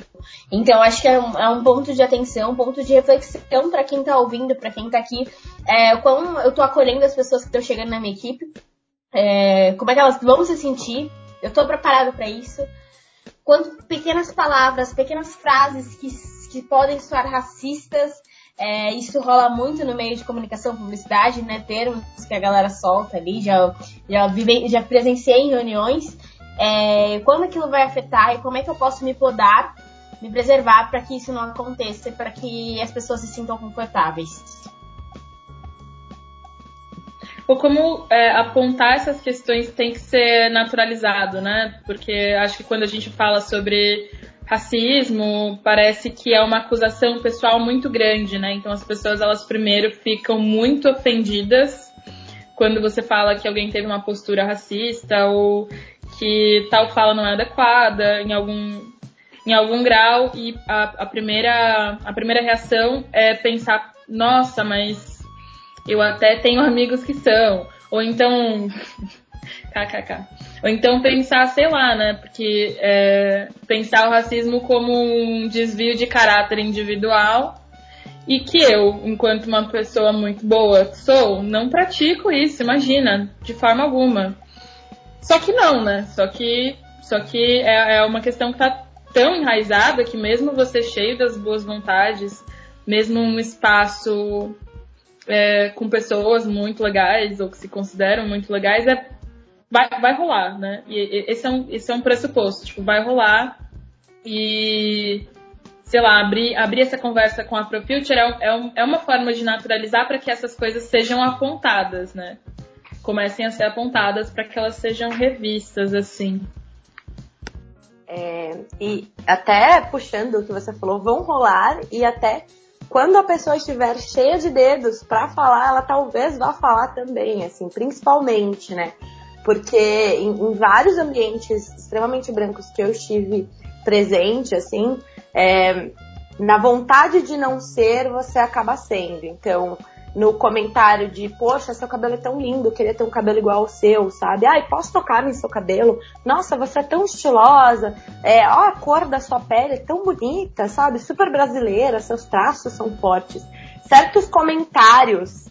Então, 0.51 0.81
acho 0.81 1.01
que 1.01 1.07
é 1.07 1.19
um, 1.19 1.37
é 1.37 1.49
um 1.49 1.63
ponto 1.63 1.93
de 1.93 2.01
atenção, 2.01 2.51
um 2.51 2.55
ponto 2.55 2.83
de 2.83 2.93
reflexão 2.93 3.69
para 3.69 3.83
quem 3.83 4.03
tá 4.03 4.17
ouvindo, 4.17 4.55
para 4.55 4.71
quem 4.71 4.89
tá 4.89 4.99
aqui, 4.99 5.27
é, 5.67 5.95
quão 5.97 6.39
eu 6.39 6.51
tô 6.51 6.61
acolhendo 6.61 7.05
as 7.05 7.15
pessoas 7.15 7.43
que 7.43 7.47
estão 7.47 7.61
chegando 7.61 7.89
na 7.89 7.99
minha 7.99 8.13
equipe, 8.13 8.51
é, 9.13 9.73
como 9.73 9.91
é 9.91 9.93
que 9.93 9.99
elas 9.99 10.19
vão 10.21 10.43
se 10.43 10.57
sentir, 10.57 11.11
eu 11.41 11.51
tô 11.51 11.65
preparado 11.65 12.13
para 12.13 12.29
isso. 12.29 12.65
Quanto 13.43 13.83
pequenas 13.83 14.31
palavras, 14.31 14.93
pequenas 14.93 15.35
frases 15.35 15.95
que, 15.95 16.09
que 16.51 16.61
podem 16.61 16.99
soar 16.99 17.29
racistas, 17.29 18.13
é, 18.61 18.93
isso 18.93 19.19
rola 19.19 19.49
muito 19.49 19.83
no 19.83 19.95
meio 19.95 20.15
de 20.15 20.23
comunicação 20.23 20.77
publicidade, 20.77 21.41
né? 21.41 21.63
Termos 21.67 22.03
que 22.27 22.33
a 22.35 22.39
galera 22.39 22.69
solta 22.69 23.17
ali, 23.17 23.41
já, 23.41 23.73
já, 24.07 24.27
vive, 24.27 24.67
já 24.69 24.83
presenciei 24.83 25.41
em 25.41 25.49
reuniões. 25.49 26.15
É, 26.59 27.19
como 27.21 27.43
aquilo 27.43 27.71
vai 27.71 27.81
afetar 27.81 28.35
e 28.35 28.37
como 28.37 28.57
é 28.57 28.61
que 28.61 28.69
eu 28.69 28.75
posso 28.75 29.03
me 29.03 29.15
podar, 29.15 29.73
me 30.21 30.29
preservar 30.29 30.91
para 30.91 31.01
que 31.01 31.17
isso 31.17 31.33
não 31.33 31.41
aconteça, 31.41 32.11
para 32.11 32.29
que 32.29 32.79
as 32.79 32.91
pessoas 32.91 33.21
se 33.21 33.27
sintam 33.27 33.57
confortáveis. 33.57 34.61
Como 37.47 38.05
é, 38.11 38.29
apontar 38.29 38.93
essas 38.93 39.19
questões 39.19 39.71
tem 39.71 39.91
que 39.91 39.99
ser 39.99 40.49
naturalizado, 40.51 41.41
né? 41.41 41.81
Porque 41.87 42.35
acho 42.39 42.57
que 42.57 42.63
quando 42.63 42.83
a 42.83 42.87
gente 42.87 43.09
fala 43.09 43.41
sobre 43.41 44.07
racismo 44.51 45.57
parece 45.63 46.09
que 46.09 46.33
é 46.33 46.41
uma 46.41 46.57
acusação 46.57 47.21
pessoal 47.21 47.57
muito 47.57 47.89
grande, 47.89 48.37
né? 48.37 48.51
Então 48.51 48.69
as 48.69 48.83
pessoas 48.83 49.21
elas 49.21 49.45
primeiro 49.45 49.93
ficam 49.93 50.37
muito 50.37 50.89
ofendidas 50.89 51.89
quando 52.57 52.81
você 52.81 53.01
fala 53.01 53.35
que 53.35 53.47
alguém 53.47 53.69
teve 53.69 53.87
uma 53.87 54.01
postura 54.01 54.43
racista 54.43 55.25
ou 55.27 55.69
que 56.19 56.67
tal 56.69 56.89
fala 56.89 57.13
não 57.13 57.25
é 57.25 57.31
adequada 57.31 58.21
em 58.21 58.33
algum 58.33 58.91
em 59.47 59.53
algum 59.53 59.81
grau. 59.83 60.33
E 60.35 60.53
a, 60.67 60.83
a 60.97 61.05
primeira 61.05 61.97
a 62.03 62.11
primeira 62.11 62.41
reação 62.41 63.05
é 63.13 63.33
pensar 63.33 63.93
nossa 64.05 64.65
mas 64.65 65.23
eu 65.87 66.01
até 66.01 66.35
tenho 66.35 66.59
amigos 66.59 67.05
que 67.05 67.13
são. 67.13 67.69
Ou 67.89 68.01
então 68.01 68.67
kkk 69.71 70.50
ou 70.63 70.69
então 70.69 71.01
pensar, 71.01 71.47
sei 71.47 71.67
lá, 71.67 71.95
né? 71.95 72.13
Porque 72.13 72.77
é, 72.79 73.49
pensar 73.67 74.07
o 74.07 74.11
racismo 74.11 74.61
como 74.61 74.93
um 74.93 75.47
desvio 75.47 75.95
de 75.95 76.05
caráter 76.05 76.59
individual 76.59 77.55
e 78.27 78.39
que 78.39 78.61
eu, 78.61 79.01
enquanto 79.03 79.47
uma 79.47 79.67
pessoa 79.69 80.13
muito 80.13 80.45
boa 80.45 80.93
sou, 80.93 81.41
não 81.41 81.69
pratico 81.69 82.31
isso, 82.31 82.61
imagina, 82.61 83.29
de 83.41 83.53
forma 83.53 83.83
alguma. 83.83 84.37
Só 85.21 85.39
que 85.39 85.51
não, 85.51 85.83
né? 85.83 86.03
Só 86.09 86.27
que, 86.27 86.75
só 87.01 87.19
que 87.19 87.61
é, 87.61 87.97
é 87.97 88.05
uma 88.05 88.21
questão 88.21 88.51
que 88.51 88.59
tá 88.59 88.85
tão 89.13 89.35
enraizada 89.35 90.03
que 90.03 90.15
mesmo 90.15 90.53
você 90.53 90.81
cheio 90.83 91.17
das 91.17 91.37
boas 91.37 91.63
vontades, 91.63 92.43
mesmo 92.85 93.19
um 93.19 93.39
espaço 93.39 94.55
é, 95.27 95.69
com 95.69 95.89
pessoas 95.89 96.45
muito 96.45 96.83
legais 96.83 97.39
ou 97.39 97.49
que 97.49 97.57
se 97.57 97.67
consideram 97.67 98.27
muito 98.27 98.51
legais, 98.51 98.87
é 98.87 99.09
vai, 99.71 99.89
vai 100.01 100.15
rolar, 100.15 100.59
né? 100.59 100.83
E 100.87 101.25
esse 101.31 101.47
é, 101.47 101.49
um, 101.49 101.65
esse 101.69 101.89
é 101.89 101.95
um 101.95 102.01
pressuposto, 102.01 102.65
tipo, 102.65 102.83
vai 102.83 103.01
rolar 103.01 103.57
e, 104.25 105.25
sei 105.85 106.01
lá, 106.01 106.19
abrir, 106.19 106.55
abrir 106.57 106.81
essa 106.81 106.97
conversa 106.97 107.43
com 107.45 107.55
a 107.55 107.63
ProFuture 107.63 108.19
é, 108.19 108.37
é, 108.41 108.71
é 108.75 108.83
uma 108.83 108.99
forma 108.99 109.31
de 109.31 109.43
naturalizar 109.43 110.05
para 110.07 110.19
que 110.19 110.29
essas 110.29 110.53
coisas 110.55 110.83
sejam 110.83 111.23
apontadas, 111.23 112.13
né? 112.13 112.37
Comecem 113.01 113.45
a 113.45 113.51
ser 113.51 113.63
apontadas 113.63 114.29
para 114.29 114.43
que 114.43 114.59
elas 114.59 114.75
sejam 114.75 115.09
revistas, 115.09 115.93
assim. 115.93 116.41
É, 118.05 118.59
e 118.79 119.07
até 119.25 119.79
puxando 119.89 120.35
o 120.35 120.43
que 120.43 120.51
você 120.51 120.73
falou, 120.73 121.01
vão 121.01 121.23
rolar 121.23 121.79
e 121.89 122.03
até 122.03 122.45
quando 122.89 123.15
a 123.15 123.23
pessoa 123.23 123.55
estiver 123.55 123.97
cheia 123.99 124.37
de 124.37 124.49
dedos 124.49 125.01
para 125.01 125.29
falar, 125.29 125.69
ela 125.69 125.81
talvez 125.81 126.37
vá 126.37 126.51
falar 126.51 126.89
também, 126.89 127.45
assim, 127.45 127.69
principalmente, 127.69 128.75
né? 128.75 128.91
Porque 129.43 129.77
em, 129.77 130.29
em 130.29 130.53
vários 130.53 130.97
ambientes 130.97 131.73
extremamente 131.73 132.31
brancos 132.31 132.69
que 132.69 132.81
eu 132.81 132.91
estive 132.91 133.49
presente, 133.83 134.55
assim, 134.55 134.99
é, 135.33 135.91
na 136.39 136.57
vontade 136.57 137.21
de 137.21 137.37
não 137.37 137.59
ser, 137.59 138.09
você 138.09 138.39
acaba 138.39 138.75
sendo. 138.77 139.25
Então, 139.25 139.77
no 140.15 140.33
comentário 140.33 141.09
de, 141.09 141.29
poxa, 141.29 141.73
seu 141.73 141.87
cabelo 141.87 142.15
é 142.15 142.17
tão 142.17 142.39
lindo, 142.39 142.71
queria 142.71 142.93
ter 142.93 143.03
um 143.03 143.09
cabelo 143.09 143.39
igual 143.39 143.59
ao 143.59 143.67
seu, 143.67 144.09
sabe? 144.09 144.45
Ai, 144.45 144.67
posso 144.67 144.91
tocar 144.91 145.23
no 145.23 145.33
seu 145.33 145.49
cabelo? 145.49 145.99
Nossa, 146.25 146.57
você 146.57 146.79
é 146.79 146.83
tão 146.83 147.05
estilosa. 147.05 147.95
É, 148.23 148.47
ó, 148.47 148.67
a 148.67 148.71
cor 148.73 149.05
da 149.05 149.19
sua 149.19 149.39
pele 149.39 149.75
é 149.75 149.79
tão 149.79 150.03
bonita, 150.03 150.67
sabe? 150.67 150.99
Super 150.99 151.31
brasileira, 151.31 151.99
seus 151.99 152.25
traços 152.25 152.73
são 152.73 152.95
fortes. 152.97 153.41
certos 153.87 154.27
comentários 154.27 155.49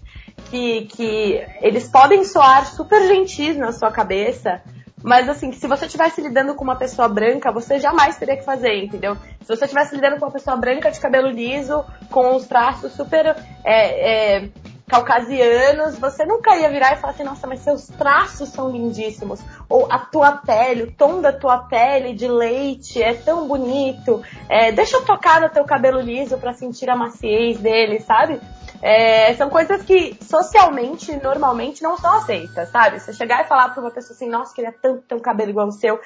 que, 0.51 0.86
que 0.86 1.46
eles 1.61 1.88
podem 1.88 2.24
soar 2.24 2.66
super 2.66 3.07
gentis 3.07 3.57
na 3.57 3.72
sua 3.72 3.90
cabeça, 3.90 4.61
mas 5.03 5.28
assim, 5.28 5.53
se 5.53 5.66
você 5.66 5.86
estivesse 5.86 6.20
lidando 6.20 6.55
com 6.55 6.64
uma 6.64 6.76
pessoa 6.76 7.09
branca, 7.09 7.51
você 7.51 7.78
jamais 7.78 8.18
teria 8.18 8.36
que 8.36 8.44
fazer, 8.44 8.84
entendeu? 8.84 9.16
Se 9.40 9.48
você 9.48 9.64
estivesse 9.64 9.94
lidando 9.94 10.18
com 10.18 10.26
uma 10.26 10.32
pessoa 10.32 10.57
branca 10.57 10.90
de 10.90 11.01
cabelo 11.01 11.28
liso, 11.28 11.84
com 12.11 12.34
os 12.36 12.46
traços 12.46 12.92
super 12.92 13.34
é, 13.64 14.36
é, 14.36 14.48
caucasianos, 14.91 15.97
você 15.99 16.26
nunca 16.26 16.57
ia 16.57 16.68
virar 16.68 16.93
e 16.93 16.97
falar 16.97 17.12
assim, 17.12 17.22
nossa, 17.22 17.47
mas 17.47 17.61
seus 17.61 17.86
traços 17.86 18.49
são 18.49 18.68
lindíssimos. 18.68 19.41
Ou 19.68 19.86
a 19.91 19.99
tua 20.01 20.32
pele, 20.32 20.82
o 20.82 20.93
tom 20.93 21.20
da 21.20 21.32
tua 21.32 21.59
pele 21.59 22.12
de 22.12 22.26
leite 22.26 23.01
é 23.01 23.14
tão 23.14 23.47
bonito. 23.47 24.20
É, 24.49 24.72
deixa 24.72 24.97
eu 24.97 25.05
tocar 25.05 25.41
no 25.41 25.49
teu 25.49 25.64
cabelo 25.64 26.01
liso 26.01 26.36
para 26.38 26.53
sentir 26.53 26.91
a 26.91 26.97
maciez 26.97 27.61
dele, 27.61 28.01
sabe? 28.01 28.41
É, 28.82 29.32
são 29.34 29.49
coisas 29.49 29.82
que 29.82 30.18
socialmente, 30.22 31.16
normalmente, 31.22 31.82
não 31.82 31.97
são 31.97 32.16
aceitas, 32.16 32.68
sabe? 32.70 32.99
Você 32.99 33.12
chegar 33.12 33.45
e 33.45 33.49
falar 33.49 33.68
pra 33.68 33.80
uma 33.80 33.93
pessoa 33.93 34.16
assim, 34.16 34.28
nossa, 34.28 34.55
queria 34.55 34.72
tanto 34.72 35.03
ter 35.03 35.14
um 35.14 35.20
cabelo 35.20 35.51
igual 35.51 35.68
o 35.68 35.72
seu. 35.72 36.01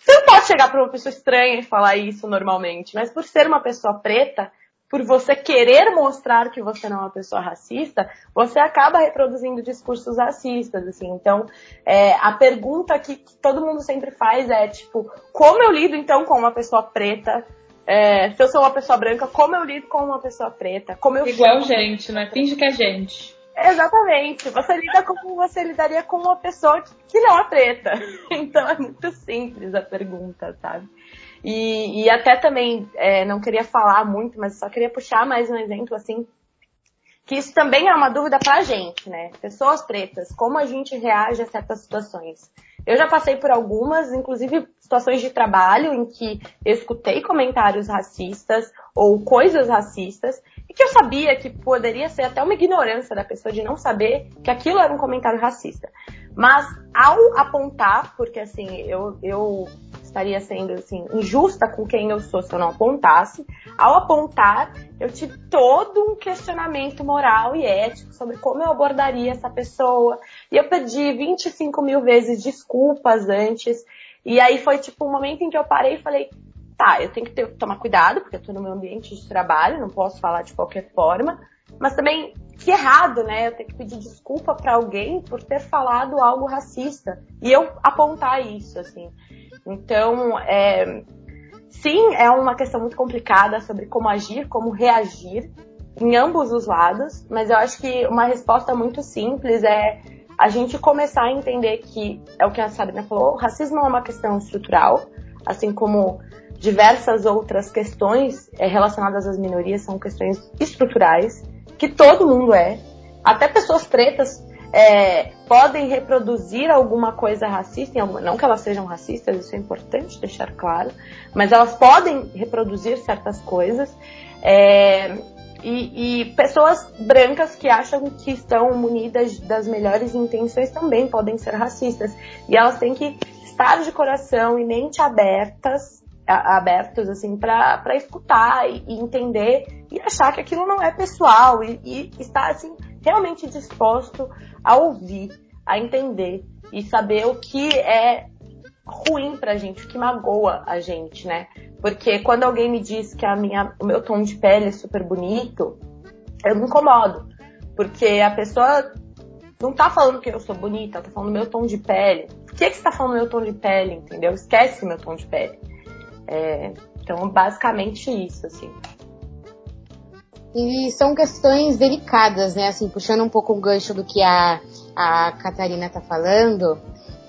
Você 0.00 0.14
não 0.14 0.24
pode 0.24 0.46
chegar 0.46 0.70
pra 0.70 0.82
uma 0.82 0.90
pessoa 0.90 1.12
estranha 1.12 1.58
e 1.58 1.62
falar 1.62 1.96
isso 1.96 2.26
normalmente, 2.26 2.94
mas 2.94 3.10
por 3.10 3.24
ser 3.24 3.46
uma 3.46 3.60
pessoa 3.60 3.94
preta, 3.94 4.50
por 4.94 5.02
você 5.02 5.34
querer 5.34 5.90
mostrar 5.90 6.52
que 6.52 6.62
você 6.62 6.88
não 6.88 6.98
é 6.98 7.00
uma 7.00 7.10
pessoa 7.10 7.40
racista, 7.40 8.08
você 8.32 8.60
acaba 8.60 9.00
reproduzindo 9.00 9.60
discursos 9.60 10.16
racistas, 10.16 10.86
assim. 10.86 11.10
Então, 11.10 11.46
é, 11.84 12.12
a 12.12 12.30
pergunta 12.30 12.96
que, 13.00 13.16
que, 13.16 13.36
todo 13.38 13.60
mundo 13.60 13.80
sempre 13.80 14.12
faz 14.12 14.48
é, 14.48 14.68
tipo, 14.68 15.10
como 15.32 15.60
eu 15.64 15.72
lido 15.72 15.96
então 15.96 16.24
com 16.24 16.38
uma 16.38 16.52
pessoa 16.52 16.80
preta? 16.80 17.44
É, 17.84 18.30
se 18.30 18.40
eu 18.40 18.46
sou 18.46 18.60
uma 18.60 18.70
pessoa 18.70 18.96
branca, 18.96 19.26
como 19.26 19.56
eu 19.56 19.64
lido 19.64 19.88
com 19.88 19.98
uma 19.98 20.20
pessoa 20.20 20.48
preta? 20.48 20.94
Como 20.94 21.18
eu 21.18 21.26
Igual 21.26 21.62
gente, 21.62 22.12
né? 22.12 22.30
Finge 22.32 22.54
que 22.54 22.64
é 22.64 22.70
gente. 22.70 23.34
Exatamente. 23.56 24.48
Você 24.48 24.76
lida 24.76 25.02
como 25.02 25.34
você 25.34 25.64
lidaria 25.64 26.04
com 26.04 26.18
uma 26.18 26.36
pessoa 26.36 26.82
que, 26.82 26.92
que 27.08 27.20
não 27.20 27.36
é 27.40 27.44
preta. 27.48 27.92
Então 28.30 28.68
é 28.68 28.78
muito 28.78 29.10
simples 29.10 29.74
a 29.74 29.82
pergunta, 29.82 30.56
sabe? 30.62 30.88
E, 31.44 32.02
e 32.02 32.10
até 32.10 32.36
também, 32.36 32.88
é, 32.94 33.24
não 33.26 33.38
queria 33.38 33.62
falar 33.64 34.06
muito, 34.06 34.38
mas 34.40 34.58
só 34.58 34.70
queria 34.70 34.88
puxar 34.88 35.26
mais 35.26 35.50
um 35.50 35.56
exemplo, 35.56 35.94
assim, 35.94 36.26
que 37.26 37.34
isso 37.34 37.52
também 37.52 37.86
é 37.86 37.94
uma 37.94 38.08
dúvida 38.08 38.38
pra 38.38 38.62
gente, 38.62 39.10
né? 39.10 39.30
Pessoas 39.42 39.82
pretas, 39.82 40.34
como 40.34 40.58
a 40.58 40.64
gente 40.64 40.96
reage 40.96 41.42
a 41.42 41.46
certas 41.46 41.80
situações. 41.80 42.50
Eu 42.86 42.96
já 42.96 43.06
passei 43.06 43.36
por 43.36 43.50
algumas, 43.50 44.12
inclusive 44.12 44.66
situações 44.78 45.20
de 45.20 45.30
trabalho 45.30 45.92
em 45.94 46.06
que 46.06 46.40
eu 46.64 46.74
escutei 46.74 47.22
comentários 47.22 47.88
racistas 47.88 48.70
ou 48.94 49.22
coisas 49.24 49.68
racistas 49.68 50.42
e 50.68 50.74
que 50.74 50.82
eu 50.82 50.88
sabia 50.88 51.34
que 51.36 51.48
poderia 51.48 52.08
ser 52.10 52.22
até 52.22 52.42
uma 52.42 52.52
ignorância 52.52 53.16
da 53.16 53.24
pessoa 53.24 53.52
de 53.52 53.62
não 53.62 53.76
saber 53.76 54.28
que 54.42 54.50
aquilo 54.50 54.78
era 54.78 54.92
um 54.92 54.98
comentário 54.98 55.40
racista. 55.40 55.90
Mas 56.36 56.66
ao 56.92 57.38
apontar, 57.38 58.14
porque 58.16 58.40
assim, 58.40 58.82
eu, 58.82 59.18
eu 59.22 59.66
estaria 60.14 60.40
sendo 60.40 60.72
assim, 60.74 61.04
injusta 61.12 61.68
com 61.68 61.84
quem 61.84 62.10
eu 62.10 62.20
sou 62.20 62.40
se 62.40 62.52
eu 62.52 62.58
não 62.58 62.68
apontasse. 62.68 63.44
Ao 63.76 63.96
apontar, 63.96 64.72
eu 65.00 65.10
tive 65.10 65.36
todo 65.50 66.12
um 66.12 66.14
questionamento 66.14 67.04
moral 67.04 67.56
e 67.56 67.66
ético 67.66 68.12
sobre 68.14 68.38
como 68.38 68.62
eu 68.62 68.70
abordaria 68.70 69.32
essa 69.32 69.50
pessoa. 69.50 70.20
E 70.52 70.56
eu 70.56 70.68
pedi 70.68 71.12
25 71.12 71.82
mil 71.82 72.00
vezes 72.00 72.42
desculpas 72.42 73.28
antes. 73.28 73.84
E 74.24 74.40
aí 74.40 74.58
foi 74.58 74.78
tipo 74.78 75.04
um 75.04 75.10
momento 75.10 75.42
em 75.42 75.50
que 75.50 75.58
eu 75.58 75.64
parei 75.64 75.94
e 75.94 76.02
falei, 76.02 76.30
tá, 76.78 77.02
eu 77.02 77.10
tenho 77.10 77.26
que 77.26 77.32
ter, 77.32 77.48
tomar 77.56 77.78
cuidado, 77.78 78.20
porque 78.20 78.36
eu 78.36 78.42
tô 78.42 78.52
no 78.52 78.62
meu 78.62 78.72
ambiente 78.72 79.14
de 79.14 79.28
trabalho, 79.28 79.80
não 79.80 79.88
posso 79.88 80.20
falar 80.20 80.42
de 80.42 80.54
qualquer 80.54 80.92
forma. 80.94 81.40
Mas 81.78 81.94
também, 81.94 82.34
que 82.58 82.70
errado, 82.70 83.24
né? 83.24 83.48
Eu 83.48 83.56
ter 83.56 83.64
que 83.64 83.74
pedir 83.74 83.98
desculpa 83.98 84.54
para 84.54 84.74
alguém 84.74 85.20
por 85.22 85.42
ter 85.42 85.60
falado 85.60 86.20
algo 86.20 86.46
racista. 86.46 87.22
E 87.42 87.50
eu 87.50 87.72
apontar 87.82 88.46
isso, 88.46 88.78
assim. 88.78 89.10
Então, 89.66 90.38
é, 90.40 91.02
sim, 91.70 92.14
é 92.14 92.30
uma 92.30 92.54
questão 92.54 92.80
muito 92.80 92.96
complicada 92.96 93.60
sobre 93.60 93.86
como 93.86 94.08
agir, 94.08 94.48
como 94.48 94.70
reagir 94.70 95.50
em 96.00 96.16
ambos 96.16 96.52
os 96.52 96.66
lados, 96.66 97.26
mas 97.30 97.50
eu 97.50 97.56
acho 97.56 97.80
que 97.80 98.06
uma 98.06 98.24
resposta 98.24 98.74
muito 98.74 99.02
simples 99.02 99.62
é 99.62 100.00
a 100.36 100.48
gente 100.48 100.78
começar 100.78 101.22
a 101.22 101.32
entender 101.32 101.78
que 101.78 102.20
é 102.38 102.44
o 102.44 102.50
que 102.50 102.60
a 102.60 102.68
Sabrina 102.68 103.04
falou, 103.04 103.34
o 103.34 103.36
racismo 103.36 103.78
é 103.78 103.82
uma 103.82 104.02
questão 104.02 104.36
estrutural, 104.38 105.06
assim 105.46 105.72
como 105.72 106.20
diversas 106.58 107.24
outras 107.26 107.70
questões 107.70 108.50
é, 108.58 108.66
relacionadas 108.66 109.26
às 109.26 109.38
minorias 109.38 109.82
são 109.82 109.98
questões 109.98 110.50
estruturais, 110.58 111.42
que 111.78 111.88
todo 111.88 112.26
mundo 112.26 112.54
é, 112.54 112.78
até 113.22 113.48
pessoas 113.48 113.86
pretas 113.86 114.44
é, 114.74 115.30
podem 115.46 115.86
reproduzir 115.86 116.68
alguma 116.68 117.12
coisa 117.12 117.46
racista, 117.46 118.04
não 118.04 118.36
que 118.36 118.44
elas 118.44 118.60
sejam 118.60 118.84
racistas, 118.84 119.36
isso 119.36 119.54
é 119.54 119.58
importante 119.58 120.18
deixar 120.18 120.52
claro, 120.52 120.90
mas 121.32 121.52
elas 121.52 121.74
podem 121.76 122.28
reproduzir 122.34 122.98
certas 122.98 123.40
coisas. 123.42 123.96
É, 124.42 125.16
e, 125.62 126.22
e, 126.22 126.34
pessoas 126.34 126.84
brancas 126.98 127.54
que 127.54 127.68
acham 127.68 128.10
que 128.10 128.32
estão 128.32 128.76
munidas 128.76 129.38
das 129.38 129.68
melhores 129.68 130.12
intenções 130.12 130.70
também 130.70 131.06
podem 131.06 131.38
ser 131.38 131.54
racistas. 131.54 132.12
E 132.48 132.56
elas 132.56 132.76
têm 132.78 132.94
que 132.94 133.16
estar 133.44 133.80
de 133.80 133.92
coração 133.92 134.58
e 134.58 134.64
mente 134.64 135.00
abertas, 135.00 136.02
abertos 136.26 137.08
assim 137.08 137.36
para 137.36 137.94
escutar 137.94 138.68
e, 138.68 138.84
e, 138.88 139.00
entender 139.00 139.86
e 139.90 140.00
achar 140.00 140.32
que 140.32 140.40
aquilo 140.40 140.66
não 140.66 140.82
é 140.82 140.90
pessoal 140.90 141.62
e, 141.62 141.80
e 141.84 142.10
estar 142.20 142.50
assim 142.50 142.74
realmente 143.04 143.48
disposto 143.48 144.28
a 144.62 144.76
ouvir, 144.76 145.30
a 145.66 145.78
entender 145.78 146.44
e 146.72 146.82
saber 146.82 147.26
o 147.26 147.36
que 147.36 147.68
é 147.78 148.28
ruim 148.86 149.36
pra 149.36 149.56
gente, 149.56 149.84
o 149.84 149.88
que 149.88 149.96
magoa 149.96 150.62
a 150.66 150.80
gente, 150.80 151.26
né? 151.26 151.46
Porque 151.80 152.18
quando 152.20 152.44
alguém 152.44 152.70
me 152.70 152.80
diz 152.80 153.14
que 153.14 153.26
a 153.26 153.36
minha, 153.36 153.74
o 153.78 153.86
meu 153.86 154.02
tom 154.02 154.22
de 154.22 154.36
pele 154.36 154.66
é 154.66 154.72
super 154.72 155.02
bonito, 155.02 155.78
eu 156.44 156.56
me 156.56 156.64
incomodo. 156.66 157.28
Porque 157.76 158.20
a 158.20 158.30
pessoa 158.30 158.92
não 159.60 159.72
tá 159.72 159.90
falando 159.90 160.20
que 160.20 160.30
eu 160.30 160.40
sou 160.40 160.54
bonita, 160.54 160.98
ela 160.98 161.04
tá 161.04 161.10
falando 161.10 161.32
meu 161.32 161.46
tom 161.46 161.66
de 161.66 161.78
pele. 161.78 162.28
Por 162.46 162.54
que, 162.54 162.70
que 162.70 162.76
você 162.76 162.82
tá 162.82 162.92
falando 162.92 163.14
meu 163.14 163.28
tom 163.28 163.42
de 163.42 163.52
pele, 163.52 163.94
entendeu? 163.94 164.32
Esquece 164.32 164.84
meu 164.84 164.98
tom 164.98 165.16
de 165.16 165.26
pele. 165.26 165.58
É, 166.26 166.72
então, 167.00 167.28
basicamente 167.28 168.10
isso, 168.10 168.46
assim. 168.46 168.72
E 170.54 170.90
são 170.92 171.14
questões 171.14 171.76
delicadas, 171.76 172.54
né? 172.54 172.68
Assim, 172.68 172.88
puxando 172.88 173.24
um 173.24 173.28
pouco 173.28 173.52
o 173.52 173.60
gancho 173.60 173.92
do 173.92 174.04
que 174.04 174.22
a, 174.22 174.60
a 174.94 175.32
Catarina 175.32 175.88
tá 175.88 176.00
falando, 176.00 176.78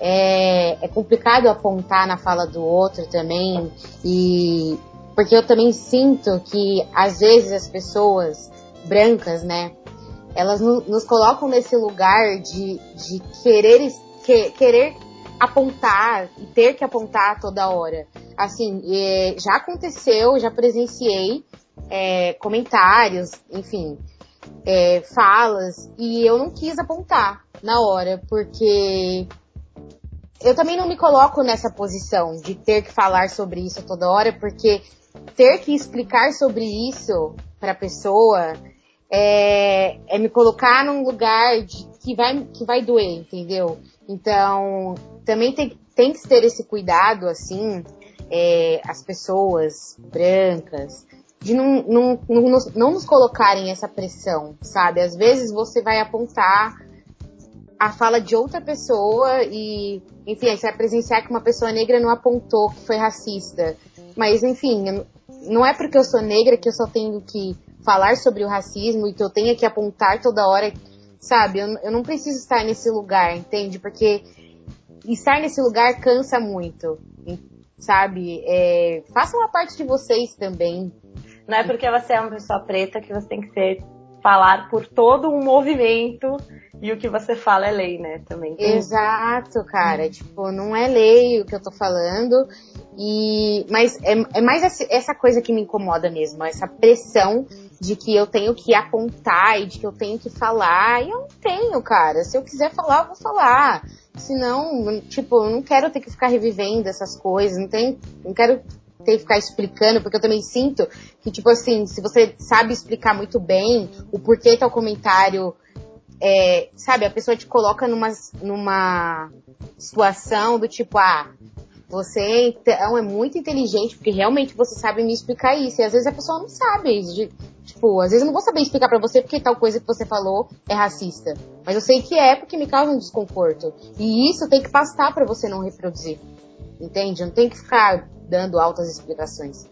é, 0.00 0.84
é 0.84 0.88
complicado 0.88 1.48
apontar 1.48 2.06
na 2.06 2.16
fala 2.16 2.46
do 2.46 2.62
outro 2.62 3.06
também, 3.06 3.72
e 4.04 4.78
porque 5.14 5.34
eu 5.34 5.44
também 5.46 5.72
sinto 5.72 6.40
que 6.40 6.86
às 6.94 7.20
vezes 7.20 7.50
as 7.50 7.68
pessoas 7.68 8.50
brancas, 8.84 9.42
né, 9.42 9.72
elas 10.34 10.60
no, 10.60 10.82
nos 10.82 11.04
colocam 11.04 11.48
nesse 11.48 11.74
lugar 11.76 12.38
de, 12.40 12.78
de 12.94 13.20
querer, 13.42 13.90
que, 14.24 14.50
querer 14.50 14.94
apontar 15.40 16.28
e 16.38 16.46
ter 16.46 16.74
que 16.74 16.84
apontar 16.84 17.40
toda 17.40 17.70
hora. 17.70 18.06
Assim, 18.36 18.82
é, 18.86 19.34
já 19.38 19.56
aconteceu, 19.56 20.38
já 20.38 20.50
presenciei 20.50 21.42
é, 21.90 22.34
comentários, 22.34 23.30
enfim, 23.50 23.98
é, 24.64 25.02
falas, 25.14 25.90
e 25.98 26.24
eu 26.24 26.38
não 26.38 26.50
quis 26.50 26.78
apontar 26.78 27.44
na 27.62 27.80
hora, 27.80 28.22
porque 28.28 29.26
eu 30.40 30.54
também 30.54 30.76
não 30.76 30.88
me 30.88 30.96
coloco 30.96 31.42
nessa 31.42 31.70
posição 31.70 32.36
de 32.36 32.54
ter 32.54 32.82
que 32.82 32.92
falar 32.92 33.30
sobre 33.30 33.60
isso 33.60 33.82
toda 33.86 34.10
hora, 34.10 34.32
porque 34.32 34.82
ter 35.34 35.58
que 35.58 35.74
explicar 35.74 36.32
sobre 36.32 36.64
isso 36.88 37.34
para 37.58 37.72
a 37.72 37.74
pessoa 37.74 38.52
é, 39.10 39.98
é, 40.08 40.18
me 40.18 40.28
colocar 40.28 40.84
num 40.84 41.04
lugar 41.04 41.62
de, 41.62 41.86
que, 42.02 42.14
vai, 42.14 42.44
que 42.52 42.64
vai 42.64 42.84
doer, 42.84 43.20
entendeu? 43.20 43.78
Então, 44.08 44.94
também 45.24 45.52
tem, 45.52 45.78
tem 45.94 46.12
que 46.12 46.28
ter 46.28 46.44
esse 46.44 46.64
cuidado, 46.64 47.26
assim, 47.26 47.82
é, 48.30 48.80
as 48.84 49.02
pessoas 49.02 49.96
brancas, 49.98 51.06
de 51.40 51.54
não, 51.54 51.82
não, 51.82 52.20
não, 52.28 52.58
não 52.74 52.90
nos 52.92 53.04
colocarem 53.04 53.70
essa 53.70 53.88
pressão, 53.88 54.56
sabe? 54.62 55.00
Às 55.00 55.14
vezes 55.16 55.52
você 55.52 55.82
vai 55.82 56.00
apontar 56.00 56.76
a 57.78 57.92
fala 57.92 58.20
de 58.20 58.34
outra 58.34 58.60
pessoa 58.60 59.42
e, 59.44 60.02
enfim, 60.26 60.56
você 60.56 60.66
vai 60.68 60.76
presenciar 60.76 61.22
que 61.22 61.30
uma 61.30 61.42
pessoa 61.42 61.72
negra 61.72 62.00
não 62.00 62.10
apontou 62.10 62.70
que 62.70 62.86
foi 62.86 62.96
racista. 62.96 63.76
Mas, 64.16 64.42
enfim, 64.42 65.04
não 65.42 65.64
é 65.64 65.74
porque 65.74 65.98
eu 65.98 66.04
sou 66.04 66.22
negra 66.22 66.56
que 66.56 66.68
eu 66.68 66.72
só 66.72 66.86
tenho 66.86 67.20
que 67.20 67.54
falar 67.84 68.16
sobre 68.16 68.44
o 68.44 68.48
racismo 68.48 69.06
e 69.06 69.14
que 69.14 69.22
eu 69.22 69.30
tenha 69.30 69.54
que 69.54 69.64
apontar 69.64 70.20
toda 70.20 70.48
hora, 70.48 70.72
sabe? 71.20 71.60
Eu, 71.60 71.68
eu 71.82 71.92
não 71.92 72.02
preciso 72.02 72.38
estar 72.38 72.64
nesse 72.64 72.90
lugar, 72.90 73.36
entende? 73.36 73.78
Porque 73.78 74.24
estar 75.06 75.40
nesse 75.40 75.60
lugar 75.60 76.00
cansa 76.00 76.40
muito, 76.40 76.98
sabe? 77.78 78.42
É, 78.46 79.04
façam 79.12 79.42
a 79.44 79.48
parte 79.48 79.76
de 79.76 79.84
vocês 79.84 80.34
também, 80.34 80.92
não 81.46 81.58
é 81.58 81.64
porque 81.64 81.90
você 81.90 82.14
é 82.14 82.20
uma 82.20 82.30
pessoa 82.30 82.60
preta 82.60 83.00
que 83.00 83.12
você 83.12 83.28
tem 83.28 83.40
que 83.40 83.50
ser 83.50 83.82
falar 84.22 84.68
por 84.68 84.86
todo 84.88 85.28
um 85.28 85.40
movimento 85.40 86.36
e 86.82 86.92
o 86.92 86.98
que 86.98 87.08
você 87.08 87.36
fala 87.36 87.68
é 87.68 87.70
lei, 87.70 87.98
né? 87.98 88.22
Também. 88.26 88.56
Tem... 88.56 88.76
Exato, 88.76 89.64
cara. 89.64 90.06
Hum. 90.06 90.10
Tipo, 90.10 90.50
não 90.50 90.74
é 90.74 90.88
lei 90.88 91.40
o 91.40 91.46
que 91.46 91.54
eu 91.54 91.62
tô 91.62 91.70
falando. 91.70 92.34
E, 92.98 93.64
mas 93.70 93.96
é, 94.02 94.14
é 94.34 94.40
mais 94.40 94.80
essa 94.90 95.14
coisa 95.14 95.40
que 95.40 95.52
me 95.52 95.62
incomoda 95.62 96.10
mesmo, 96.10 96.42
essa 96.42 96.66
pressão 96.66 97.46
de 97.80 97.94
que 97.94 98.16
eu 98.16 98.26
tenho 98.26 98.54
que 98.54 98.74
apontar 98.74 99.60
e 99.60 99.66
de 99.66 99.78
que 99.78 99.86
eu 99.86 99.92
tenho 99.92 100.18
que 100.18 100.28
falar. 100.28 101.02
E 101.02 101.10
eu 101.10 101.20
não 101.20 101.28
tenho, 101.40 101.80
cara. 101.82 102.24
Se 102.24 102.36
eu 102.36 102.42
quiser 102.42 102.72
falar, 102.72 103.02
eu 103.02 103.06
vou 103.06 103.16
falar. 103.16 103.82
Senão, 104.16 105.00
tipo, 105.02 105.44
eu 105.44 105.50
não 105.50 105.62
quero 105.62 105.90
ter 105.90 106.00
que 106.00 106.10
ficar 106.10 106.28
revivendo 106.28 106.88
essas 106.88 107.16
coisas, 107.16 107.58
não, 107.58 107.68
tem, 107.68 107.98
não 108.24 108.34
quero 108.34 108.60
ter 109.06 109.12
que 109.12 109.20
ficar 109.20 109.38
explicando, 109.38 110.02
porque 110.02 110.16
eu 110.16 110.20
também 110.20 110.42
sinto 110.42 110.86
que, 111.20 111.30
tipo 111.30 111.48
assim, 111.48 111.86
se 111.86 112.02
você 112.02 112.34
sabe 112.38 112.72
explicar 112.72 113.14
muito 113.14 113.40
bem 113.40 113.90
o 114.12 114.18
porquê 114.18 114.56
tal 114.56 114.70
comentário 114.70 115.54
é, 116.20 116.70
sabe, 116.76 117.04
a 117.04 117.10
pessoa 117.10 117.36
te 117.36 117.46
coloca 117.46 117.86
numa, 117.86 118.08
numa 118.42 119.30
situação 119.78 120.58
do 120.58 120.66
tipo, 120.66 120.98
ah, 120.98 121.30
você 121.88 122.48
então 122.48 122.98
é 122.98 123.02
muito 123.02 123.38
inteligente, 123.38 123.96
porque 123.96 124.10
realmente 124.10 124.54
você 124.54 124.78
sabe 124.78 125.04
me 125.04 125.12
explicar 125.12 125.56
isso. 125.56 125.80
E 125.80 125.84
às 125.84 125.92
vezes 125.92 126.06
a 126.06 126.12
pessoa 126.12 126.40
não 126.40 126.48
sabe. 126.48 127.00
De, 127.02 127.30
tipo, 127.64 128.00
às 128.00 128.10
vezes 128.10 128.22
eu 128.22 128.26
não 128.26 128.32
vou 128.32 128.42
saber 128.42 128.60
explicar 128.60 128.88
para 128.88 128.98
você 128.98 129.20
porque 129.20 129.40
tal 129.40 129.56
coisa 129.56 129.78
que 129.78 129.86
você 129.86 130.04
falou 130.04 130.48
é 130.68 130.74
racista. 130.74 131.34
Mas 131.64 131.74
eu 131.74 131.80
sei 131.80 132.02
que 132.02 132.18
é 132.18 132.34
porque 132.34 132.56
me 132.56 132.66
causa 132.66 132.90
um 132.90 132.98
desconforto. 132.98 133.72
E 133.98 134.30
isso 134.30 134.48
tem 134.48 134.62
que 134.62 134.70
passar 134.70 135.14
para 135.14 135.24
você 135.24 135.48
não 135.48 135.62
reproduzir. 135.62 136.18
Entende? 136.80 137.24
Não 137.24 137.30
tem 137.30 137.48
que 137.48 137.56
ficar 137.56 138.08
dando 138.28 138.58
altas 138.58 138.88
explicações. 138.88 139.68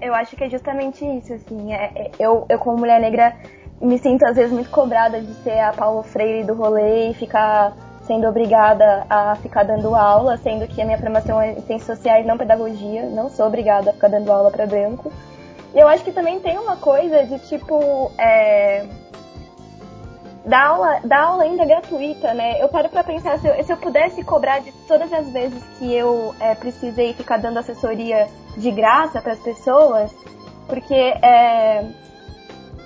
Eu 0.00 0.14
acho 0.14 0.36
que 0.36 0.44
é 0.44 0.50
justamente 0.50 1.04
isso, 1.04 1.32
assim. 1.32 1.72
É, 1.72 1.92
é, 1.94 2.10
eu, 2.18 2.44
eu, 2.48 2.58
como 2.58 2.78
mulher 2.78 3.00
negra, 3.00 3.36
me 3.80 3.98
sinto 3.98 4.24
às 4.24 4.36
vezes 4.36 4.52
muito 4.52 4.70
cobrada 4.70 5.20
de 5.20 5.32
ser 5.42 5.60
a 5.60 5.72
Paulo 5.72 6.02
Freire 6.02 6.44
do 6.44 6.54
rolê 6.54 7.10
e 7.10 7.14
ficar 7.14 7.76
sendo 8.02 8.26
obrigada 8.26 9.06
a 9.08 9.36
ficar 9.36 9.62
dando 9.62 9.94
aula, 9.94 10.36
sendo 10.36 10.66
que 10.66 10.82
a 10.82 10.84
minha 10.84 10.98
formação 10.98 11.40
é 11.40 11.52
em 11.52 11.60
ciências 11.62 11.98
sociais, 11.98 12.26
não 12.26 12.36
pedagogia, 12.36 13.04
não 13.06 13.28
sou 13.28 13.46
obrigada 13.46 13.90
a 13.90 13.92
ficar 13.92 14.08
dando 14.08 14.30
aula 14.32 14.50
para 14.50 14.66
branco. 14.66 15.12
E 15.74 15.78
eu 15.78 15.88
acho 15.88 16.04
que 16.04 16.12
também 16.12 16.40
tem 16.40 16.58
uma 16.58 16.76
coisa 16.76 17.24
de 17.24 17.38
tipo. 17.40 18.10
É, 18.18 18.84
dar 20.44 20.66
aula, 20.66 21.00
dar 21.04 21.22
aula 21.22 21.44
ainda 21.44 21.64
gratuita, 21.64 22.34
né? 22.34 22.62
Eu 22.62 22.68
paro 22.68 22.88
pra 22.88 23.04
pensar, 23.04 23.38
se 23.38 23.46
eu, 23.46 23.64
se 23.64 23.72
eu 23.72 23.76
pudesse 23.76 24.24
cobrar 24.24 24.60
de 24.60 24.72
todas 24.88 25.12
as 25.12 25.28
vezes 25.30 25.62
que 25.78 25.94
eu 25.94 26.34
é, 26.40 26.54
precisei 26.54 27.12
ficar 27.14 27.38
dando 27.38 27.58
assessoria 27.58 28.28
de 28.56 28.70
graça 28.70 29.20
para 29.20 29.32
as 29.32 29.38
pessoas, 29.40 30.12
porque 30.66 30.94
é, 30.94 31.86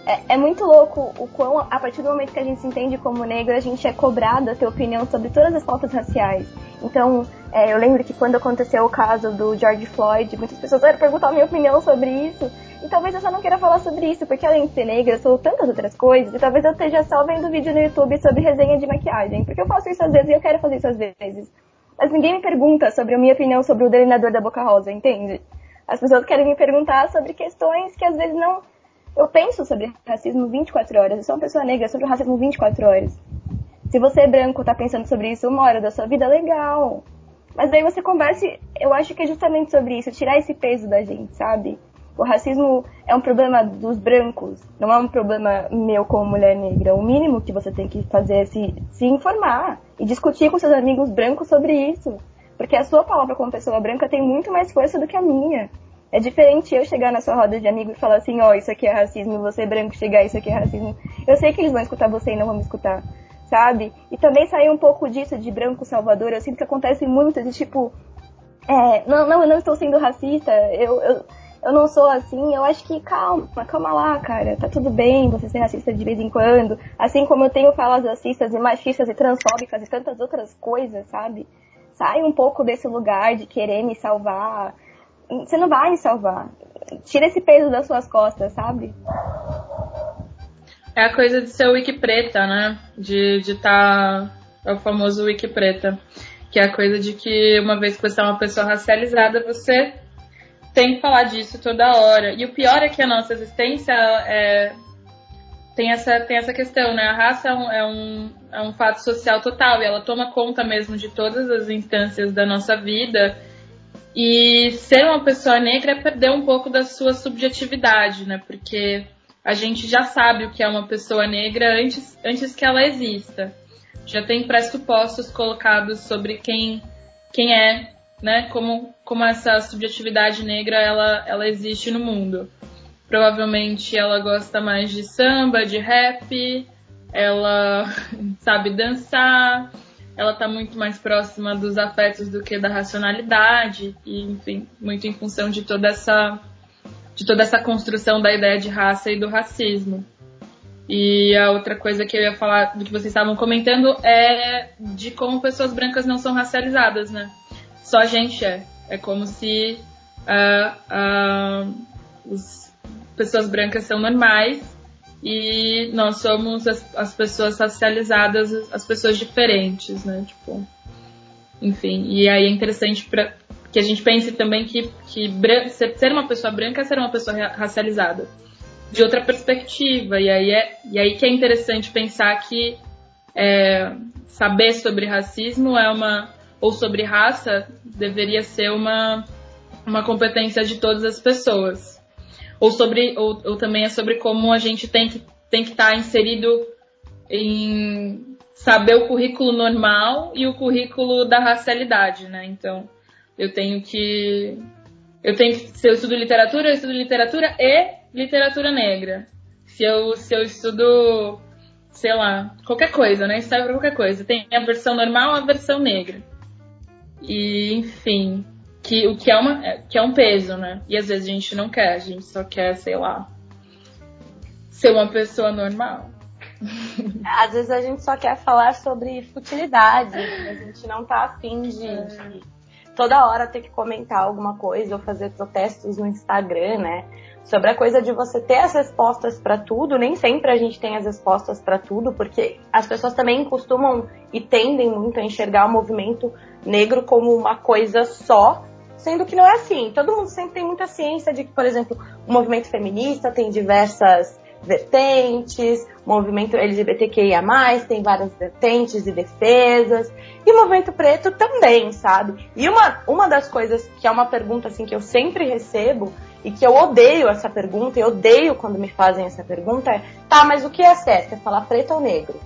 é, 0.06 0.20
é, 0.28 0.36
muito 0.36 0.64
louco 0.64 1.12
o 1.18 1.26
quão, 1.26 1.58
a 1.58 1.80
partir 1.80 2.02
do 2.02 2.10
momento 2.10 2.32
que 2.32 2.38
a 2.38 2.44
gente 2.44 2.60
se 2.60 2.66
entende 2.66 2.96
como 2.98 3.24
negro, 3.24 3.54
a 3.54 3.60
gente 3.60 3.86
é 3.86 3.92
cobrado 3.92 4.50
a 4.50 4.54
ter 4.54 4.66
opinião 4.66 5.06
sobre 5.06 5.30
todas 5.30 5.54
as 5.54 5.64
pautas 5.64 5.92
raciais. 5.92 6.46
Então, 6.82 7.26
é, 7.52 7.72
eu 7.72 7.78
lembro 7.78 8.04
que 8.04 8.12
quando 8.12 8.36
aconteceu 8.36 8.84
o 8.84 8.88
caso 8.88 9.32
do 9.32 9.56
George 9.56 9.86
Floyd, 9.86 10.36
muitas 10.36 10.58
pessoas 10.58 10.80
querem 10.82 10.98
perguntar 10.98 11.28
a 11.28 11.32
minha 11.32 11.44
opinião 11.44 11.80
sobre 11.80 12.10
isso. 12.10 12.50
E 12.86 12.88
talvez 12.88 13.12
eu 13.16 13.20
só 13.20 13.32
não 13.32 13.40
queira 13.40 13.58
falar 13.58 13.80
sobre 13.80 14.06
isso, 14.06 14.24
porque 14.28 14.46
além 14.46 14.68
de 14.68 14.72
ser 14.72 14.84
negra, 14.84 15.14
eu 15.14 15.18
sou 15.18 15.36
tantas 15.36 15.68
outras 15.68 15.96
coisas, 15.96 16.32
e 16.32 16.38
talvez 16.38 16.64
eu 16.64 16.70
esteja 16.70 17.02
só 17.02 17.24
vendo 17.24 17.50
vídeo 17.50 17.74
no 17.74 17.80
YouTube 17.80 18.16
sobre 18.18 18.44
resenha 18.44 18.78
de 18.78 18.86
maquiagem. 18.86 19.44
Porque 19.44 19.60
eu 19.60 19.66
faço 19.66 19.88
isso 19.88 20.04
às 20.04 20.12
vezes 20.12 20.28
e 20.28 20.32
eu 20.34 20.40
quero 20.40 20.60
fazer 20.60 20.76
isso 20.76 20.86
às 20.86 20.96
vezes. 20.96 21.52
Mas 21.98 22.12
ninguém 22.12 22.34
me 22.34 22.40
pergunta 22.40 22.88
sobre 22.92 23.16
a 23.16 23.18
minha 23.18 23.32
opinião 23.32 23.60
sobre 23.64 23.86
o 23.86 23.90
delineador 23.90 24.30
da 24.30 24.40
Boca 24.40 24.62
Rosa, 24.62 24.92
entende? 24.92 25.40
As 25.88 25.98
pessoas 25.98 26.24
querem 26.24 26.46
me 26.46 26.54
perguntar 26.54 27.08
sobre 27.10 27.34
questões 27.34 27.96
que 27.96 28.04
às 28.04 28.16
vezes 28.16 28.36
não 28.36 28.62
eu 29.16 29.26
penso 29.26 29.64
sobre 29.64 29.92
racismo 30.06 30.46
24 30.46 31.00
horas. 31.00 31.18
Eu 31.18 31.24
sou 31.24 31.34
uma 31.34 31.40
pessoa 31.40 31.64
negra 31.64 31.88
sobre 31.88 32.06
o 32.06 32.08
racismo 32.08 32.36
24 32.36 32.86
horas. 32.86 33.18
Se 33.90 33.98
você 33.98 34.20
é 34.20 34.26
branco 34.28 34.62
tá 34.62 34.76
pensando 34.76 35.08
sobre 35.08 35.32
isso 35.32 35.48
uma 35.48 35.62
hora 35.62 35.80
da 35.80 35.90
sua 35.90 36.06
vida, 36.06 36.28
legal. 36.28 37.02
Mas 37.56 37.68
daí 37.68 37.82
você 37.82 38.00
conversa, 38.00 38.46
eu 38.78 38.94
acho 38.94 39.12
que 39.12 39.24
é 39.24 39.26
justamente 39.26 39.72
sobre 39.72 39.98
isso, 39.98 40.12
tirar 40.12 40.38
esse 40.38 40.54
peso 40.54 40.88
da 40.88 41.02
gente, 41.02 41.34
sabe? 41.34 41.76
O 42.16 42.24
racismo 42.24 42.84
é 43.06 43.14
um 43.14 43.20
problema 43.20 43.62
dos 43.62 43.98
brancos, 43.98 44.62
não 44.80 44.90
é 44.90 44.96
um 44.96 45.06
problema 45.06 45.66
meu 45.70 46.04
como 46.04 46.24
mulher 46.24 46.56
negra. 46.56 46.94
O 46.94 47.02
mínimo 47.02 47.42
que 47.42 47.52
você 47.52 47.70
tem 47.70 47.88
que 47.88 48.02
fazer 48.04 48.36
é 48.36 48.44
se, 48.46 48.74
se 48.92 49.04
informar 49.04 49.80
e 49.98 50.04
discutir 50.04 50.50
com 50.50 50.58
seus 50.58 50.72
amigos 50.72 51.10
brancos 51.10 51.48
sobre 51.48 51.72
isso. 51.72 52.16
Porque 52.56 52.74
a 52.74 52.84
sua 52.84 53.04
palavra 53.04 53.34
como 53.34 53.52
pessoa 53.52 53.78
branca 53.80 54.08
tem 54.08 54.22
muito 54.22 54.50
mais 54.50 54.72
força 54.72 54.98
do 54.98 55.06
que 55.06 55.16
a 55.16 55.20
minha. 55.20 55.68
É 56.10 56.18
diferente 56.18 56.74
eu 56.74 56.84
chegar 56.84 57.12
na 57.12 57.20
sua 57.20 57.34
roda 57.34 57.60
de 57.60 57.68
amigos 57.68 57.96
e 57.96 58.00
falar 58.00 58.16
assim, 58.16 58.40
ó, 58.40 58.50
oh, 58.50 58.54
isso 58.54 58.70
aqui 58.70 58.86
é 58.86 58.92
racismo, 58.92 59.40
você 59.40 59.66
branco 59.66 59.94
chegar, 59.94 60.24
isso 60.24 60.38
aqui 60.38 60.48
é 60.48 60.54
racismo. 60.54 60.96
Eu 61.26 61.36
sei 61.36 61.52
que 61.52 61.60
eles 61.60 61.72
vão 61.72 61.82
escutar 61.82 62.08
você 62.08 62.32
e 62.32 62.36
não 62.36 62.46
vão 62.46 62.54
me 62.54 62.62
escutar, 62.62 63.02
sabe? 63.50 63.92
E 64.10 64.16
também 64.16 64.46
sair 64.46 64.70
um 64.70 64.78
pouco 64.78 65.10
disso 65.10 65.36
de 65.36 65.50
branco 65.50 65.84
salvador, 65.84 66.32
eu 66.32 66.40
sinto 66.40 66.56
que 66.56 66.64
acontece 66.64 67.06
muito 67.06 67.42
de 67.42 67.52
tipo, 67.52 67.92
é, 68.68 69.02
não, 69.06 69.28
não, 69.28 69.42
eu 69.42 69.48
não 69.48 69.58
estou 69.58 69.76
sendo 69.76 69.98
racista, 69.98 70.52
eu, 70.72 71.02
eu, 71.02 71.24
eu 71.62 71.72
não 71.72 71.88
sou 71.88 72.08
assim, 72.08 72.54
eu 72.54 72.64
acho 72.64 72.84
que 72.84 73.00
calma, 73.00 73.48
calma 73.66 73.92
lá, 73.92 74.18
cara, 74.20 74.56
tá 74.56 74.68
tudo 74.68 74.90
bem 74.90 75.30
você 75.30 75.48
ser 75.48 75.58
racista 75.58 75.92
de 75.92 76.04
vez 76.04 76.18
em 76.20 76.30
quando, 76.30 76.78
assim 76.98 77.26
como 77.26 77.44
eu 77.44 77.50
tenho 77.50 77.72
falas 77.72 78.04
racistas 78.04 78.54
e 78.54 78.58
machistas 78.58 79.08
e 79.08 79.14
transfóbicas 79.14 79.82
e 79.82 79.90
tantas 79.90 80.20
outras 80.20 80.54
coisas, 80.60 81.06
sabe? 81.06 81.46
Sai 81.94 82.22
um 82.22 82.32
pouco 82.32 82.62
desse 82.62 82.86
lugar 82.86 83.36
de 83.36 83.46
querer 83.46 83.82
me 83.82 83.94
salvar, 83.94 84.74
você 85.28 85.56
não 85.56 85.68
vai 85.68 85.90
me 85.90 85.96
salvar. 85.96 86.48
Tira 87.04 87.26
esse 87.26 87.40
peso 87.40 87.70
das 87.70 87.86
suas 87.86 88.06
costas, 88.06 88.52
sabe? 88.52 88.94
É 90.94 91.04
a 91.04 91.14
coisa 91.14 91.42
de 91.42 91.50
ser 91.50 91.68
wiki 91.68 91.92
preta, 91.92 92.46
né? 92.46 92.78
De 92.96 93.40
estar. 93.40 93.60
Tá, 93.60 94.32
é 94.64 94.72
o 94.72 94.78
famoso 94.78 95.24
wiki 95.24 95.48
preta. 95.48 95.98
Que 96.50 96.60
é 96.60 96.64
a 96.64 96.74
coisa 96.74 96.98
de 96.98 97.12
que 97.12 97.60
uma 97.60 97.78
vez 97.78 97.96
que 97.96 98.02
você 98.02 98.20
é 98.20 98.24
uma 98.24 98.38
pessoa 98.38 98.66
racializada, 98.66 99.42
você 99.42 99.94
tem 100.76 100.96
que 100.96 101.00
falar 101.00 101.22
disso 101.22 101.58
toda 101.58 101.96
hora. 101.96 102.34
E 102.34 102.44
o 102.44 102.52
pior 102.52 102.82
é 102.82 102.90
que 102.90 103.00
a 103.00 103.06
nossa 103.06 103.32
existência 103.32 103.94
é, 103.94 104.74
tem, 105.74 105.90
essa, 105.90 106.20
tem 106.20 106.36
essa 106.36 106.52
questão, 106.52 106.94
né? 106.94 107.04
A 107.04 107.16
raça 107.16 107.48
é 107.48 107.54
um, 107.54 107.72
é, 107.72 107.86
um, 107.86 108.30
é 108.52 108.60
um 108.60 108.74
fato 108.74 108.98
social 108.98 109.40
total 109.40 109.80
e 109.80 109.86
ela 109.86 110.02
toma 110.02 110.32
conta 110.32 110.62
mesmo 110.62 110.98
de 110.98 111.08
todas 111.08 111.50
as 111.50 111.70
instâncias 111.70 112.30
da 112.30 112.44
nossa 112.44 112.76
vida 112.76 113.38
e 114.14 114.70
ser 114.72 115.06
uma 115.06 115.24
pessoa 115.24 115.58
negra 115.58 115.92
é 115.92 116.02
perder 116.02 116.30
um 116.30 116.44
pouco 116.44 116.68
da 116.68 116.82
sua 116.82 117.14
subjetividade, 117.14 118.28
né? 118.28 118.42
Porque 118.46 119.06
a 119.42 119.54
gente 119.54 119.86
já 119.86 120.02
sabe 120.02 120.44
o 120.44 120.50
que 120.50 120.62
é 120.62 120.68
uma 120.68 120.86
pessoa 120.86 121.26
negra 121.26 121.80
antes, 121.80 122.18
antes 122.22 122.54
que 122.54 122.66
ela 122.66 122.84
exista. 122.84 123.50
Já 124.04 124.22
tem 124.22 124.46
pressupostos 124.46 125.30
colocados 125.30 126.00
sobre 126.00 126.36
quem, 126.36 126.82
quem 127.32 127.54
é, 127.54 127.94
né? 128.22 128.50
Como, 128.52 128.94
como 129.06 129.24
essa 129.24 129.60
subjetividade 129.60 130.44
negra 130.44 130.76
ela, 130.76 131.24
ela 131.28 131.48
existe 131.48 131.92
no 131.92 132.00
mundo. 132.00 132.50
Provavelmente 133.08 133.96
ela 133.96 134.18
gosta 134.18 134.60
mais 134.60 134.90
de 134.90 135.04
samba, 135.04 135.64
de 135.64 135.78
rap, 135.78 136.66
ela 137.12 137.84
sabe 138.40 138.76
dançar, 138.76 139.72
ela 140.16 140.32
está 140.32 140.48
muito 140.48 140.76
mais 140.76 140.98
próxima 140.98 141.54
dos 141.54 141.78
afetos 141.78 142.28
do 142.28 142.42
que 142.42 142.58
da 142.58 142.68
racionalidade 142.68 143.96
e 144.04 144.22
enfim 144.22 144.66
muito 144.80 145.06
em 145.06 145.12
função 145.12 145.50
de 145.50 145.62
toda 145.62 145.88
essa 145.88 146.40
de 147.14 147.24
toda 147.24 147.44
essa 147.44 147.60
construção 147.60 148.20
da 148.20 148.34
ideia 148.34 148.58
de 148.58 148.68
raça 148.68 149.10
e 149.10 149.18
do 149.18 149.28
racismo. 149.28 150.04
E 150.88 151.34
a 151.36 151.52
outra 151.52 151.76
coisa 151.76 152.04
que 152.04 152.16
eu 152.16 152.22
ia 152.22 152.34
falar 152.34 152.76
do 152.76 152.84
que 152.84 152.90
vocês 152.90 153.06
estavam 153.06 153.36
comentando 153.36 153.96
é 154.04 154.70
de 154.80 155.12
como 155.12 155.40
pessoas 155.40 155.72
brancas 155.72 156.04
não 156.04 156.18
são 156.18 156.34
racializadas 156.34 157.10
né? 157.12 157.30
Só 157.84 157.98
a 157.98 158.06
gente 158.06 158.44
é 158.44 158.64
é 158.88 158.98
como 158.98 159.26
se 159.26 159.78
uh, 160.22 160.76
uh, 160.90 161.74
as 162.32 162.74
pessoas 163.16 163.48
brancas 163.48 163.84
são 163.84 163.98
normais 163.98 164.62
e 165.22 165.90
nós 165.92 166.18
somos 166.18 166.66
as, 166.66 166.96
as 166.96 167.14
pessoas 167.14 167.58
racializadas, 167.58 168.52
as 168.72 168.84
pessoas 168.84 169.18
diferentes, 169.18 170.04
né? 170.04 170.24
Tipo, 170.26 170.66
enfim, 171.60 172.06
e 172.08 172.28
aí 172.28 172.44
é 172.44 172.48
interessante 172.48 173.04
para 173.06 173.34
que 173.72 173.78
a 173.78 173.82
gente 173.82 174.02
pense 174.02 174.32
também 174.32 174.64
que, 174.64 174.90
que 175.08 175.30
ser 175.96 176.12
uma 176.12 176.28
pessoa 176.28 176.52
branca 176.52 176.80
é 176.80 176.84
ser 176.84 176.98
uma 176.98 177.10
pessoa 177.10 177.36
racializada 177.48 178.28
de 178.92 179.02
outra 179.02 179.20
perspectiva 179.22 180.20
e 180.20 180.30
aí 180.30 180.50
é 180.50 180.78
e 180.90 180.98
aí 180.98 181.16
que 181.16 181.26
é 181.26 181.28
interessante 181.28 181.90
pensar 181.90 182.36
que 182.48 182.76
é, 183.34 183.92
saber 184.28 184.72
sobre 184.72 185.06
racismo 185.06 185.76
é 185.76 185.90
uma 185.90 186.30
ou 186.66 186.72
sobre 186.72 187.04
raça 187.04 187.68
deveria 187.84 188.42
ser 188.42 188.70
uma 188.70 189.24
uma 189.86 190.02
competência 190.02 190.64
de 190.64 190.76
todas 190.78 191.04
as 191.04 191.20
pessoas 191.20 192.02
ou 192.58 192.72
sobre 192.72 193.14
ou, 193.16 193.40
ou 193.44 193.56
também 193.56 193.84
é 193.84 193.88
sobre 193.88 194.16
como 194.16 194.52
a 194.52 194.58
gente 194.58 194.88
tem 194.88 195.08
que 195.08 195.22
tem 195.48 195.62
que 195.62 195.70
estar 195.70 195.90
tá 195.90 195.96
inserido 195.96 196.66
em 197.30 198.36
saber 198.52 198.96
o 198.96 199.06
currículo 199.06 199.52
normal 199.52 200.32
e 200.34 200.46
o 200.46 200.54
currículo 200.54 201.24
da 201.24 201.38
racialidade, 201.38 202.26
né? 202.28 202.46
Então, 202.46 202.88
eu 203.38 203.52
tenho 203.52 203.80
que 203.82 204.58
eu 205.22 205.36
tenho 205.36 205.52
que 205.52 205.68
se 205.78 205.88
eu 205.88 205.92
estudo 205.92 206.16
literatura, 206.16 206.68
eu 206.68 206.74
estudo 206.74 206.92
literatura 206.92 207.54
e 207.58 207.94
literatura 208.14 208.72
negra, 208.72 209.28
se 209.66 209.84
eu, 209.84 210.16
se 210.16 210.34
eu 210.34 210.42
estudo, 210.42 211.38
sei 211.90 212.14
lá, 212.14 212.56
qualquer 212.66 212.90
coisa, 212.90 213.26
né? 213.26 213.38
História 213.38 213.64
pra 213.64 213.74
qualquer 213.74 213.94
coisa. 213.94 214.24
Tem 214.24 214.46
a 214.52 214.60
versão 214.60 214.96
normal 214.96 215.34
a 215.34 215.40
versão 215.40 215.78
negra. 215.78 216.22
E, 217.22 217.74
enfim, 217.74 218.44
que, 218.82 219.06
o 219.08 219.16
que 219.16 219.30
é, 219.30 219.36
uma, 219.36 219.60
que 219.88 219.98
é 219.98 220.02
um 220.02 220.12
peso, 220.12 220.56
né? 220.56 220.82
E 220.88 220.96
às 220.96 221.08
vezes 221.08 221.28
a 221.28 221.30
gente 221.32 221.54
não 221.54 221.68
quer, 221.68 221.94
a 221.94 221.98
gente 221.98 222.24
só 222.24 222.44
quer, 222.44 222.76
sei 222.76 222.96
lá, 222.96 223.28
ser 224.70 224.92
uma 224.92 225.08
pessoa 225.08 225.50
normal. 225.50 226.10
Às 227.24 227.52
vezes 227.52 227.70
a 227.70 227.80
gente 227.82 228.02
só 228.02 228.16
quer 228.16 228.36
falar 228.36 228.74
sobre 228.74 229.22
futilidade, 229.22 230.16
a 230.16 230.54
gente 230.54 230.86
não 230.86 231.04
tá 231.04 231.24
afim 231.24 231.62
de, 231.62 231.70
de 231.70 232.40
toda 232.94 233.26
hora 233.26 233.46
ter 233.46 233.60
que 233.60 233.68
comentar 233.70 234.22
alguma 234.22 234.56
coisa 234.56 234.94
ou 234.94 235.00
fazer 235.00 235.30
protestos 235.30 235.98
no 235.98 236.06
Instagram, 236.06 236.78
né? 236.78 237.04
Sobre 237.46 237.70
a 237.70 237.76
coisa 237.76 238.02
de 238.02 238.10
você 238.10 238.40
ter 238.40 238.58
as 238.58 238.72
respostas 238.72 239.38
para 239.38 239.56
tudo, 239.56 239.96
nem 239.96 240.16
sempre 240.16 240.50
a 240.50 240.56
gente 240.56 240.80
tem 240.80 240.96
as 240.96 241.04
respostas 241.04 241.60
para 241.60 241.78
tudo, 241.78 242.12
porque 242.12 242.58
as 242.72 242.88
pessoas 242.88 243.14
também 243.14 243.44
costumam 243.44 244.08
e 244.32 244.40
tendem 244.40 244.90
muito 244.90 245.20
a 245.20 245.22
enxergar 245.22 245.66
o 245.66 245.72
movimento 245.72 246.32
negro 246.64 247.04
como 247.04 247.32
uma 247.32 247.56
coisa 247.56 248.02
só, 248.02 248.64
sendo 248.96 249.24
que 249.24 249.36
não 249.36 249.46
é 249.46 249.52
assim. 249.52 249.92
Todo 249.94 250.16
mundo 250.16 250.28
sempre 250.28 250.54
tem 250.54 250.64
muita 250.64 250.88
ciência 250.88 251.32
de 251.32 251.44
que, 251.44 251.52
por 251.52 251.64
exemplo, 251.64 251.96
o 252.26 252.32
movimento 252.32 252.68
feminista 252.68 253.30
tem 253.30 253.48
diversas 253.48 254.36
vertentes, 254.60 255.86
o 256.04 256.10
movimento 256.10 256.56
LGBTQIA+, 256.56 257.42
tem 257.86 258.02
várias 258.02 258.32
vertentes 258.34 259.06
e 259.06 259.12
defesas, 259.12 260.12
e 260.44 260.50
o 260.50 260.56
movimento 260.56 260.92
preto 260.92 261.30
também, 261.30 261.92
sabe? 261.92 262.50
E 262.56 262.68
uma, 262.68 263.02
uma 263.06 263.28
das 263.28 263.46
coisas 263.46 263.88
que 264.00 264.06
é 264.08 264.10
uma 264.10 264.26
pergunta 264.26 264.66
assim 264.66 264.84
que 264.84 264.94
eu 264.96 265.00
sempre 265.00 265.46
recebo 265.46 266.12
e 266.46 266.52
que 266.52 266.64
eu 266.64 266.72
odeio 266.72 267.28
essa 267.28 267.50
pergunta, 267.50 267.98
e 267.98 268.04
odeio 268.04 268.54
quando 268.54 268.78
me 268.78 268.88
fazem 268.88 269.26
essa 269.26 269.42
pergunta 269.42 269.90
é, 269.90 270.00
tá, 270.28 270.44
mas 270.44 270.64
o 270.64 270.70
que 270.70 270.80
é 270.80 270.94
certo? 270.94 271.32
É 271.32 271.36
falar 271.38 271.62
preto 271.62 271.94
ou 271.94 272.00
negro? 272.00 272.38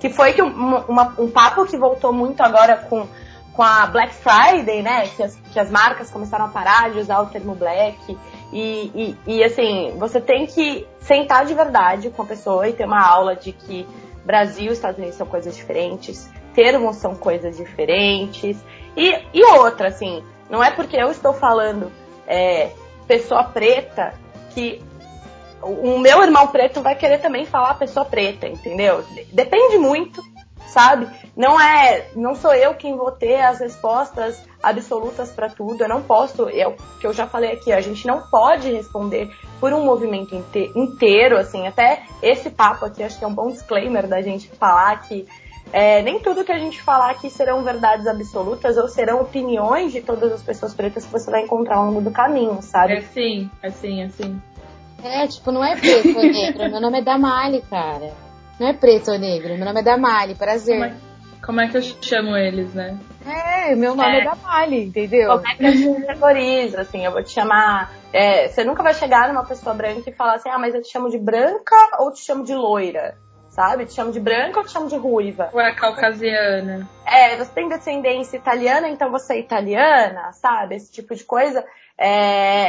Que 0.00 0.08
foi 0.08 0.32
que 0.32 0.42
um, 0.42 0.76
uma, 0.88 1.14
um 1.18 1.30
papo 1.30 1.66
que 1.66 1.76
voltou 1.76 2.14
muito 2.14 2.40
agora 2.42 2.76
com 2.76 3.06
com 3.52 3.62
a 3.62 3.84
Black 3.84 4.14
Friday, 4.14 4.80
né? 4.80 5.06
Que 5.14 5.22
as, 5.22 5.36
que 5.52 5.60
as 5.60 5.70
marcas 5.70 6.10
começaram 6.10 6.46
a 6.46 6.48
parar 6.48 6.90
de 6.90 6.98
usar 6.98 7.20
o 7.20 7.26
termo 7.26 7.54
black. 7.54 8.16
E, 8.50 8.90
e, 8.94 9.16
e, 9.26 9.44
assim, 9.44 9.92
você 9.98 10.18
tem 10.18 10.46
que 10.46 10.86
sentar 11.00 11.44
de 11.44 11.52
verdade 11.52 12.08
com 12.08 12.22
a 12.22 12.24
pessoa 12.24 12.66
e 12.66 12.72
ter 12.72 12.86
uma 12.86 13.06
aula 13.06 13.36
de 13.36 13.52
que 13.52 13.86
Brasil 14.24 14.70
e 14.70 14.72
Estados 14.72 14.96
Unidos 14.96 15.16
são 15.16 15.26
coisas 15.26 15.54
diferentes, 15.54 16.30
termos 16.54 16.96
são 16.96 17.14
coisas 17.14 17.58
diferentes. 17.58 18.56
E, 18.96 19.14
e 19.34 19.44
outra, 19.44 19.88
assim, 19.88 20.24
não 20.48 20.64
é 20.64 20.70
porque 20.70 20.96
eu 20.96 21.10
estou 21.10 21.34
falando 21.34 21.92
é, 22.26 22.70
pessoa 23.12 23.44
preta 23.44 24.14
que 24.54 24.82
o 25.60 25.98
meu 25.98 26.22
irmão 26.22 26.48
preto 26.48 26.80
vai 26.80 26.94
querer 26.94 27.18
também 27.18 27.44
falar 27.44 27.74
pessoa 27.74 28.06
preta, 28.06 28.48
entendeu? 28.48 29.04
Depende 29.30 29.76
muito 29.76 30.22
sabe? 30.72 31.06
Não 31.36 31.60
é, 31.60 32.06
não 32.16 32.34
sou 32.34 32.54
eu 32.54 32.74
quem 32.74 32.96
vou 32.96 33.10
ter 33.10 33.40
as 33.42 33.60
respostas 33.60 34.42
absolutas 34.62 35.30
para 35.30 35.50
tudo. 35.50 35.84
Eu 35.84 35.88
não 35.88 36.02
posso, 36.02 36.48
é 36.48 36.66
o 36.66 36.74
que 36.98 37.06
eu 37.06 37.12
já 37.12 37.26
falei 37.26 37.52
aqui, 37.52 37.70
a 37.72 37.80
gente 37.80 38.06
não 38.06 38.22
pode 38.30 38.72
responder 38.72 39.30
por 39.60 39.72
um 39.72 39.84
movimento 39.84 40.34
inteiro, 40.34 41.36
assim. 41.36 41.66
Até 41.66 42.04
esse 42.22 42.48
papo 42.48 42.86
aqui, 42.86 43.02
acho 43.02 43.18
que 43.18 43.24
é 43.24 43.28
um 43.28 43.34
bom 43.34 43.48
disclaimer 43.50 44.08
da 44.08 44.22
gente 44.22 44.48
falar 44.48 45.02
que 45.02 45.26
é, 45.72 46.02
nem 46.02 46.20
tudo 46.20 46.44
que 46.44 46.52
a 46.52 46.58
gente 46.58 46.82
falar 46.82 47.10
aqui 47.10 47.30
serão 47.30 47.62
verdades 47.64 48.06
absolutas 48.06 48.76
ou 48.76 48.86
serão 48.88 49.22
opiniões 49.22 49.90
de 49.90 50.02
todas 50.02 50.30
as 50.30 50.42
pessoas 50.42 50.74
pretas 50.74 51.06
que 51.06 51.10
você 51.10 51.30
vai 51.30 51.42
encontrar 51.42 51.76
ao 51.76 51.86
longo 51.86 52.02
do 52.02 52.10
caminho, 52.10 52.60
sabe? 52.60 52.98
É 52.98 53.00
sim, 53.00 53.50
é 53.62 53.70
sim, 53.70 54.02
é 54.02 54.08
sim. 54.10 54.40
É, 55.02 55.26
tipo, 55.26 55.50
não 55.50 55.64
é 55.64 55.74
preto 55.74 56.14
ou 56.14 56.22
negro, 56.22 56.68
meu 56.70 56.80
nome 56.80 56.98
é 56.98 57.02
Damali, 57.02 57.62
cara. 57.62 58.12
Não 58.60 58.68
é 58.68 58.74
preto 58.74 59.12
ou 59.12 59.18
negro, 59.18 59.56
meu 59.56 59.64
nome 59.64 59.80
é 59.80 59.82
Damali, 59.82 60.34
prazer. 60.34 60.74
Como 60.74 60.84
é, 60.84 60.94
como 61.46 61.60
é 61.62 61.68
que 61.68 61.76
eu 61.78 61.82
chamo 61.82 62.36
eles, 62.36 62.74
né? 62.74 62.98
É, 63.24 63.74
meu 63.74 63.96
nome 63.96 64.14
é, 64.14 64.20
é 64.20 64.24
Damali, 64.24 64.84
entendeu? 64.84 65.30
Como 65.30 65.48
é 65.48 65.54
que 65.54 65.64
eu 65.64 65.72
te 65.72 66.06
categorizo, 66.06 66.78
assim, 66.78 67.04
eu 67.04 67.12
vou 67.12 67.22
te 67.22 67.30
chamar... 67.30 67.90
É, 68.12 68.46
você 68.48 68.62
nunca 68.62 68.82
vai 68.82 68.92
chegar 68.92 69.28
numa 69.28 69.44
pessoa 69.46 69.74
branca 69.74 70.10
e 70.10 70.12
falar 70.12 70.34
assim, 70.34 70.50
ah, 70.50 70.58
mas 70.58 70.74
eu 70.74 70.82
te 70.82 70.92
chamo 70.92 71.08
de 71.08 71.18
branca 71.18 71.76
ou 71.98 72.12
te 72.12 72.22
chamo 72.22 72.44
de 72.44 72.54
loira? 72.54 73.16
Sabe? 73.52 73.84
Te 73.84 73.92
chamo 73.92 74.10
de 74.10 74.18
branca 74.18 74.60
ou 74.60 74.64
te 74.64 74.72
chamo 74.72 74.88
de 74.88 74.96
ruiva? 74.96 75.50
Ou 75.52 75.60
é 75.60 75.74
caucasiana? 75.74 76.88
É, 77.04 77.36
você 77.36 77.52
tem 77.52 77.68
descendência 77.68 78.38
italiana, 78.38 78.88
então 78.88 79.10
você 79.10 79.34
é 79.34 79.40
italiana, 79.40 80.32
sabe? 80.32 80.76
Esse 80.76 80.90
tipo 80.90 81.14
de 81.14 81.22
coisa. 81.22 81.62
É, 81.98 82.68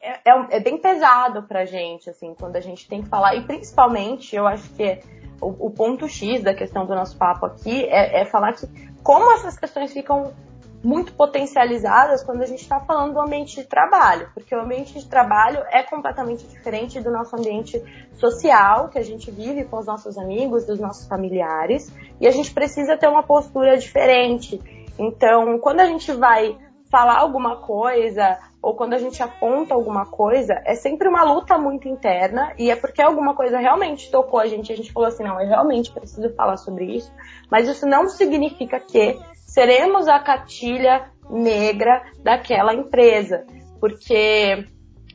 é, 0.00 0.10
é, 0.24 0.46
é, 0.52 0.60
bem 0.60 0.78
pesado 0.78 1.42
pra 1.42 1.66
gente, 1.66 2.08
assim, 2.08 2.34
quando 2.34 2.56
a 2.56 2.60
gente 2.60 2.88
tem 2.88 3.02
que 3.02 3.10
falar. 3.10 3.34
E 3.34 3.42
principalmente, 3.42 4.34
eu 4.34 4.46
acho 4.46 4.70
que 4.70 4.82
é 4.82 5.00
o, 5.38 5.66
o, 5.66 5.70
ponto 5.70 6.08
X 6.08 6.42
da 6.42 6.54
questão 6.54 6.86
do 6.86 6.94
nosso 6.94 7.18
papo 7.18 7.44
aqui 7.44 7.84
é, 7.84 8.22
é 8.22 8.24
falar 8.24 8.54
que 8.54 8.66
como 9.02 9.30
essas 9.32 9.58
questões 9.58 9.92
ficam 9.92 10.32
muito 10.82 11.12
potencializadas 11.12 12.24
quando 12.24 12.42
a 12.42 12.46
gente 12.46 12.62
está 12.62 12.80
falando 12.80 13.14
do 13.14 13.20
ambiente 13.20 13.56
de 13.56 13.64
trabalho, 13.64 14.30
porque 14.32 14.54
o 14.54 14.60
ambiente 14.60 14.98
de 14.98 15.06
trabalho 15.06 15.62
é 15.70 15.82
completamente 15.82 16.46
diferente 16.46 17.00
do 17.00 17.10
nosso 17.10 17.36
ambiente 17.36 17.82
social 18.14 18.88
que 18.88 18.98
a 18.98 19.02
gente 19.02 19.30
vive 19.30 19.64
com 19.64 19.78
os 19.78 19.86
nossos 19.86 20.16
amigos, 20.16 20.64
dos 20.64 20.80
nossos 20.80 21.06
familiares, 21.06 21.92
e 22.20 22.26
a 22.26 22.30
gente 22.30 22.52
precisa 22.52 22.96
ter 22.96 23.08
uma 23.08 23.22
postura 23.22 23.76
diferente. 23.76 24.60
Então, 24.98 25.58
quando 25.58 25.80
a 25.80 25.86
gente 25.86 26.12
vai 26.12 26.56
falar 26.90 27.18
alguma 27.18 27.56
coisa 27.56 28.38
ou 28.60 28.74
quando 28.74 28.94
a 28.94 28.98
gente 28.98 29.22
aponta 29.22 29.74
alguma 29.74 30.04
coisa, 30.04 30.60
é 30.66 30.74
sempre 30.74 31.08
uma 31.08 31.22
luta 31.22 31.56
muito 31.56 31.88
interna 31.88 32.52
e 32.58 32.70
é 32.70 32.76
porque 32.76 33.00
alguma 33.00 33.34
coisa 33.34 33.58
realmente 33.58 34.10
tocou 34.10 34.38
a 34.38 34.46
gente, 34.46 34.72
a 34.72 34.76
gente 34.76 34.92
falou 34.92 35.08
assim, 35.08 35.24
não, 35.24 35.40
eu 35.40 35.48
realmente 35.48 35.90
preciso 35.92 36.34
falar 36.34 36.56
sobre 36.56 36.84
isso, 36.96 37.10
mas 37.50 37.68
isso 37.68 37.86
não 37.86 38.08
significa 38.08 38.78
que 38.78 39.18
seremos 39.50 40.06
a 40.06 40.20
cartilha 40.20 41.10
negra 41.28 42.02
daquela 42.22 42.72
empresa, 42.72 43.44
porque 43.80 44.64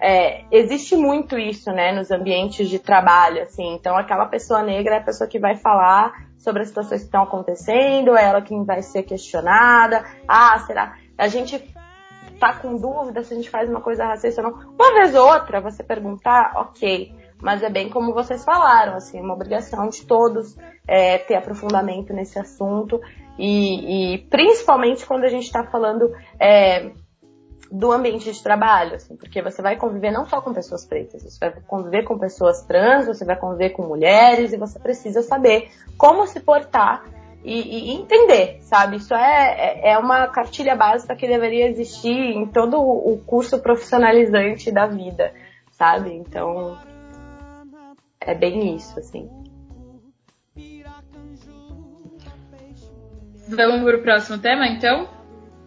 é, 0.01 0.43
existe 0.51 0.95
muito 0.97 1.39
isso, 1.39 1.71
né, 1.71 1.93
nos 1.93 2.11
ambientes 2.11 2.67
de 2.67 2.77
trabalho, 2.77 3.43
assim, 3.43 3.73
então 3.73 3.95
aquela 3.95 4.25
pessoa 4.25 4.61
negra 4.61 4.95
é 4.95 4.97
a 4.97 5.03
pessoa 5.03 5.29
que 5.29 5.39
vai 5.39 5.55
falar 5.55 6.11
sobre 6.37 6.63
as 6.63 6.67
situações 6.67 6.99
que 6.99 7.05
estão 7.05 7.23
acontecendo, 7.23 8.15
é 8.17 8.25
ela 8.25 8.41
quem 8.41 8.65
vai 8.65 8.81
ser 8.81 9.03
questionada, 9.03 10.03
ah, 10.27 10.59
será? 10.67 10.97
A 11.17 11.29
gente 11.29 11.73
tá 12.37 12.53
com 12.53 12.75
dúvida 12.75 13.23
se 13.23 13.33
a 13.33 13.37
gente 13.37 13.49
faz 13.49 13.69
uma 13.69 13.79
coisa 13.79 14.05
racista 14.05 14.41
ou 14.41 14.51
não. 14.51 14.73
Uma 14.77 14.93
vez 14.95 15.15
ou 15.15 15.25
outra, 15.25 15.61
você 15.61 15.81
perguntar, 15.81 16.51
ok. 16.57 17.13
Mas 17.41 17.63
é 17.63 17.69
bem 17.69 17.89
como 17.89 18.13
vocês 18.13 18.43
falaram, 18.43 18.95
assim, 18.95 19.21
uma 19.21 19.33
obrigação 19.33 19.87
de 19.87 20.05
todos 20.05 20.57
é, 20.85 21.17
ter 21.17 21.35
aprofundamento 21.35 22.13
nesse 22.13 22.37
assunto. 22.37 22.99
E, 23.37 24.15
e 24.15 24.17
principalmente 24.29 25.05
quando 25.05 25.23
a 25.23 25.29
gente 25.29 25.45
está 25.45 25.63
falando 25.63 26.11
é, 26.39 26.91
do 27.71 27.91
ambiente 27.91 28.31
de 28.31 28.41
trabalho, 28.41 28.95
assim, 28.95 29.15
porque 29.15 29.41
você 29.41 29.61
vai 29.61 29.75
conviver 29.75 30.11
não 30.11 30.25
só 30.25 30.41
com 30.41 30.53
pessoas 30.53 30.85
pretas, 30.85 31.23
você 31.23 31.49
vai 31.49 31.61
conviver 31.67 32.03
com 32.03 32.17
pessoas 32.17 32.63
trans, 32.63 33.07
você 33.07 33.25
vai 33.25 33.35
conviver 33.35 33.71
com 33.71 33.83
mulheres 33.83 34.53
e 34.53 34.57
você 34.57 34.79
precisa 34.79 35.21
saber 35.21 35.69
como 35.97 36.25
se 36.27 36.39
portar 36.39 37.03
e, 37.43 37.91
e, 37.91 37.95
entender, 37.95 38.59
sabe? 38.61 38.97
Isso 38.97 39.13
é, 39.13 39.81
é, 39.83 39.91
é 39.91 39.97
uma 39.99 40.27
cartilha 40.27 40.75
básica 40.75 41.15
que 41.15 41.27
deveria 41.27 41.67
existir 41.67 42.09
em 42.09 42.47
todo 42.47 42.79
o 42.79 43.17
curso 43.25 43.59
profissionalizante 43.59 44.71
da 44.71 44.87
vida, 44.87 45.31
sabe? 45.71 46.11
Então, 46.13 46.75
é 48.19 48.33
bem 48.33 48.75
isso, 48.75 48.97
assim. 48.97 49.29
Vamos 53.47 53.83
para 53.83 53.97
o 53.97 54.01
próximo 54.01 54.37
tema, 54.39 54.67
então? 54.67 55.07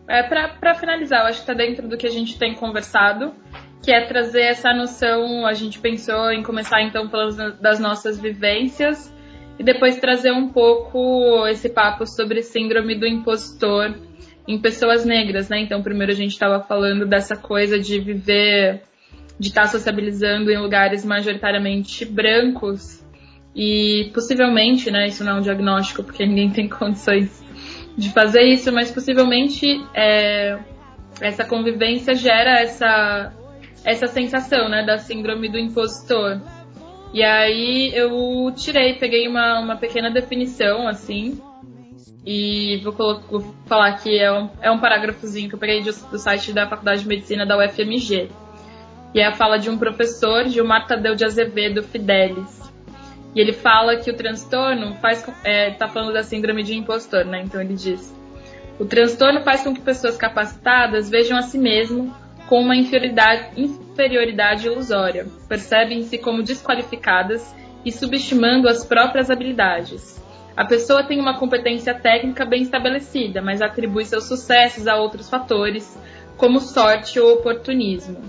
É, 0.08 0.22
para 0.22 0.74
finalizar, 0.74 1.20
eu 1.20 1.26
acho 1.26 1.44
que 1.44 1.50
está 1.50 1.54
dentro 1.54 1.86
do 1.86 1.96
que 1.96 2.06
a 2.06 2.10
gente 2.10 2.38
tem 2.38 2.54
conversado, 2.54 3.34
que 3.82 3.92
é 3.92 4.06
trazer 4.06 4.42
essa 4.42 4.72
noção. 4.72 5.46
A 5.46 5.52
gente 5.52 5.78
pensou 5.78 6.32
em 6.32 6.42
começar, 6.42 6.82
então, 6.82 7.08
falando 7.08 7.60
das 7.60 7.78
nossas 7.78 8.18
vivências 8.18 9.14
e 9.58 9.62
depois 9.62 9.98
trazer 9.98 10.32
um 10.32 10.48
pouco 10.48 11.46
esse 11.46 11.68
papo 11.68 12.06
sobre 12.06 12.42
síndrome 12.42 12.94
do 12.94 13.06
impostor 13.06 13.94
em 14.46 14.58
pessoas 14.58 15.04
negras, 15.04 15.48
né? 15.48 15.60
Então, 15.60 15.82
primeiro 15.82 16.10
a 16.10 16.16
gente 16.16 16.32
estava 16.32 16.60
falando 16.60 17.06
dessa 17.06 17.36
coisa 17.36 17.78
de 17.78 18.00
viver, 18.00 18.82
de 19.38 19.48
estar 19.48 19.62
tá 19.62 19.68
sociabilizando 19.68 20.50
em 20.50 20.58
lugares 20.58 21.04
majoritariamente 21.04 22.04
brancos 22.06 23.04
e 23.54 24.10
possivelmente, 24.14 24.90
né? 24.90 25.06
Isso 25.06 25.22
não 25.22 25.36
é 25.36 25.38
um 25.40 25.42
diagnóstico 25.42 26.02
porque 26.02 26.24
ninguém 26.24 26.50
tem 26.50 26.68
condições 26.68 27.46
de 27.98 28.10
fazer 28.10 28.42
isso, 28.42 28.72
mas 28.72 28.90
possivelmente 28.92 29.84
é, 29.92 30.56
essa 31.20 31.44
convivência 31.44 32.14
gera 32.14 32.60
essa 32.60 33.32
essa 33.84 34.06
sensação, 34.06 34.68
né, 34.68 34.84
da 34.84 34.98
síndrome 34.98 35.48
do 35.48 35.58
impostor. 35.58 36.40
E 37.12 37.22
aí 37.22 37.90
eu 37.94 38.52
tirei, 38.54 38.94
peguei 38.94 39.26
uma, 39.26 39.60
uma 39.60 39.76
pequena 39.76 40.10
definição, 40.10 40.86
assim, 40.86 41.40
e 42.26 42.80
vou, 42.84 42.92
vou 43.20 43.54
falar 43.66 43.94
que 43.94 44.18
é 44.18 44.30
um, 44.30 44.50
é 44.60 44.70
um 44.70 44.78
parágrafozinho 44.78 45.48
que 45.48 45.54
eu 45.54 45.58
peguei 45.58 45.82
do, 45.82 45.90
do 46.10 46.18
site 46.18 46.52
da 46.52 46.68
Faculdade 46.68 47.02
de 47.02 47.08
Medicina 47.08 47.46
da 47.46 47.56
UFMG. 47.56 48.28
E 49.14 49.20
é 49.20 49.26
a 49.26 49.32
fala 49.32 49.56
de 49.58 49.70
um 49.70 49.78
professor, 49.78 50.46
Gilmar 50.48 50.86
Tadeu 50.86 51.14
de 51.14 51.24
Azevedo 51.24 51.82
Fidelis. 51.82 52.70
E 53.38 53.40
ele 53.40 53.52
fala 53.52 53.94
que 53.94 54.10
o 54.10 54.16
transtorno 54.16 54.96
faz. 54.96 55.24
É, 55.44 55.70
tá 55.70 55.86
falando 55.86 56.12
da 56.12 56.24
síndrome 56.24 56.64
de 56.64 56.74
impostor, 56.74 57.24
né? 57.24 57.40
Então 57.44 57.60
ele 57.60 57.74
diz: 57.74 58.12
o 58.80 58.84
transtorno 58.84 59.42
faz 59.42 59.62
com 59.62 59.72
que 59.72 59.80
pessoas 59.80 60.16
capacitadas 60.16 61.08
vejam 61.08 61.38
a 61.38 61.42
si 61.42 61.56
mesmo 61.56 62.12
com 62.48 62.60
uma 62.60 62.74
inferioridade, 62.74 63.50
inferioridade 63.56 64.66
ilusória, 64.66 65.24
percebem-se 65.48 66.18
como 66.18 66.42
desqualificadas 66.42 67.54
e 67.84 67.92
subestimando 67.92 68.68
as 68.68 68.84
próprias 68.84 69.30
habilidades. 69.30 70.20
A 70.56 70.64
pessoa 70.64 71.04
tem 71.04 71.20
uma 71.20 71.38
competência 71.38 71.94
técnica 71.94 72.44
bem 72.44 72.62
estabelecida, 72.62 73.40
mas 73.40 73.62
atribui 73.62 74.04
seus 74.04 74.24
sucessos 74.24 74.88
a 74.88 74.96
outros 74.96 75.30
fatores, 75.30 75.96
como 76.36 76.58
sorte 76.58 77.20
ou 77.20 77.34
oportunismo. 77.34 78.20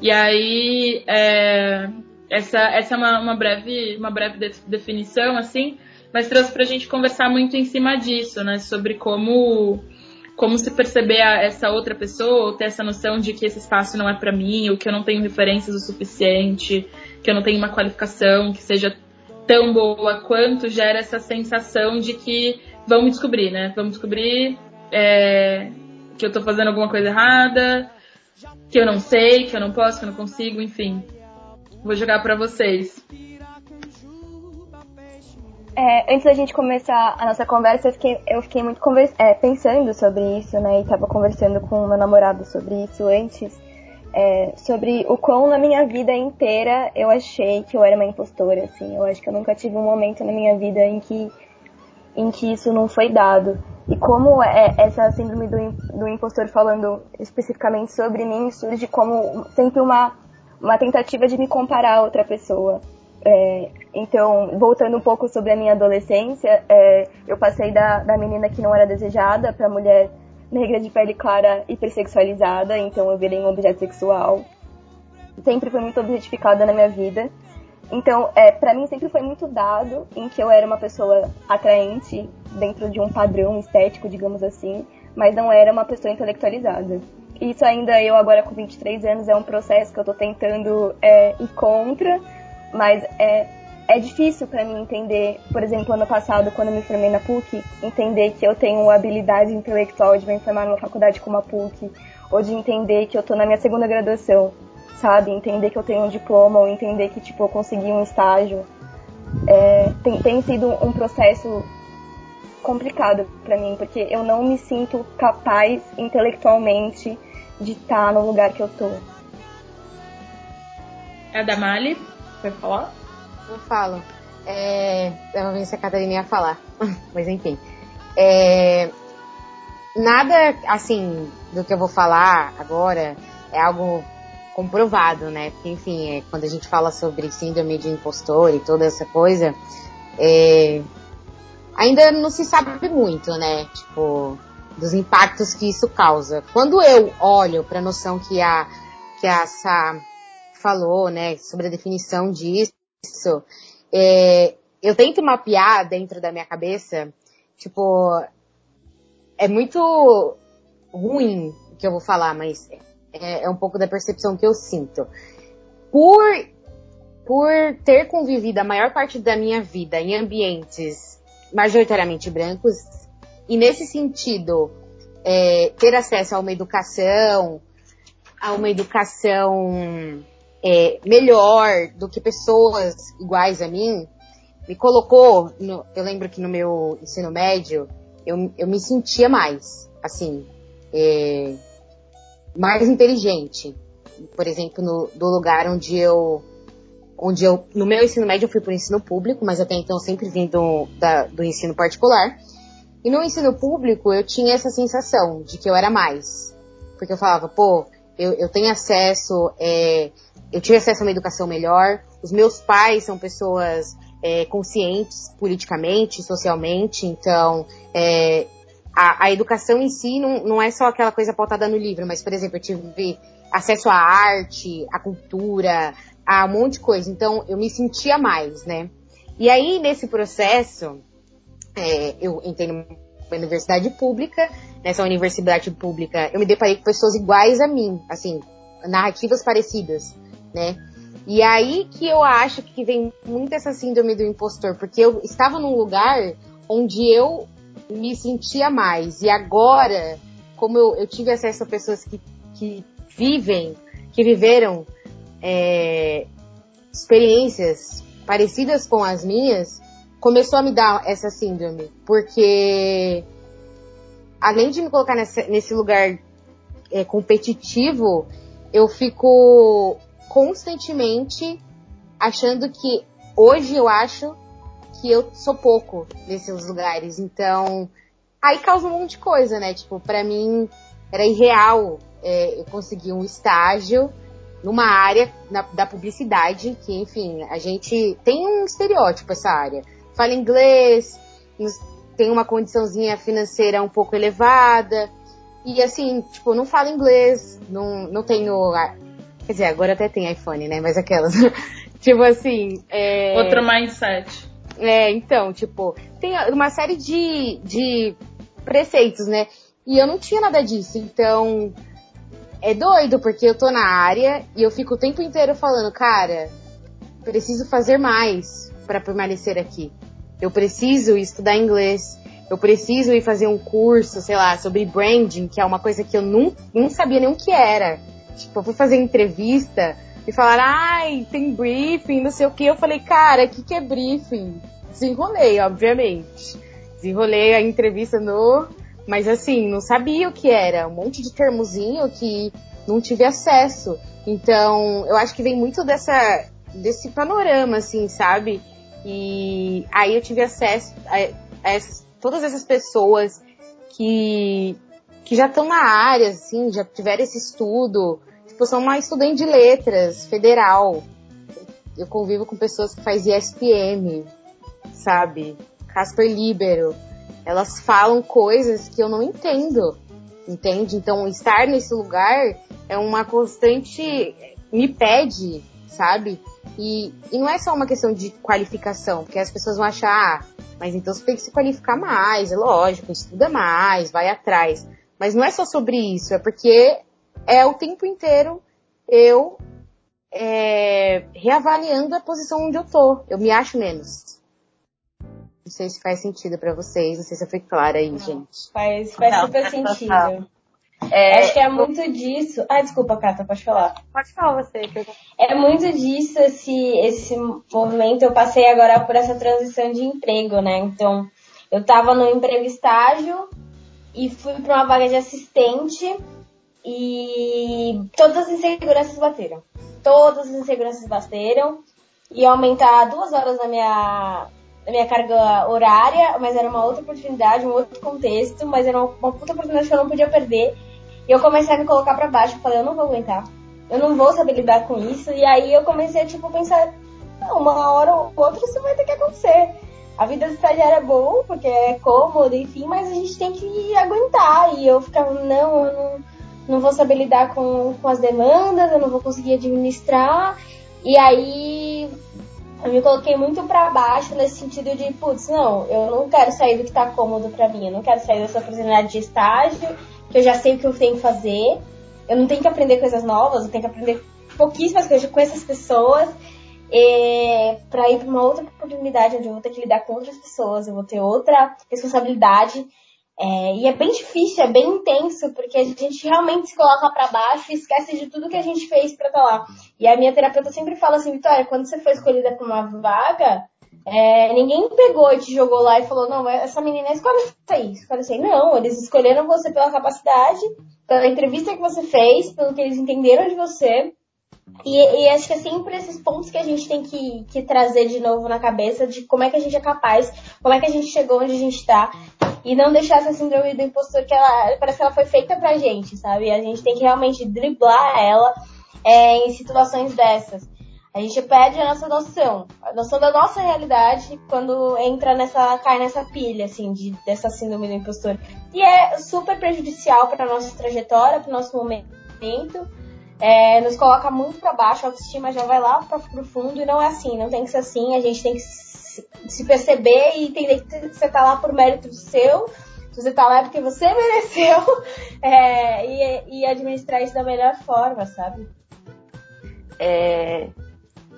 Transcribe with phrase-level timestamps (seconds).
[0.00, 1.88] E aí, é,
[2.30, 5.78] essa, essa é uma, uma, breve, uma breve definição, assim,
[6.12, 8.58] mas trouxe para a gente conversar muito em cima disso, né?
[8.58, 9.82] Sobre como
[10.36, 13.96] como se perceber a, essa outra pessoa, ou ter essa noção de que esse espaço
[13.96, 16.86] não é para mim, ou que eu não tenho referências o suficiente,
[17.22, 18.94] que eu não tenho uma qualificação que seja
[19.46, 23.72] tão boa quanto gera essa sensação de que vão me descobrir, né?
[23.74, 24.58] Vão descobrir
[24.92, 25.70] é,
[26.18, 27.90] que eu tô fazendo alguma coisa errada,
[28.70, 31.02] que eu não sei, que eu não posso, que eu não consigo, enfim.
[31.86, 33.00] Vou jogar para vocês.
[35.76, 38.80] É, antes da gente começar a nossa conversa, eu fiquei, eu fiquei muito
[39.16, 40.80] é, pensando sobre isso, né?
[40.80, 43.56] E tava conversando com meu namorado sobre isso antes.
[44.12, 48.64] É, sobre o quão na minha vida inteira eu achei que eu era uma impostora,
[48.64, 48.96] assim.
[48.96, 51.30] Eu acho que eu nunca tive um momento na minha vida em que,
[52.16, 53.62] em que isso não foi dado.
[53.88, 59.80] E como é essa síndrome do, do impostor falando especificamente sobre mim surge como sempre
[59.80, 60.25] uma,
[60.60, 62.80] uma tentativa de me comparar a outra pessoa.
[63.24, 68.48] É, então, voltando um pouco sobre a minha adolescência, é, eu passei da, da menina
[68.48, 70.10] que não era desejada para mulher
[70.50, 74.44] negra de pele clara hipersexualizada, então eu virei um objeto sexual.
[75.42, 77.28] Sempre foi muito objetificada na minha vida.
[77.90, 82.28] Então, é, para mim sempre foi muito dado em que eu era uma pessoa atraente
[82.52, 87.00] dentro de um padrão estético, digamos assim, mas não era uma pessoa intelectualizada.
[87.40, 91.34] Isso ainda eu agora com 23 anos é um processo que eu tô tentando é,
[91.38, 92.20] ir contra,
[92.72, 93.46] mas é,
[93.88, 97.62] é difícil para mim entender, por exemplo, ano passado, quando eu me formei na PUC,
[97.82, 101.90] entender que eu tenho habilidade intelectual de me formar numa faculdade como a PUC,
[102.30, 104.52] ou de entender que eu tô na minha segunda graduação,
[104.96, 105.30] sabe?
[105.30, 108.64] Entender que eu tenho um diploma, ou entender que, tipo, eu consegui um estágio.
[109.46, 111.64] É, tem, tem sido um processo
[112.62, 117.16] complicado para mim, porque eu não me sinto capaz intelectualmente
[117.60, 118.90] de estar no lugar que eu tô.
[121.32, 121.96] É a Damali?
[122.42, 122.92] Vai falar?
[123.48, 124.02] Eu falo.
[124.46, 126.58] É, eu vou ver se a Catarina ia falar.
[127.12, 127.58] Mas enfim.
[128.16, 128.90] É,
[129.94, 133.16] nada, assim, do que eu vou falar agora
[133.52, 134.04] é algo
[134.54, 135.50] comprovado, né?
[135.50, 139.54] Porque, enfim, é, quando a gente fala sobre síndrome de impostor e toda essa coisa,
[140.18, 140.80] é,
[141.76, 143.66] ainda não se sabe muito, né?
[143.74, 144.38] Tipo,
[144.76, 146.42] dos impactos que isso causa.
[146.52, 148.68] Quando eu olho para a noção que a,
[149.20, 150.00] que a Sá
[150.54, 152.72] falou, né, sobre a definição disso,
[153.92, 157.12] é, eu tento mapear dentro da minha cabeça,
[157.56, 158.22] tipo,
[159.38, 160.36] é muito
[160.92, 162.68] ruim o que eu vou falar, mas
[163.12, 165.06] é, é um pouco da percepção que eu sinto.
[165.90, 166.22] Por,
[167.26, 167.50] por
[167.84, 171.20] ter convivido a maior parte da minha vida em ambientes
[171.54, 172.76] majoritariamente brancos,
[173.48, 174.70] e nesse sentido,
[175.24, 177.60] é, ter acesso a uma educação,
[178.40, 180.24] a uma educação
[180.62, 184.06] é, melhor do que pessoas iguais a mim,
[184.68, 187.88] me colocou, no, eu lembro que no meu ensino médio,
[188.26, 190.44] eu, eu me sentia mais, assim,
[190.92, 191.54] é,
[192.56, 193.76] mais inteligente.
[194.34, 196.42] Por exemplo, no, do lugar onde eu,
[197.16, 199.98] onde eu, no meu ensino médio eu fui para o ensino público, mas até então
[199.98, 202.36] sempre vim do, da, do ensino particular.
[203.06, 206.52] E no ensino público eu tinha essa sensação de que eu era mais.
[206.98, 207.86] Porque eu falava, pô,
[208.18, 210.10] eu, eu tenho acesso, é,
[210.52, 216.20] eu tive acesso a uma educação melhor, os meus pais são pessoas é, conscientes politicamente,
[216.20, 218.48] socialmente, então é,
[218.92, 222.24] a, a, educação em si não, não é só aquela coisa pautada no livro, mas,
[222.24, 223.16] por exemplo, eu tive
[223.52, 225.94] acesso à arte, à cultura,
[226.26, 228.90] a um monte de coisa, então eu me sentia mais, né?
[229.38, 230.98] E aí, nesse processo,
[231.76, 232.86] é, eu entrei numa
[233.30, 234.48] universidade pública,
[234.82, 238.40] nessa universidade pública, eu me deparei com pessoas iguais a mim, assim,
[238.84, 240.14] narrativas parecidas
[240.56, 240.74] né?
[241.26, 245.58] E aí que eu acho que vem muito essa síndrome do impostor, porque eu estava
[245.58, 246.32] num lugar
[246.68, 247.46] onde eu
[247.90, 249.20] me sentia mais.
[249.20, 250.18] E agora,
[250.56, 252.20] como eu, eu tive acesso a pessoas que,
[252.54, 253.74] que vivem,
[254.12, 254.86] que viveram
[255.42, 256.26] é,
[256.92, 259.80] experiências parecidas com as minhas,
[260.20, 261.90] começou a me dar essa síndrome.
[262.04, 263.24] Porque
[264.40, 266.18] além de me colocar nessa, nesse lugar
[266.90, 268.26] é, competitivo,
[268.72, 269.96] eu fico
[270.28, 271.60] constantemente
[272.18, 273.04] achando que
[273.36, 274.34] hoje eu acho
[275.00, 277.18] que eu sou pouco nesses lugares.
[277.18, 277.88] Então,
[278.42, 279.74] aí causa um monte de coisa, né?
[279.74, 280.68] Tipo, pra mim
[281.12, 284.10] era irreal é, eu conseguir um estágio
[284.62, 289.82] numa área na, da publicidade, que, enfim, a gente tem um estereótipo essa área.
[290.16, 291.20] Fala inglês,
[292.16, 295.10] tem uma condiçãozinha financeira um pouco elevada,
[295.66, 298.72] e assim, tipo, não falo inglês, não, não tenho.
[299.44, 300.80] Quer dizer, agora até tem iPhone, né?
[300.80, 301.34] Mas aquelas.
[302.00, 302.84] tipo assim.
[302.88, 303.36] É...
[303.36, 304.48] Outro mindset.
[304.78, 308.14] É, então, tipo, tem uma série de, de
[308.64, 309.48] preceitos, né?
[309.86, 311.72] E eu não tinha nada disso, então
[312.62, 316.50] é doido, porque eu tô na área e eu fico o tempo inteiro falando, cara,
[317.24, 319.92] preciso fazer mais para permanecer aqui.
[320.40, 322.18] Eu preciso estudar inglês.
[322.48, 326.16] Eu preciso ir fazer um curso, sei lá, sobre branding, que é uma coisa que
[326.16, 327.98] eu não, não sabia nem o que era.
[328.36, 332.64] Tipo, eu fui fazer entrevista e falaram, ai, tem briefing, não sei o que.
[332.64, 334.60] Eu falei, cara, o que, que é briefing?
[334.90, 336.56] Desenrolei, obviamente.
[336.94, 338.68] Desenrolei a entrevista no.
[339.08, 340.86] Mas assim, não sabia o que era.
[340.86, 342.52] Um monte de termozinho que
[342.86, 343.98] não tive acesso.
[344.26, 348.60] Então, eu acho que vem muito dessa, desse panorama, assim, sabe?
[349.08, 351.14] E aí eu tive acesso a,
[351.62, 353.40] a essas, todas essas pessoas
[353.90, 354.76] que,
[355.24, 358.18] que já estão na área, assim, já tiveram esse estudo.
[358.48, 361.04] Tipo, sou uma estudante de letras, federal.
[361.96, 364.24] Eu convivo com pessoas que fazem ESPM,
[364.92, 365.56] sabe?
[365.86, 366.92] Casper Libero.
[367.44, 369.96] Elas falam coisas que eu não entendo,
[370.48, 370.96] entende?
[370.96, 372.56] Então, estar nesse lugar
[372.88, 374.34] é uma constante.
[374.72, 376.40] me pede, sabe?
[376.78, 380.44] E, e não é só uma questão de qualificação, porque as pessoas vão achar, ah,
[380.78, 384.86] mas então você tem que se qualificar mais, é lógico, estuda mais, vai atrás.
[385.18, 386.98] Mas não é só sobre isso, é porque
[387.46, 388.62] é o tempo inteiro
[389.08, 389.58] eu
[390.32, 393.24] é, reavaliando a posição onde eu tô.
[393.28, 394.38] Eu me acho menos.
[395.20, 398.70] Não sei se faz sentido para vocês, não sei se eu fui clara aí, gente.
[398.72, 400.48] Faz, faz super sentido.
[401.10, 402.64] É, Acho que é muito disso.
[402.68, 403.94] Ah, desculpa, Cata, pode falar.
[404.12, 404.80] Pode falar você.
[405.38, 407.36] É muito disso esse, esse
[407.72, 408.22] movimento.
[408.22, 410.78] Eu passei agora por essa transição de emprego, né?
[410.78, 411.28] Então,
[411.70, 413.48] eu tava no emprego estágio
[414.14, 416.16] e fui para uma vaga de assistente
[416.84, 419.62] e todas as inseguranças bateram.
[420.02, 421.80] Todas as inseguranças bateram.
[422.30, 424.48] E aumentar duas horas na minha,
[424.86, 429.12] na minha carga horária, mas era uma outra oportunidade, um outro contexto, mas era uma,
[429.20, 430.76] uma puta oportunidade que eu não podia perder.
[431.28, 433.44] E eu comecei a me colocar para baixo, falei, eu não vou aguentar.
[433.90, 435.30] Eu não vou saber lidar com isso.
[435.32, 436.94] E aí eu comecei a, tipo, pensar,
[437.50, 439.70] uma hora ou outra isso vai ter que acontecer.
[440.16, 443.96] A vida de estagiário é boa, porque é cômodo, enfim, mas a gente tem que
[443.96, 444.78] aguentar.
[444.78, 446.20] E eu ficava, não, eu não,
[446.68, 450.56] não vou saber lidar com, com as demandas, eu não vou conseguir administrar.
[451.04, 451.75] E aí
[452.86, 456.78] eu me coloquei muito para baixo nesse sentido de, putz, não, eu não quero sair
[456.78, 459.96] do que tá cômodo para mim, eu não quero sair dessa oportunidade de estágio
[460.30, 461.78] que eu já sei o que eu tenho que fazer.
[462.28, 464.24] Eu não tenho que aprender coisas novas, eu tenho que aprender
[464.56, 466.28] pouquíssimas coisas com essas pessoas
[467.90, 470.86] para ir para uma outra oportunidade onde eu vou ter que lidar com outras pessoas,
[470.86, 472.86] eu vou ter outra responsabilidade.
[473.38, 477.26] É, e é bem difícil, é bem intenso, porque a gente realmente se coloca para
[477.26, 479.66] baixo e esquece de tudo que a gente fez para estar tá lá.
[480.00, 483.68] E a minha terapeuta sempre fala assim, Vitória, quando você foi escolhida para uma vaga,
[484.06, 487.92] é, ninguém pegou e te jogou lá e falou, não, essa menina escolhe isso aí,
[487.92, 488.38] escolhe isso aí.
[488.38, 490.60] Não, eles escolheram você pela capacidade,
[491.06, 494.14] pela entrevista que você fez, pelo que eles entenderam de você.
[494.84, 498.06] E, e, acho que é sempre esses pontos que a gente tem que, que, trazer
[498.06, 500.32] de novo na cabeça de como é que a gente é capaz,
[500.62, 502.10] como é que a gente chegou onde a gente está.
[502.64, 505.78] E não deixar essa síndrome do impostor que ela parece que ela foi feita pra
[505.78, 506.50] gente, sabe?
[506.50, 508.54] A gente tem que realmente driblar ela
[509.04, 510.68] é, em situações dessas.
[511.14, 515.98] A gente perde a nossa noção, a noção da nossa realidade quando entra nessa, cai
[515.98, 518.38] nessa pilha, assim, de, dessa síndrome do impostor.
[518.74, 522.86] E é super prejudicial para nossa trajetória, para o nosso momento.
[523.38, 526.86] É, nos coloca muito para baixo, a autoestima já vai lá para o fundo e
[526.86, 530.46] não é assim, não tem que ser assim, a gente tem que se perceber e
[530.46, 532.70] entender que você tá lá por mérito seu,
[533.12, 535.04] você tá lá porque você mereceu
[535.42, 538.68] é, e, e administrar isso da melhor forma, sabe?
[539.98, 540.68] É,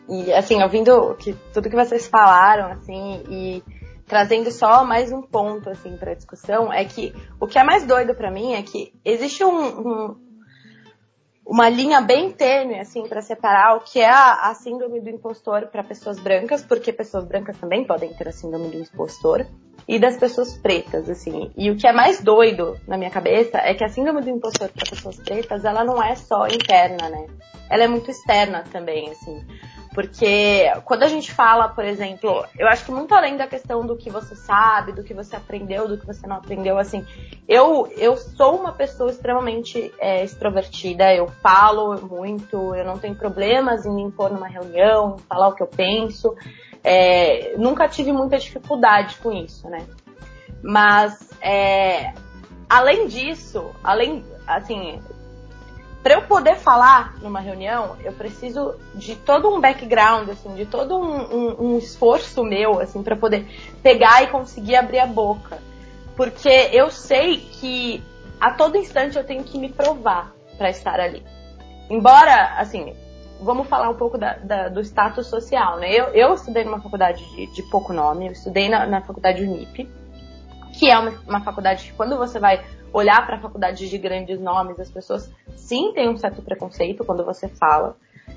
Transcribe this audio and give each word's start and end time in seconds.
e 0.09 0.32
assim, 0.32 0.62
ouvindo 0.62 1.14
que, 1.16 1.34
tudo 1.53 1.68
que 1.68 1.76
vocês 1.76 2.07
falaram, 2.07 2.72
assim, 2.72 3.22
e 3.28 3.62
trazendo 4.07 4.51
só 4.51 4.84
mais 4.84 5.12
um 5.12 5.20
ponto 5.20 5.68
assim 5.68 5.96
para 5.96 6.14
discussão, 6.14 6.72
é 6.72 6.84
que 6.84 7.14
o 7.38 7.46
que 7.46 7.59
é 7.59 7.62
mais 7.62 7.84
doido 7.84 8.14
para 8.14 8.30
mim 8.30 8.55
é 8.55 8.62
que 8.62 8.92
existe 9.05 9.44
um, 9.44 9.80
um, 9.80 10.28
uma 11.49 11.68
linha 11.68 12.01
bem 12.03 12.30
tênue 12.30 12.78
assim 12.78 13.09
para 13.09 13.22
separar 13.22 13.76
o 13.76 13.80
que 13.80 13.99
é 13.99 14.11
a, 14.11 14.51
a 14.51 14.55
síndrome 14.55 15.01
do 15.01 15.09
impostor 15.09 15.68
para 15.68 15.82
pessoas 15.82 16.20
brancas, 16.20 16.62
porque 16.62 16.92
pessoas 16.92 17.24
brancas 17.24 17.57
também 17.57 17.84
podem 17.84 18.12
ter 18.12 18.28
a 18.28 18.32
síndrome 18.32 18.68
do 18.68 18.76
impostor, 18.76 19.46
e 19.88 19.99
das 19.99 20.18
pessoas 20.18 20.59
pretas, 20.59 21.09
assim. 21.09 21.51
E 21.57 21.70
o 21.70 21.76
que 21.76 21.86
é 21.86 21.92
mais 21.92 22.20
doido 22.20 22.78
na 22.86 22.99
minha 22.99 23.11
cabeça 23.11 23.57
é 23.57 23.72
que 23.72 23.82
a 23.82 23.88
síndrome 23.88 24.20
do 24.20 24.28
impostor 24.28 24.68
para 24.68 24.90
pessoas 24.90 25.16
pretas, 25.16 25.64
ela 25.64 25.82
não 25.82 26.03
é 26.03 26.14
só 26.14 26.46
interna, 26.46 27.09
né? 27.09 27.26
Ela 27.70 27.84
é 27.84 27.88
muito 27.88 28.11
externa 28.11 28.64
também, 28.70 29.11
assim. 29.11 29.46
Porque 29.95 30.70
quando 30.84 31.03
a 31.03 31.09
gente 31.09 31.32
fala, 31.32 31.68
por 31.68 31.84
exemplo, 31.84 32.45
eu 32.59 32.68
acho 32.68 32.84
que 32.84 32.91
muito 32.91 33.14
além 33.14 33.36
da 33.36 33.47
questão 33.47 33.86
do 33.86 33.97
que 33.97 34.11
você 34.11 34.36
sabe, 34.36 34.93
do 34.93 35.03
que 35.03 35.14
você 35.14 35.34
aprendeu, 35.34 35.89
do 35.89 35.99
que 35.99 36.07
você 36.07 36.26
não 36.26 36.36
aprendeu, 36.36 36.78
assim, 36.78 37.05
eu, 37.49 37.91
eu 37.97 38.16
sou 38.16 38.57
uma 38.57 38.72
pessoa 38.72 39.11
extremamente 39.11 39.93
é, 39.99 40.22
extrovertida, 40.22 41.14
eu 41.14 41.26
falo 41.43 42.01
muito, 42.07 42.74
eu 42.74 42.84
não 42.84 42.99
tenho 42.99 43.14
problemas 43.14 43.86
em 43.86 43.91
me 43.91 44.03
impor 44.03 44.30
numa 44.30 44.49
reunião, 44.49 45.16
em 45.18 45.22
falar 45.22 45.49
o 45.49 45.55
que 45.55 45.62
eu 45.62 45.66
penso. 45.66 46.34
É, 46.84 47.55
nunca 47.57 47.89
tive 47.89 48.12
muita 48.12 48.39
dificuldade 48.39 49.16
com 49.16 49.32
isso, 49.32 49.68
né? 49.68 49.86
Mas, 50.62 51.30
é, 51.41 52.12
além 52.68 53.07
disso, 53.07 53.70
além, 53.82 54.24
assim, 54.47 55.01
para 56.03 56.14
eu 56.14 56.22
poder 56.22 56.57
falar 56.57 57.16
numa 57.20 57.40
reunião, 57.40 57.96
eu 58.05 58.12
preciso 58.12 58.74
de 58.94 59.16
todo 59.16 59.53
um 59.53 59.61
background, 59.61 60.28
assim, 60.28 60.55
de 60.55 60.64
todo 60.64 60.96
um, 60.96 61.34
um, 61.34 61.57
um 61.72 61.78
esforço 61.78 62.44
meu, 62.44 62.80
assim, 62.80 63.03
para 63.03 63.16
poder 63.16 63.46
pegar 63.82 64.22
e 64.22 64.28
conseguir 64.28 64.76
abrir 64.76 65.01
a 65.01 65.07
boca. 65.07 65.59
Porque 66.16 66.70
eu 66.72 66.90
sei 66.90 67.38
que 67.38 68.03
a 68.40 68.53
todo 68.53 68.76
instante 68.76 69.16
eu 69.16 69.24
tenho 69.24 69.42
que 69.44 69.59
me 69.59 69.68
provar 69.68 70.32
para 70.57 70.70
estar 70.70 71.01
ali. 71.01 71.22
Embora, 71.90 72.55
assim, 72.59 72.94
vamos 73.40 73.68
falar 73.68 73.88
um 73.88 73.94
pouco 73.94 74.18
da, 74.18 74.34
da, 74.34 74.68
do 74.68 74.80
status 74.80 75.26
social, 75.26 75.78
né? 75.78 75.92
Eu, 75.92 76.07
eu 76.07 76.34
estudei 76.34 76.64
numa 76.64 76.80
faculdade 76.80 77.24
de, 77.30 77.46
de 77.46 77.62
pouco 77.70 77.92
nome, 77.92 78.26
eu 78.26 78.32
estudei 78.32 78.68
na, 78.68 78.86
na 78.86 79.01
faculdade 79.01 79.42
Unip, 79.42 79.88
que 80.79 80.91
é 80.91 80.99
uma, 80.99 81.11
uma 81.26 81.41
faculdade 81.41 81.87
que 81.87 81.93
quando 81.93 82.16
você 82.16 82.39
vai 82.39 82.64
olhar 82.93 83.26
para 83.26 83.41
faculdades 83.41 83.91
de 83.91 83.99
grandes 83.99 84.41
nomes, 84.41 84.79
as 84.79 84.91
pessoas 84.91 85.31
sim 85.57 85.93
têm 85.93 86.09
um 86.09 86.16
certo 86.16 86.41
preconceito 86.41 87.05
quando 87.05 87.24
você 87.24 87.49
fala. 87.49 87.97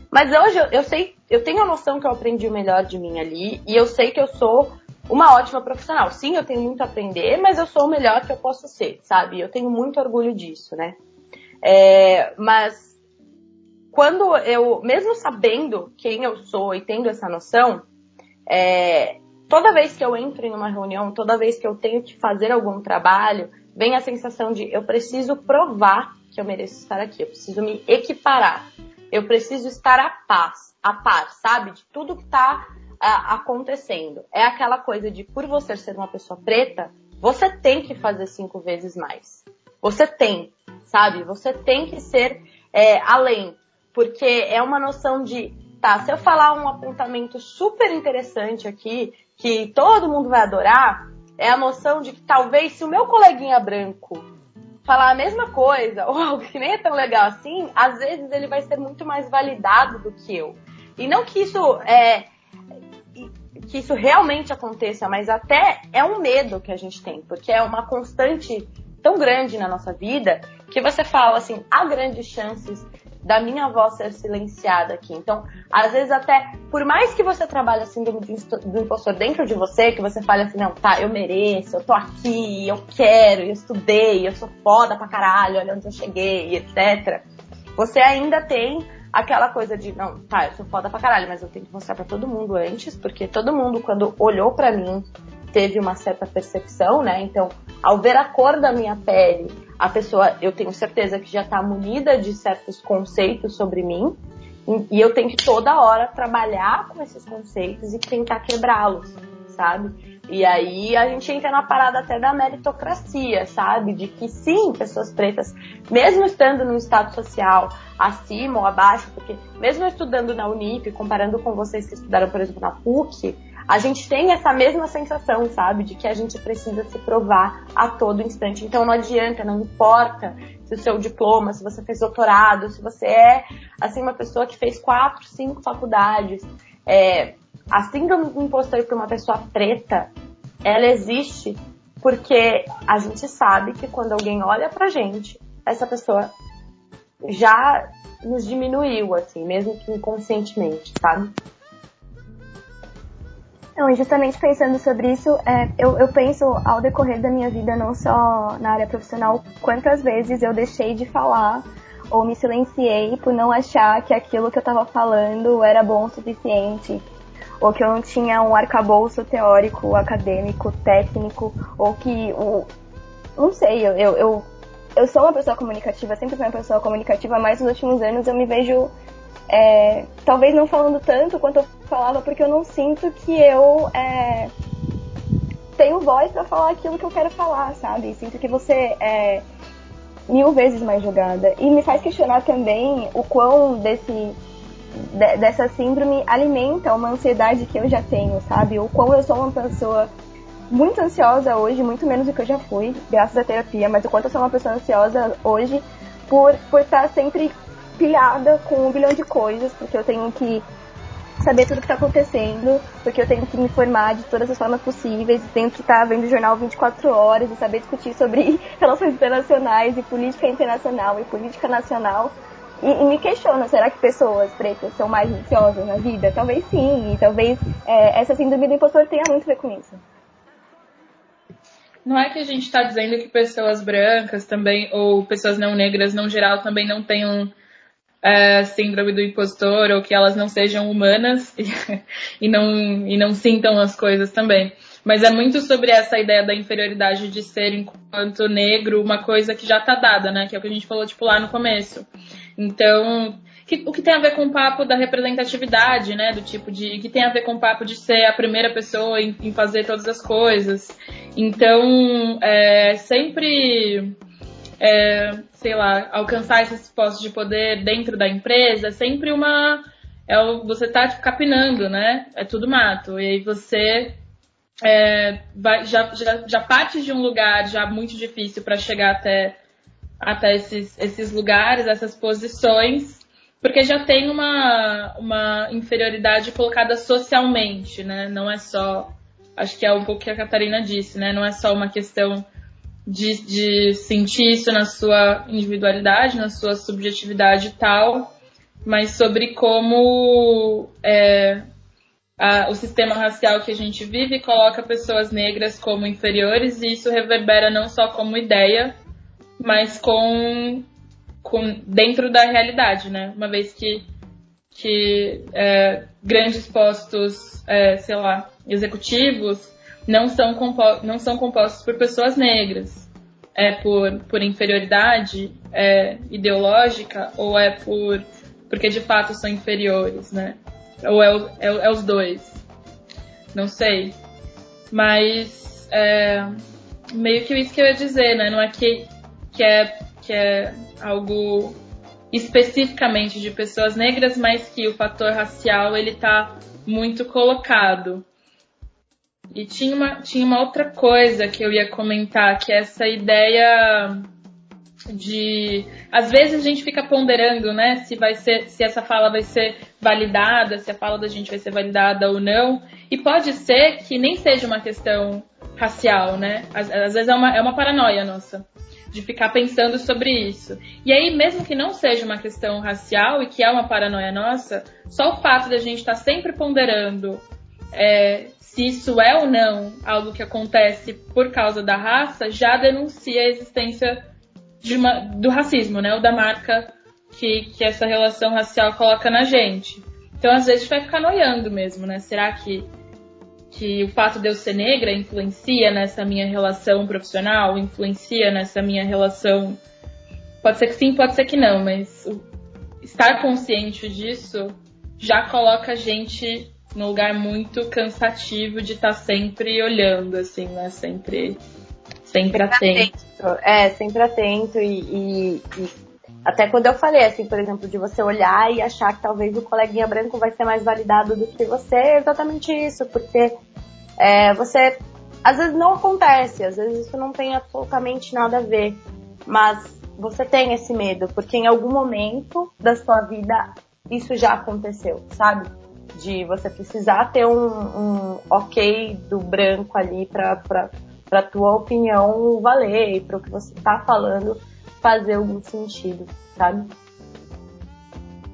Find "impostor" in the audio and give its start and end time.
78.82-79.14, 138.44-138.84, 228.74-229.08, 239.22-239.92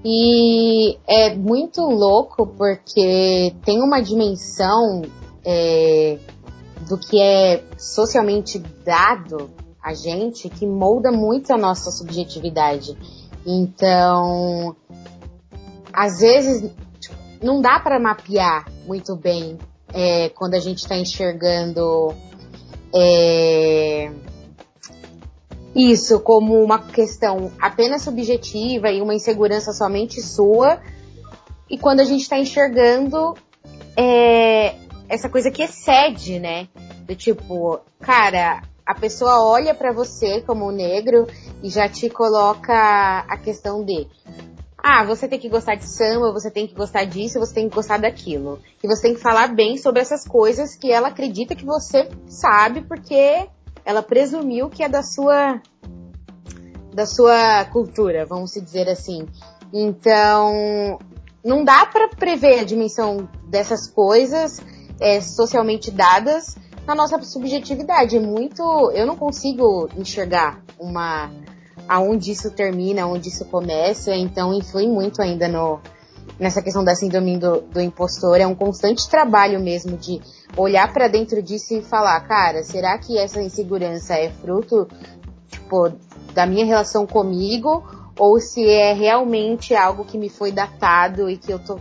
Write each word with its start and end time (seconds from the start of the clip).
E 0.05 0.97
é 1.05 1.35
muito 1.35 1.81
louco 1.81 2.47
porque 2.47 3.53
tem 3.65 3.81
uma 3.81 3.99
dimensão 3.99 5.01
é, 5.43 6.17
do 6.87 6.97
que 6.97 7.19
é 7.19 7.63
socialmente 7.77 8.59
dado 8.85 9.49
a 9.83 9.93
gente 9.93 10.49
que 10.49 10.65
molda 10.65 11.11
muito 11.11 11.51
a 11.51 11.57
nossa 11.57 11.91
subjetividade. 11.91 12.97
Então, 13.45 14.75
às 15.91 16.19
vezes 16.19 16.71
não 17.41 17.61
dá 17.61 17.79
para 17.79 17.99
mapear 17.99 18.65
muito 18.85 19.15
bem 19.15 19.57
é, 19.93 20.29
quando 20.29 20.55
a 20.55 20.59
gente 20.59 20.79
está 20.79 20.95
enxergando 20.95 22.13
é, 22.93 24.11
isso 25.75 26.19
como 26.19 26.61
uma 26.63 26.79
questão 26.79 27.51
apenas 27.59 28.01
subjetiva 28.01 28.89
e 28.89 29.01
uma 29.01 29.13
insegurança 29.13 29.71
somente 29.73 30.21
sua, 30.21 30.81
e 31.69 31.77
quando 31.77 31.99
a 31.99 32.03
gente 32.03 32.21
está 32.21 32.37
enxergando 32.37 33.35
é, 33.95 34.75
essa 35.09 35.29
coisa 35.29 35.51
que 35.51 35.63
excede, 35.63 36.39
né? 36.39 36.67
Do 37.05 37.15
tipo, 37.15 37.79
cara, 37.99 38.63
a 38.85 38.95
pessoa 38.95 39.43
olha 39.43 39.73
para 39.73 39.91
você 39.91 40.41
como 40.41 40.71
negro 40.71 41.27
e 41.61 41.69
já 41.69 41.87
te 41.89 42.09
coloca 42.09 42.73
a 43.27 43.37
questão 43.37 43.83
de 43.83 44.07
ah, 44.89 45.03
você 45.03 45.27
tem 45.27 45.37
que 45.37 45.49
gostar 45.49 45.75
de 45.75 45.83
samba, 45.83 46.31
você 46.31 46.49
tem 46.49 46.65
que 46.65 46.73
gostar 46.73 47.03
disso, 47.03 47.39
você 47.39 47.53
tem 47.53 47.67
que 47.67 47.75
gostar 47.75 47.97
daquilo. 47.97 48.57
E 48.81 48.87
você 48.87 49.01
tem 49.01 49.15
que 49.15 49.19
falar 49.19 49.53
bem 49.53 49.77
sobre 49.77 49.99
essas 49.99 50.25
coisas 50.25 50.77
que 50.77 50.89
ela 50.89 51.09
acredita 51.09 51.53
que 51.53 51.65
você 51.65 52.09
sabe 52.25 52.81
porque 52.83 53.49
ela 53.83 54.01
presumiu 54.01 54.69
que 54.69 54.81
é 54.81 54.87
da 54.87 55.03
sua 55.03 55.61
da 56.93 57.05
sua 57.05 57.65
cultura, 57.65 58.25
vamos 58.25 58.51
dizer 58.51 58.87
assim. 58.87 59.27
Então, 59.73 60.97
não 61.43 61.65
dá 61.65 61.85
para 61.85 62.07
prever 62.07 62.61
a 62.61 62.63
dimensão 62.63 63.27
dessas 63.45 63.87
coisas 63.89 64.61
é, 65.01 65.19
socialmente 65.19 65.91
dadas 65.91 66.55
na 66.87 66.95
nossa 66.95 67.21
subjetividade. 67.23 68.15
É 68.15 68.21
muito, 68.21 68.63
eu 68.91 69.05
não 69.05 69.17
consigo 69.17 69.89
enxergar 69.97 70.63
uma 70.79 71.29
aonde 71.87 72.31
isso 72.31 72.51
termina, 72.51 73.03
aonde 73.03 73.29
isso 73.29 73.45
começa, 73.45 74.13
então 74.15 74.53
influi 74.53 74.87
muito 74.87 75.21
ainda 75.21 75.47
no 75.47 75.79
nessa 76.39 76.61
questão 76.61 76.83
da 76.83 76.93
síndrome 76.93 77.37
do, 77.37 77.61
do 77.61 77.81
impostor, 77.81 78.39
é 78.39 78.45
um 78.45 78.53
constante 78.53 79.09
trabalho 79.09 79.59
mesmo 79.59 79.97
de 79.97 80.21
olhar 80.55 80.91
para 80.91 81.07
dentro 81.07 81.41
disso 81.41 81.73
e 81.73 81.81
falar, 81.81 82.19
cara, 82.21 82.63
será 82.63 82.97
que 82.97 83.17
essa 83.17 83.41
insegurança 83.41 84.13
é 84.13 84.29
fruto, 84.29 84.87
tipo, 85.47 85.91
da 86.33 86.45
minha 86.45 86.65
relação 86.65 87.07
comigo 87.07 87.83
ou 88.19 88.39
se 88.39 88.67
é 88.67 88.93
realmente 88.93 89.75
algo 89.75 90.05
que 90.05 90.17
me 90.17 90.29
foi 90.29 90.51
datado 90.51 91.29
e 91.29 91.37
que 91.37 91.51
eu 91.51 91.59
tô 91.59 91.79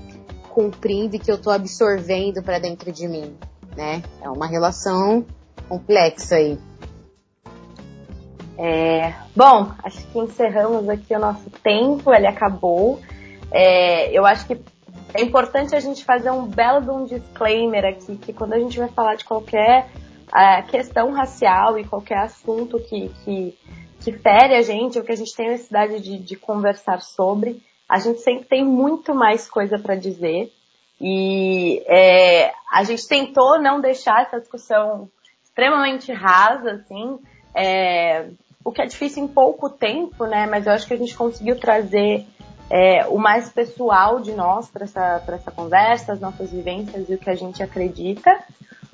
cumprindo 0.51 1.17
e 1.17 1.19
que 1.19 1.31
eu 1.31 1.39
tô 1.39 1.51
absorvendo 1.51 2.43
para 2.43 2.59
dentro 2.59 2.91
de 2.93 3.07
mim, 3.09 3.35
né? 3.77 4.03
É 4.23 4.29
uma 4.29 4.47
relação 4.47 5.25
complexa 5.69 6.37
aí. 6.37 6.59
É, 8.59 9.13
bom, 9.35 9.71
acho 9.83 10.07
que 10.07 10.19
encerramos 10.19 10.89
aqui 10.89 11.15
o 11.15 11.19
nosso 11.19 11.51
tempo, 11.63 12.13
ele 12.13 12.27
acabou. 12.27 13.01
É, 13.53 14.11
eu 14.13 14.25
acho 14.25 14.47
que 14.47 14.59
é 15.15 15.23
importante 15.23 15.75
a 15.75 15.81
gente 15.81 16.05
fazer 16.05 16.31
um 16.31 16.47
belo 16.47 16.81
de 16.83 16.91
um 16.91 17.05
disclaimer 17.05 17.85
aqui, 17.85 18.17
que 18.17 18.33
quando 18.33 18.55
a 18.55 18.59
gente 18.59 18.79
vai 18.79 18.89
falar 18.89 19.15
de 19.15 19.25
qualquer 19.25 19.89
uh, 20.29 20.67
questão 20.69 21.13
racial 21.13 21.79
e 21.79 21.85
qualquer 21.85 22.19
assunto 22.19 22.79
que, 22.81 23.11
que, 23.25 23.59
que 24.01 24.13
fere 24.13 24.55
a 24.55 24.63
gente, 24.63 24.99
ou 24.99 25.05
que 25.05 25.13
a 25.13 25.17
gente 25.17 25.35
tem 25.35 25.49
necessidade 25.49 26.01
de, 26.01 26.19
de 26.19 26.37
conversar 26.37 27.01
sobre, 27.01 27.63
a 27.89 27.99
gente 27.99 28.21
sempre 28.21 28.47
tem 28.47 28.65
muito 28.65 29.15
mais 29.15 29.49
coisa 29.49 29.79
para 29.79 29.95
dizer. 29.95 30.53
E 31.01 31.83
é, 31.87 32.53
a 32.73 32.83
gente 32.85 33.07
tentou 33.07 33.61
não 33.61 33.81
deixar 33.81 34.23
essa 34.23 34.41
discussão 34.41 35.09
extremamente 35.45 36.13
rasa, 36.13 36.73
assim, 36.73 37.19
é, 37.55 38.29
o 38.67 38.73
que 38.73 38.83
é 38.83 38.87
difícil 38.87 39.23
em 39.23 39.29
pouco 39.29 39.71
tempo, 39.71 40.27
né? 40.27 40.45
Mas 40.45 40.67
eu 40.67 40.73
acho 40.73 40.89
que 40.89 40.95
a 40.95 40.97
gente 40.97 41.17
conseguiu 41.17 41.57
trazer 41.57 42.27
é, 42.69 43.07
o 43.07 43.17
mais 43.17 43.49
pessoal 43.49 44.19
de 44.19 44.33
nós 44.33 44.69
para 44.69 44.83
essa, 44.83 45.23
essa 45.29 45.53
conversa, 45.53 46.13
as 46.13 46.21
nossas 46.21 46.51
vivências 46.51 47.09
e 47.09 47.15
o 47.15 47.19
que 47.19 47.31
a 47.31 47.37
gente 47.37 47.63
acredita. 47.63 48.37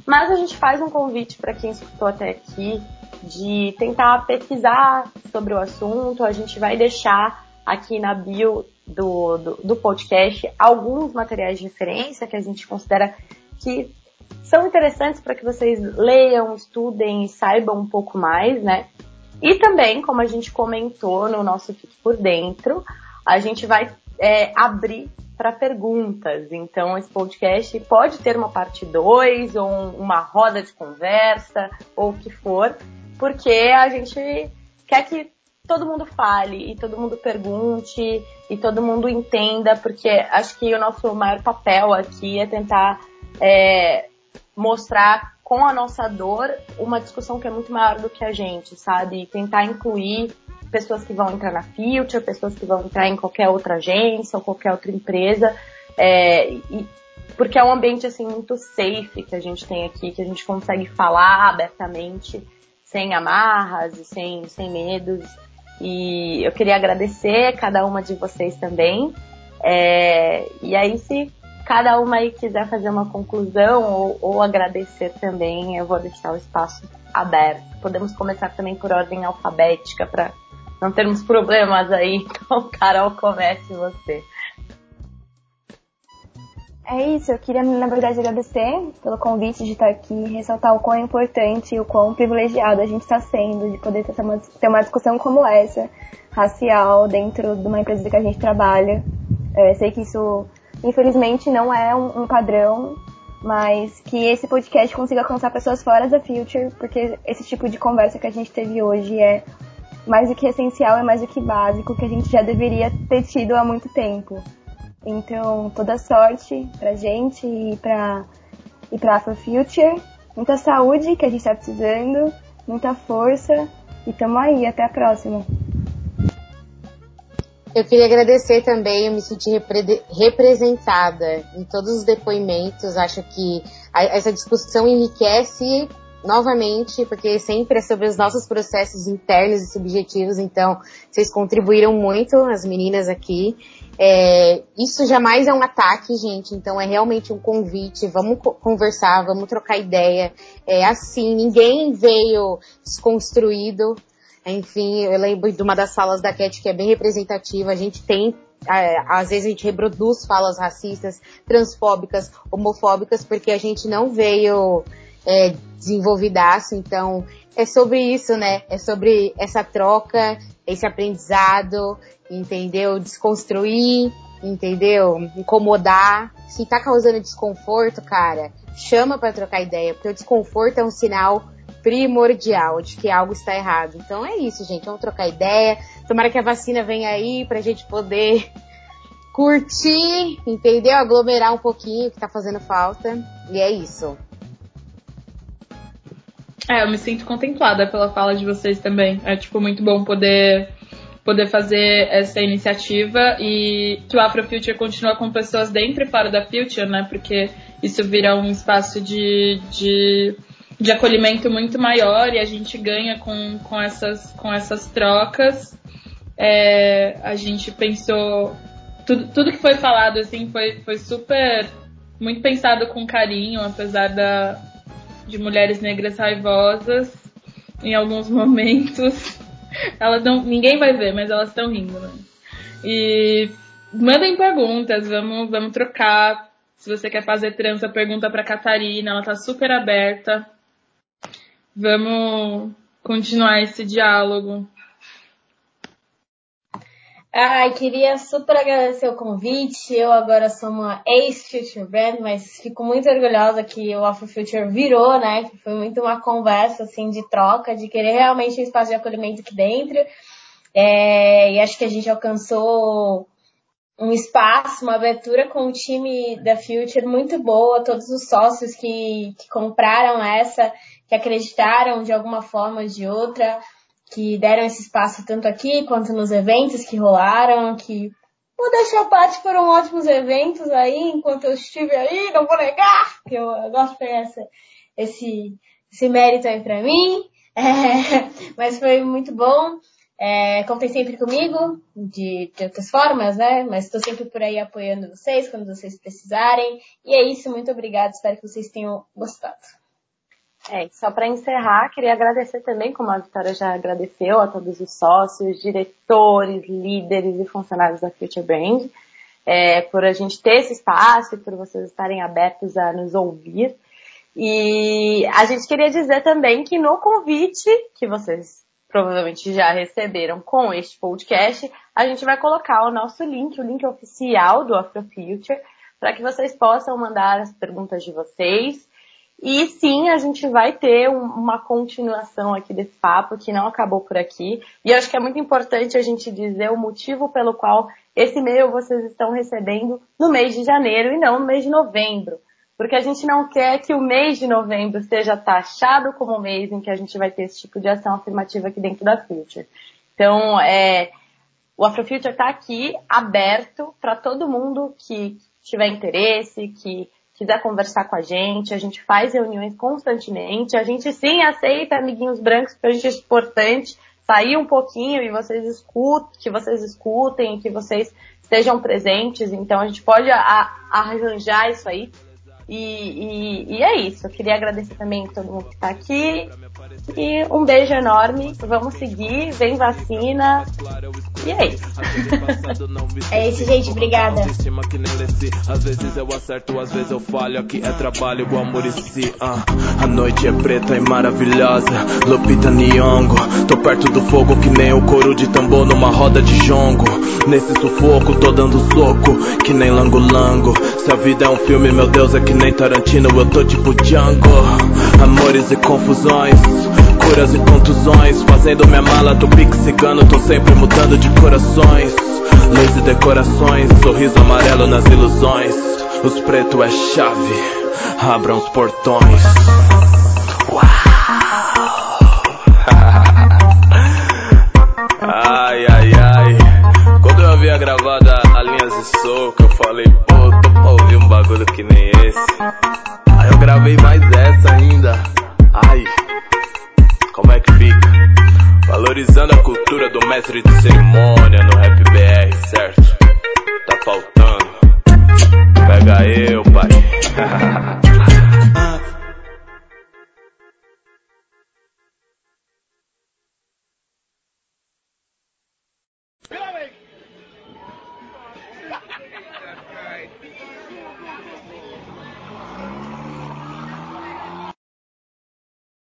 Mas 0.07 0.31
a 0.31 0.36
gente 0.36 0.59
faz 0.59 0.82
um 0.82 0.90
convite 0.90 1.39
para 1.39 1.55
quem 1.55 1.70
escutou 1.70 2.07
até 2.07 2.28
aqui 2.31 2.82
de 3.23 3.74
tentar 3.78 4.27
pesquisar 4.27 5.11
sobre 5.31 5.55
o 5.55 5.59
assunto. 5.59 6.23
A 6.23 6.32
gente 6.32 6.59
vai 6.59 6.77
deixar 6.77 7.47
aqui 7.65 7.99
na 7.99 8.12
bio 8.12 8.66
do, 8.86 9.39
do, 9.39 9.55
do 9.65 9.77
podcast 9.77 10.53
alguns 10.59 11.15
materiais 11.15 11.59
de 11.59 11.65
referência 11.65 12.27
que 12.27 12.36
a 12.36 12.43
gente 12.43 12.66
considera 12.66 13.15
que 13.59 13.90
são 14.43 14.66
interessantes 14.66 15.19
para 15.19 15.35
que 15.35 15.44
vocês 15.44 15.81
leiam, 15.97 16.55
estudem 16.55 17.24
e 17.24 17.28
saibam 17.28 17.81
um 17.81 17.86
pouco 17.86 18.19
mais, 18.19 18.62
né? 18.62 18.86
E 19.43 19.56
também, 19.56 20.01
como 20.01 20.20
a 20.20 20.27
gente 20.27 20.52
comentou 20.52 21.28
no 21.28 21.43
nosso 21.43 21.74
Fique 21.74 21.97
por 22.02 22.16
Dentro, 22.16 22.85
a 23.27 23.40
gente 23.40 23.66
vai 23.66 23.93
é, 24.19 24.52
abrir 24.55 25.10
para 25.36 25.51
perguntas. 25.51 26.52
Então, 26.52 26.97
esse 26.97 27.10
podcast 27.10 27.78
pode 27.81 28.19
ter 28.19 28.36
uma 28.36 28.48
parte 28.48 28.86
2, 28.86 29.56
ou 29.56 29.69
uma 29.98 30.20
roda 30.20 30.62
de 30.62 30.73
conversa, 30.73 31.69
ou 31.97 32.10
o 32.10 32.16
que 32.16 32.31
for, 32.31 32.77
porque 33.19 33.51
a 33.51 33.89
gente 33.89 34.48
quer 34.86 35.09
que 35.09 35.32
todo 35.66 35.86
mundo 35.86 36.06
fale 36.06 36.70
e 36.70 36.77
todo 36.77 36.97
mundo 36.98 37.16
pergunte 37.16 38.23
e 38.48 38.56
todo 38.56 38.82
mundo 38.82 39.09
entenda, 39.09 39.77
porque 39.77 40.09
acho 40.09 40.59
que 40.59 40.73
o 40.74 40.78
nosso 40.78 41.12
maior 41.14 41.43
papel 41.43 41.93
aqui 41.93 42.39
é 42.39 42.47
tentar 42.47 43.01
é, 43.40 44.06
mostrar 44.55 45.35
com 45.53 45.66
a 45.66 45.73
nossa 45.74 46.09
dor 46.09 46.51
uma 46.79 46.99
discussão 46.99 47.39
que 47.39 47.47
é 47.47 47.51
muito 47.51 47.70
maior 47.70 48.01
do 48.01 48.09
que 48.09 48.24
a 48.24 48.33
gente, 48.33 48.74
sabe? 48.74 49.27
Tentar 49.27 49.65
incluir 49.65 50.33
pessoas 50.70 51.05
que 51.05 51.12
vão 51.12 51.31
entrar 51.31 51.53
na 51.53 51.62
Future, 51.62 52.24
pessoas 52.24 52.55
que 52.55 52.65
vão 52.65 52.81
entrar 52.81 53.07
em 53.07 53.16
qualquer 53.16 53.51
outra 53.51 53.74
agência 53.74 54.39
ou 54.39 54.43
qualquer 54.43 54.73
outra 54.73 54.91
empresa, 54.91 55.55
é, 55.99 56.53
e, 56.53 56.89
porque 57.37 57.59
é 57.59 57.65
um 57.65 57.70
ambiente 57.70 58.07
assim 58.07 58.24
muito 58.24 58.57
safe 58.57 59.23
que 59.23 59.37
a 59.37 59.41
gente 59.41 59.66
tem 59.66 59.85
aqui, 59.85 60.12
que 60.12 60.23
a 60.23 60.24
gente 60.24 60.43
consegue 60.43 60.87
falar 60.87 61.51
abertamente, 61.51 62.43
sem 62.87 63.12
amarras 63.12 63.99
e 63.99 64.07
sem, 64.07 64.49
sem 64.49 64.70
medos. 64.70 65.29
E 65.79 66.43
eu 66.47 66.53
queria 66.53 66.77
agradecer 66.77 67.59
cada 67.59 67.85
uma 67.85 68.01
de 68.01 68.15
vocês 68.15 68.57
também. 68.57 69.12
É, 69.62 70.51
e 70.62 70.74
aí, 70.74 70.97
se 70.97 71.31
cada 71.64 71.98
uma 72.01 72.16
aí 72.16 72.30
quiser 72.30 72.68
fazer 72.68 72.89
uma 72.89 73.06
conclusão 73.06 73.82
ou, 73.82 74.18
ou 74.20 74.43
agradecer 74.43 75.12
também, 75.20 75.76
eu 75.76 75.86
vou 75.86 75.98
deixar 75.98 76.32
o 76.32 76.36
espaço 76.36 76.82
aberto. 77.12 77.62
Podemos 77.80 78.12
começar 78.12 78.51
também 78.51 78.74
por 78.74 78.93
ordem 78.93 79.24
alfabética 79.24 80.06
para 80.06 80.32
não 80.80 80.90
termos 80.90 81.22
problemas 81.22 81.90
aí. 81.93 82.26
Então, 82.44 82.68
Carol, 82.68 83.12
comece 83.12 83.72
você. 83.72 84.22
É 86.84 87.14
isso, 87.14 87.32
eu 87.32 87.39
queria, 87.39 87.62
na 87.62 87.86
verdade, 87.86 88.18
agradecer 88.18 88.93
pelo 89.02 89.16
convite 89.16 89.64
de 89.64 89.72
estar 89.72 89.89
aqui 89.89 90.14
ressaltar 90.34 90.74
o 90.74 90.80
quão 90.80 90.98
importante 90.98 91.74
e 91.74 91.80
o 91.80 91.84
quão 91.84 92.12
privilegiado 92.12 92.82
a 92.82 92.86
gente 92.86 93.01
está 93.02 93.20
sendo 93.20 93.70
de 93.70 93.78
poder 93.78 94.05
ter 94.05 94.20
uma, 94.20 94.39
ter 94.39 94.68
uma 94.68 94.80
discussão 94.80 95.16
como 95.16 95.47
essa, 95.47 95.89
racial, 96.32 97.09
dentro 97.09 97.56
de 97.56 97.66
uma 97.66 97.80
empresa 97.80 98.10
que 98.10 98.16
a 98.16 98.20
gente 98.20 98.39
trabalha. 98.39 99.02
É, 99.56 99.72
sei 99.74 99.90
que 99.90 100.02
isso 100.02 100.44
Infelizmente 100.83 101.51
não 101.51 101.73
é 101.73 101.95
um, 101.95 102.23
um 102.23 102.27
padrão, 102.27 102.97
mas 103.43 104.01
que 104.01 104.25
esse 104.25 104.47
podcast 104.47 104.95
consiga 104.95 105.21
alcançar 105.21 105.51
pessoas 105.51 105.83
fora 105.83 106.09
da 106.09 106.21
Future, 106.21 106.71
porque 106.79 107.19
esse 107.27 107.45
tipo 107.45 107.69
de 107.69 107.79
conversa 107.79 108.19
que 108.19 108.27
a 108.27 108.33
gente 108.33 108.51
teve 108.51 108.83
hoje 108.83 109.19
é 109.19 109.45
mais 110.07 110.29
do 110.29 110.35
que 110.35 110.47
essencial, 110.47 110.99
é 110.99 111.03
mais 111.03 111.21
do 111.21 111.27
que 111.27 111.41
básico, 111.41 111.97
que 111.97 112.05
a 112.05 112.09
gente 112.09 112.29
já 112.31 112.43
deveria 112.43 112.91
ter 113.09 113.23
tido 113.23 113.55
há 113.55 113.65
muito 113.65 113.89
tempo. 113.93 114.43
Então, 115.05 115.71
toda 115.71 115.99
sorte 115.99 116.69
pra 116.79 116.95
gente 116.95 117.47
e 117.47 117.77
pra, 117.77 118.25
e 118.91 118.99
pra 118.99 119.17
Afro 119.17 119.35
Future. 119.35 120.01
Muita 120.37 120.57
saúde 120.57 121.17
que 121.17 121.27
a 121.27 121.31
gente 121.31 121.45
tá 121.45 121.55
precisando, 121.55 122.33
muita 122.67 122.95
força 122.95 123.69
e 124.07 124.13
tamo 124.13 124.39
aí, 124.39 124.67
até 124.67 124.85
a 124.85 124.89
próxima. 124.89 125.45
Eu 127.74 127.85
queria 127.85 128.05
agradecer 128.05 128.62
também, 128.62 129.07
eu 129.07 129.12
me 129.12 129.23
senti 129.23 129.51
repre 129.51 130.03
representada 130.11 131.43
em 131.57 131.65
todos 131.65 131.90
os 131.90 132.05
depoimentos. 132.05 132.97
Acho 132.99 133.23
que 133.23 133.62
a, 133.93 134.05
essa 134.05 134.31
discussão 134.31 134.86
enriquece 134.86 135.89
novamente, 136.24 137.05
porque 137.07 137.39
sempre 137.39 137.78
é 137.78 137.82
sobre 137.82 138.07
os 138.07 138.16
nossos 138.16 138.47
processos 138.47 139.07
internos 139.07 139.62
e 139.62 139.73
subjetivos, 139.73 140.39
então 140.39 140.78
vocês 141.11 141.32
contribuíram 141.32 141.93
muito, 141.93 142.36
as 142.36 142.65
meninas 142.65 143.09
aqui. 143.09 143.57
É, 143.99 144.62
isso 144.78 145.07
jamais 145.07 145.47
é 145.47 145.53
um 145.53 145.62
ataque, 145.62 146.15
gente, 146.16 146.55
então 146.55 146.81
é 146.81 146.86
realmente 146.86 147.32
um 147.32 147.39
convite, 147.39 148.07
vamos 148.07 148.39
conversar, 148.61 149.24
vamos 149.24 149.49
trocar 149.49 149.78
ideia. 149.78 150.32
É 150.66 150.85
assim, 150.85 151.35
ninguém 151.35 151.93
veio 151.93 152.59
desconstruído, 152.85 153.97
enfim, 154.44 155.05
eu 155.05 155.19
lembro 155.19 155.52
de 155.52 155.62
uma 155.62 155.74
das 155.74 155.94
falas 155.94 156.20
da 156.20 156.32
Cat 156.32 156.60
que 156.60 156.69
é 156.69 156.73
bem 156.73 156.89
representativa. 156.89 157.70
A 157.70 157.77
gente 157.77 158.02
tem, 158.02 158.35
é, 158.69 158.97
às 159.09 159.31
vezes 159.31 159.47
a 159.47 159.48
gente 159.51 159.64
reproduz 159.64 160.27
falas 160.27 160.59
racistas, 160.59 161.20
transfóbicas, 161.47 162.31
homofóbicas, 162.51 163.24
porque 163.24 163.51
a 163.52 163.59
gente 163.59 163.86
não 163.86 164.10
veio 164.10 164.82
é, 165.24 165.55
desenvolvidaço. 165.78 166.74
Então, 166.74 167.24
é 167.56 167.64
sobre 167.64 168.01
isso, 168.01 168.36
né? 168.36 168.62
É 168.69 168.78
sobre 168.78 169.32
essa 169.39 169.62
troca, 169.62 170.39
esse 170.66 170.85
aprendizado, 170.85 171.97
entendeu? 172.31 172.98
Desconstruir, 172.98 174.12
entendeu? 174.43 175.19
Incomodar. 175.36 176.35
Se 176.48 176.66
tá 176.66 176.81
causando 176.81 177.20
desconforto, 177.20 178.02
cara, 178.02 178.52
chama 178.74 179.19
para 179.19 179.32
trocar 179.32 179.62
ideia, 179.62 179.94
porque 179.94 180.09
o 180.09 180.14
desconforto 180.14 180.78
é 180.78 180.85
um 180.85 180.90
sinal 180.90 181.44
primordial 181.83 182.81
de 182.81 182.97
que 182.97 183.11
algo 183.11 183.33
está 183.33 183.55
errado. 183.55 183.97
Então 183.97 184.25
é 184.25 184.37
isso, 184.37 184.65
gente. 184.65 184.85
Vamos 184.85 185.01
trocar 185.01 185.29
ideia. 185.29 185.79
Tomara 186.07 186.31
que 186.31 186.39
a 186.39 186.43
vacina 186.43 186.83
venha 186.83 187.09
aí 187.09 187.45
pra 187.47 187.61
gente 187.61 187.85
poder 187.87 188.51
curtir, 189.35 190.39
entendeu? 190.47 190.97
Aglomerar 190.97 191.53
um 191.53 191.59
pouquinho 191.59 192.11
que 192.11 192.21
tá 192.21 192.29
fazendo 192.29 192.61
falta. 192.61 193.19
E 193.51 193.61
é 193.61 193.71
isso. 193.71 194.17
É, 196.71 196.85
eu 196.85 196.91
me 196.91 196.97
sinto 196.97 197.25
contemplada 197.25 197.87
pela 197.87 198.13
fala 198.13 198.35
de 198.35 198.45
vocês 198.45 198.79
também. 198.79 199.21
É 199.25 199.37
tipo 199.37 199.61
muito 199.61 199.83
bom 199.83 200.05
poder 200.05 200.69
poder 201.25 201.47
fazer 201.47 202.09
essa 202.11 202.41
iniciativa 202.41 203.37
e 203.39 204.01
que 204.09 204.17
o 204.17 204.21
Afrofuture 204.21 204.77
continua 204.77 205.15
com 205.15 205.31
pessoas 205.31 205.71
dentro 205.71 206.03
e 206.03 206.07
fora 206.09 206.31
da 206.31 206.45
Future, 206.45 206.87
né? 206.87 207.07
Porque 207.09 207.49
isso 207.81 208.03
vira 208.03 208.35
um 208.35 208.47
espaço 208.47 209.01
de, 209.01 209.61
de 209.71 210.37
de 210.81 210.90
acolhimento 210.90 211.51
muito 211.51 211.78
maior 211.78 212.32
e 212.32 212.39
a 212.39 212.44
gente 212.44 212.77
ganha 212.78 213.19
com, 213.19 213.59
com, 213.61 213.81
essas, 213.81 214.32
com 214.32 214.53
essas 214.53 214.86
trocas. 214.86 215.78
É, 216.36 217.19
a 217.23 217.35
gente 217.35 217.70
pensou. 217.70 218.57
Tudo, 219.07 219.28
tudo 219.32 219.51
que 219.51 219.59
foi 219.59 219.74
falado 219.74 220.19
assim 220.19 220.49
foi, 220.51 220.81
foi 220.81 220.99
super. 220.99 221.66
muito 222.20 222.40
pensado 222.40 222.86
com 222.89 223.07
carinho, 223.07 223.61
apesar 223.61 224.09
da, 224.09 224.61
de 225.27 225.39
mulheres 225.39 225.81
negras 225.81 226.19
raivosas 226.19 227.15
em 227.82 227.94
alguns 227.94 228.28
momentos. 228.31 229.39
Elas 229.99 230.23
não, 230.23 230.43
ninguém 230.43 230.78
vai 230.78 230.93
ver, 230.93 231.15
mas 231.15 231.31
elas 231.31 231.49
estão 231.49 231.70
rindo, 231.70 231.99
né? 231.99 232.11
E 232.85 233.51
mandem 233.93 234.36
perguntas, 234.36 235.09
vamos, 235.09 235.51
vamos 235.51 235.73
trocar. 235.73 236.51
Se 236.77 236.90
você 236.90 237.09
quer 237.09 237.23
fazer 237.23 237.53
trança, 237.53 237.89
pergunta 237.89 238.28
para 238.28 238.43
Catarina, 238.43 239.12
ela 239.12 239.23
tá 239.23 239.36
super 239.36 239.70
aberta. 239.70 240.44
Vamos 241.74 242.73
continuar 243.03 243.62
esse 243.62 243.85
diálogo. 243.85 244.69
Ai, 247.35 247.73
queria 247.73 248.19
super 248.19 248.55
agradecer 248.59 249.09
o 249.09 249.16
convite. 249.16 249.94
Eu 249.94 250.12
agora 250.12 250.51
sou 250.51 250.69
uma 250.69 251.03
ex-Future 251.07 251.86
Brand, 251.86 252.20
mas 252.20 252.59
fico 252.59 252.85
muito 252.85 253.09
orgulhosa 253.09 253.65
que 253.65 253.97
o 253.97 254.05
Afro 254.05 254.28
Future 254.28 254.69
virou, 254.69 255.19
né? 255.19 255.51
Foi 255.65 255.73
muito 255.73 256.03
uma 256.03 256.20
conversa, 256.20 256.82
assim, 256.82 257.09
de 257.09 257.27
troca, 257.31 257.74
de 257.74 257.89
querer 257.89 258.12
realmente 258.12 258.61
um 258.61 258.62
espaço 258.62 258.90
de 258.90 258.97
acolhimento 258.97 259.40
aqui 259.40 259.55
dentro. 259.55 259.99
É, 260.74 261.55
e 261.55 261.61
acho 261.61 261.78
que 261.78 261.86
a 261.86 261.89
gente 261.89 262.11
alcançou 262.11 263.27
um 263.99 264.11
espaço, 264.11 264.85
uma 264.85 264.97
abertura 264.97 265.49
com 265.49 265.69
o 265.69 265.73
time 265.73 266.36
da 266.43 266.57
Future 266.57 267.07
muito 267.07 267.43
boa, 267.43 267.85
todos 267.85 268.09
os 268.09 268.28
sócios 268.28 268.74
que, 268.74 269.35
que 269.39 269.49
compraram 269.49 270.23
essa, 270.23 270.73
que 271.12 271.16
acreditaram 271.16 272.02
de 272.02 272.10
alguma 272.10 272.40
forma 272.40 272.80
ou 272.80 272.86
de 272.86 273.06
outra 273.06 273.60
que 274.14 274.39
deram 274.39 274.64
esse 274.64 274.80
espaço 274.80 275.26
tanto 275.26 275.47
aqui 275.47 275.84
quanto 275.84 276.10
nos 276.14 276.30
eventos 276.30 276.86
que 276.86 276.97
rolaram, 276.97 277.76
que 277.76 278.10
vou 278.56 278.70
deixar 278.70 279.05
parte 279.10 279.43
foram 279.43 279.68
ótimos 279.68 280.06
eventos 280.06 280.70
aí, 280.70 281.10
enquanto 281.10 281.44
eu 281.44 281.52
estive 281.52 281.94
aí, 281.94 282.32
não 282.32 282.47
vou 282.47 282.56
negar, 282.56 283.20
que 283.28 283.34
eu, 283.34 283.47
gosto 283.70 283.98
de 283.98 284.06
essa, 284.06 284.40
esse, 284.97 285.55
esse 285.93 286.09
mérito 286.09 286.48
aí 286.48 286.62
pra 286.62 286.82
mim, 286.82 287.28
é, 287.55 288.30
mas 288.56 288.78
foi 288.78 289.05
muito 289.05 289.34
bom. 289.34 289.78
É, 290.18 290.62
contem 290.64 290.89
sempre 290.89 291.18
comigo, 291.18 291.82
de, 291.97 292.52
de 292.56 292.64
outras 292.64 292.89
formas, 292.89 293.36
né? 293.36 293.64
Mas 293.64 293.86
estou 293.86 294.01
sempre 294.01 294.24
por 294.26 294.43
aí 294.43 294.59
apoiando 294.59 295.09
vocês 295.10 295.51
quando 295.51 295.66
vocês 295.66 295.98
precisarem. 296.01 296.80
E 297.05 297.14
é 297.14 297.22
isso, 297.24 297.51
muito 297.51 297.70
obrigada, 297.70 298.10
espero 298.10 298.36
que 298.36 298.47
vocês 298.47 298.68
tenham 298.68 299.05
gostado. 299.16 299.82
É, 300.70 300.89
só 300.93 301.10
para 301.10 301.26
encerrar, 301.26 301.89
queria 301.90 302.12
agradecer 302.12 302.60
também, 302.60 302.93
como 302.93 303.10
a 303.10 303.18
Vitória 303.18 303.52
já 303.52 303.74
agradeceu, 303.74 304.40
a 304.40 304.47
todos 304.47 304.80
os 304.80 304.93
sócios, 304.93 305.60
diretores, 305.60 306.68
líderes 306.68 307.40
e 307.40 307.44
funcionários 307.44 308.01
da 308.01 308.10
Future 308.10 308.47
Brand, 308.47 308.89
é, 309.44 309.80
por 309.82 310.05
a 310.05 310.12
gente 310.12 310.40
ter 310.40 310.60
esse 310.60 310.74
espaço 310.74 311.34
e 311.34 311.39
por 311.39 311.56
vocês 311.56 311.86
estarem 311.86 312.22
abertos 312.22 312.76
a 312.76 312.93
nos 312.93 313.14
ouvir. 313.14 313.74
E 314.36 315.26
a 315.34 315.44
gente 315.47 315.66
queria 315.66 315.90
dizer 315.90 316.22
também 316.22 316.62
que 316.62 316.78
no 316.78 316.97
convite 316.98 317.68
que 317.97 318.06
vocês 318.06 318.62
provavelmente 318.89 319.52
já 319.52 319.72
receberam 319.72 320.40
com 320.40 320.72
este 320.72 320.98
podcast, 320.98 321.70
a 321.94 322.06
gente 322.06 322.24
vai 322.24 322.36
colocar 322.36 322.86
o 322.86 322.90
nosso 322.90 323.24
link, 323.24 323.59
o 323.59 323.64
link 323.64 323.84
oficial 323.84 324.64
do 324.64 324.74
Afrofuture, 324.74 325.60
para 325.98 326.12
que 326.12 326.22
vocês 326.22 326.55
possam 326.55 326.97
mandar 326.97 327.40
as 327.40 327.52
perguntas 327.55 328.05
de 328.05 328.12
vocês 328.12 328.86
e 329.43 329.66
sim, 329.66 330.09
a 330.09 330.19
gente 330.19 330.48
vai 330.48 330.73
ter 330.73 331.09
uma 331.09 331.59
continuação 331.59 332.55
aqui 332.55 332.73
desse 332.73 332.97
papo 333.01 333.36
que 333.36 333.52
não 333.52 333.66
acabou 333.66 334.01
por 334.01 334.16
aqui. 334.16 334.62
E 334.85 334.94
acho 334.94 335.10
que 335.10 335.16
é 335.16 335.20
muito 335.20 335.36
importante 335.36 335.98
a 335.98 336.02
gente 336.02 336.31
dizer 336.31 336.70
o 336.70 336.77
motivo 336.77 337.28
pelo 337.28 337.52
qual 337.52 337.89
esse 338.14 338.39
e-mail 338.39 338.70
vocês 338.70 339.05
estão 339.05 339.32
recebendo 339.32 340.01
no 340.16 340.31
mês 340.31 340.55
de 340.55 340.62
janeiro 340.62 341.12
e 341.12 341.19
não 341.19 341.40
no 341.40 341.47
mês 341.47 341.64
de 341.64 341.70
novembro. 341.70 342.39
Porque 342.78 342.94
a 342.94 343.01
gente 343.01 343.27
não 343.27 343.48
quer 343.48 343.78
que 343.81 343.93
o 343.93 344.01
mês 344.01 344.39
de 344.39 344.47
novembro 344.47 345.02
seja 345.02 345.36
taxado 345.36 346.12
como 346.12 346.36
o 346.36 346.40
mês 346.40 346.70
em 346.70 346.81
que 346.81 346.90
a 346.90 346.94
gente 346.94 347.19
vai 347.19 347.31
ter 347.32 347.43
esse 347.43 347.62
tipo 347.62 347.81
de 347.81 347.89
ação 347.89 348.14
afirmativa 348.14 348.69
aqui 348.69 348.78
dentro 348.78 349.05
da 349.05 349.16
Future. 349.16 349.66
Então, 350.14 350.60
é, 350.60 351.10
o 351.77 351.85
Afrofuture 351.85 352.31
está 352.31 352.48
aqui 352.48 352.94
aberto 353.09 353.93
para 354.01 354.14
todo 354.14 354.48
mundo 354.48 354.94
que 354.98 355.36
tiver 355.64 355.89
interesse, 355.89 356.69
que 356.69 357.10
quiser 357.43 357.60
conversar 357.60 358.05
com 358.05 358.14
a 358.14 358.23
gente, 358.23 358.73
a 358.73 358.78
gente 358.78 359.02
faz 359.02 359.35
reuniões 359.35 359.74
constantemente. 359.74 360.77
A 360.77 360.85
gente 360.85 361.12
sim 361.12 361.43
aceita 361.43 361.97
amiguinhos 361.97 362.39
brancos, 362.39 362.73
porque 362.74 362.86
a 362.86 362.90
gente 362.93 363.06
é 363.09 363.10
importante 363.10 363.98
sair 364.24 364.56
um 364.56 364.64
pouquinho 364.64 365.20
e 365.20 365.31
vocês 365.31 365.66
escutem, 365.66 366.40
que 366.40 366.51
vocês 366.51 366.82
escutem, 366.82 367.60
que 367.60 367.69
vocês 367.69 368.14
estejam 368.40 368.81
presentes. 368.81 369.52
Então 369.52 369.81
a 369.81 369.86
gente 369.89 370.02
pode 370.02 370.31
arranjar 370.31 371.70
isso 371.70 371.89
aí. 371.89 372.12
E, 372.73 372.74
e, 372.74 373.77
e, 373.77 373.82
é 373.82 374.01
isso. 374.01 374.27
Eu 374.27 374.31
queria 374.31 374.55
agradecer 374.55 374.94
também 374.94 375.27
a 375.27 375.28
todo 375.28 375.53
mundo 375.53 375.65
que 375.65 375.74
está 375.74 375.90
aqui. 375.90 376.49
E 377.15 377.44
um 377.51 377.66
beijo 377.66 377.93
enorme. 377.93 378.55
Vamos 378.66 378.94
seguir. 378.94 379.53
Vem 379.53 379.77
vacina. 379.77 380.65
E 381.44 381.51
é 381.51 381.66
isso. 381.66 381.85
é 383.31 383.49
isso, 383.51 383.66
gente. 383.66 383.90
Obrigada. 383.90 384.40
Às 385.69 385.85
vezes 385.85 386.16
eu 386.16 386.27
acerto, 386.35 386.81
às 386.81 386.90
vezes 386.90 387.11
eu 387.11 387.20
falho. 387.20 387.61
Aqui 387.61 387.82
é 387.85 387.93
trabalho 387.93 388.47
igual 388.47 388.65
Murici. 388.65 389.35
Uh. 389.39 390.03
A 390.03 390.07
noite 390.07 390.49
é 390.49 390.53
preta 390.53 390.97
e 390.97 391.01
maravilhosa. 391.01 392.07
Lupita 392.27 392.70
Nyong'o. 392.70 393.66
Tô 393.69 393.77
perto 393.77 394.11
do 394.11 394.23
fogo 394.23 394.57
que 394.57 394.70
nem 394.70 394.94
o 394.94 395.03
couro 395.03 395.35
de 395.35 395.47
tambor 395.49 395.85
numa 395.85 396.09
roda 396.09 396.40
de 396.40 396.57
jongo. 396.65 397.05
Nesse 397.47 397.74
sufoco, 397.74 398.36
tô 398.36 398.53
dando 398.53 398.78
soco 398.94 399.36
que 399.65 399.74
nem 399.74 399.90
lango-lango. 399.90 400.73
Se 400.99 401.11
a 401.11 401.16
vida 401.16 401.44
é 401.44 401.49
um 401.49 401.57
filme, 401.57 401.90
meu 401.90 402.07
Deus, 402.07 402.35
é 402.35 402.40
que 402.40 402.55
nem 402.62 402.72
Tarantino. 402.72 403.28
Eu 403.28 403.47
tô 403.47 403.64
tipo 403.64 403.93
Django. 403.94 404.48
Amores 405.22 405.70
e 405.70 405.76
confusões 405.76 406.60
curas 407.24 407.55
e 407.55 407.59
contusões. 407.59 408.43
Fazendo 408.43 408.86
minha 408.86 409.02
mala, 409.02 409.34
tô 409.34 409.48
pique 409.48 409.76
cigano 409.76 410.24
Tô 410.26 410.39
sempre 410.40 410.74
mudando 410.74 411.18
de 411.18 411.28
corações. 411.40 412.14
Luz 412.68 412.97
e 412.97 413.01
decorações, 413.02 413.90
sorriso 414.02 414.39
amarelo 414.39 414.86
nas 414.86 415.05
ilusões. 415.06 415.74
Os 416.24 416.40
pretos 416.40 416.80
é 416.80 416.90
chave, 416.90 417.55
abram 418.20 418.59
os 418.59 418.68
portões. 418.70 419.43
Ai, 425.24 425.86
ai, 425.89 426.12
ai. 426.14 426.59
Quando 427.22 427.43
eu 427.43 427.52
havia 427.52 427.78
gravado 427.78 428.22
de 429.03 429.20
Soco 429.20 429.62
Eu 429.62 429.69
falei, 429.70 430.07
pô, 430.27 430.61
tô 430.62 430.70
pra 430.70 430.91
ouvir 430.91 431.16
um 431.16 431.29
bagulho 431.29 431.66
que 431.66 431.83
nem 431.83 432.11
esse 432.24 432.62
Aí 433.39 433.51
eu 433.51 433.59
gravei 433.59 433.97
mais 433.97 434.23
essa 434.33 434.74
ainda 434.74 435.23
Ai 435.73 436.05
como 437.33 437.51
é 437.51 437.59
que 437.61 437.73
fica? 437.73 438.12
Valorizando 438.87 439.55
a 439.55 439.57
cultura 439.62 440.11
do 440.11 440.20
mestre 440.29 440.61
de 440.61 440.83
cerimônia 440.83 441.62
no 441.62 441.79
rap 441.79 442.05
BR, 442.05 442.55
certo? 442.69 443.03
Tá 443.87 443.99
faltando. 444.05 444.70
Pega 445.87 446.29
eu, 446.29 446.62
pai. 446.62 446.91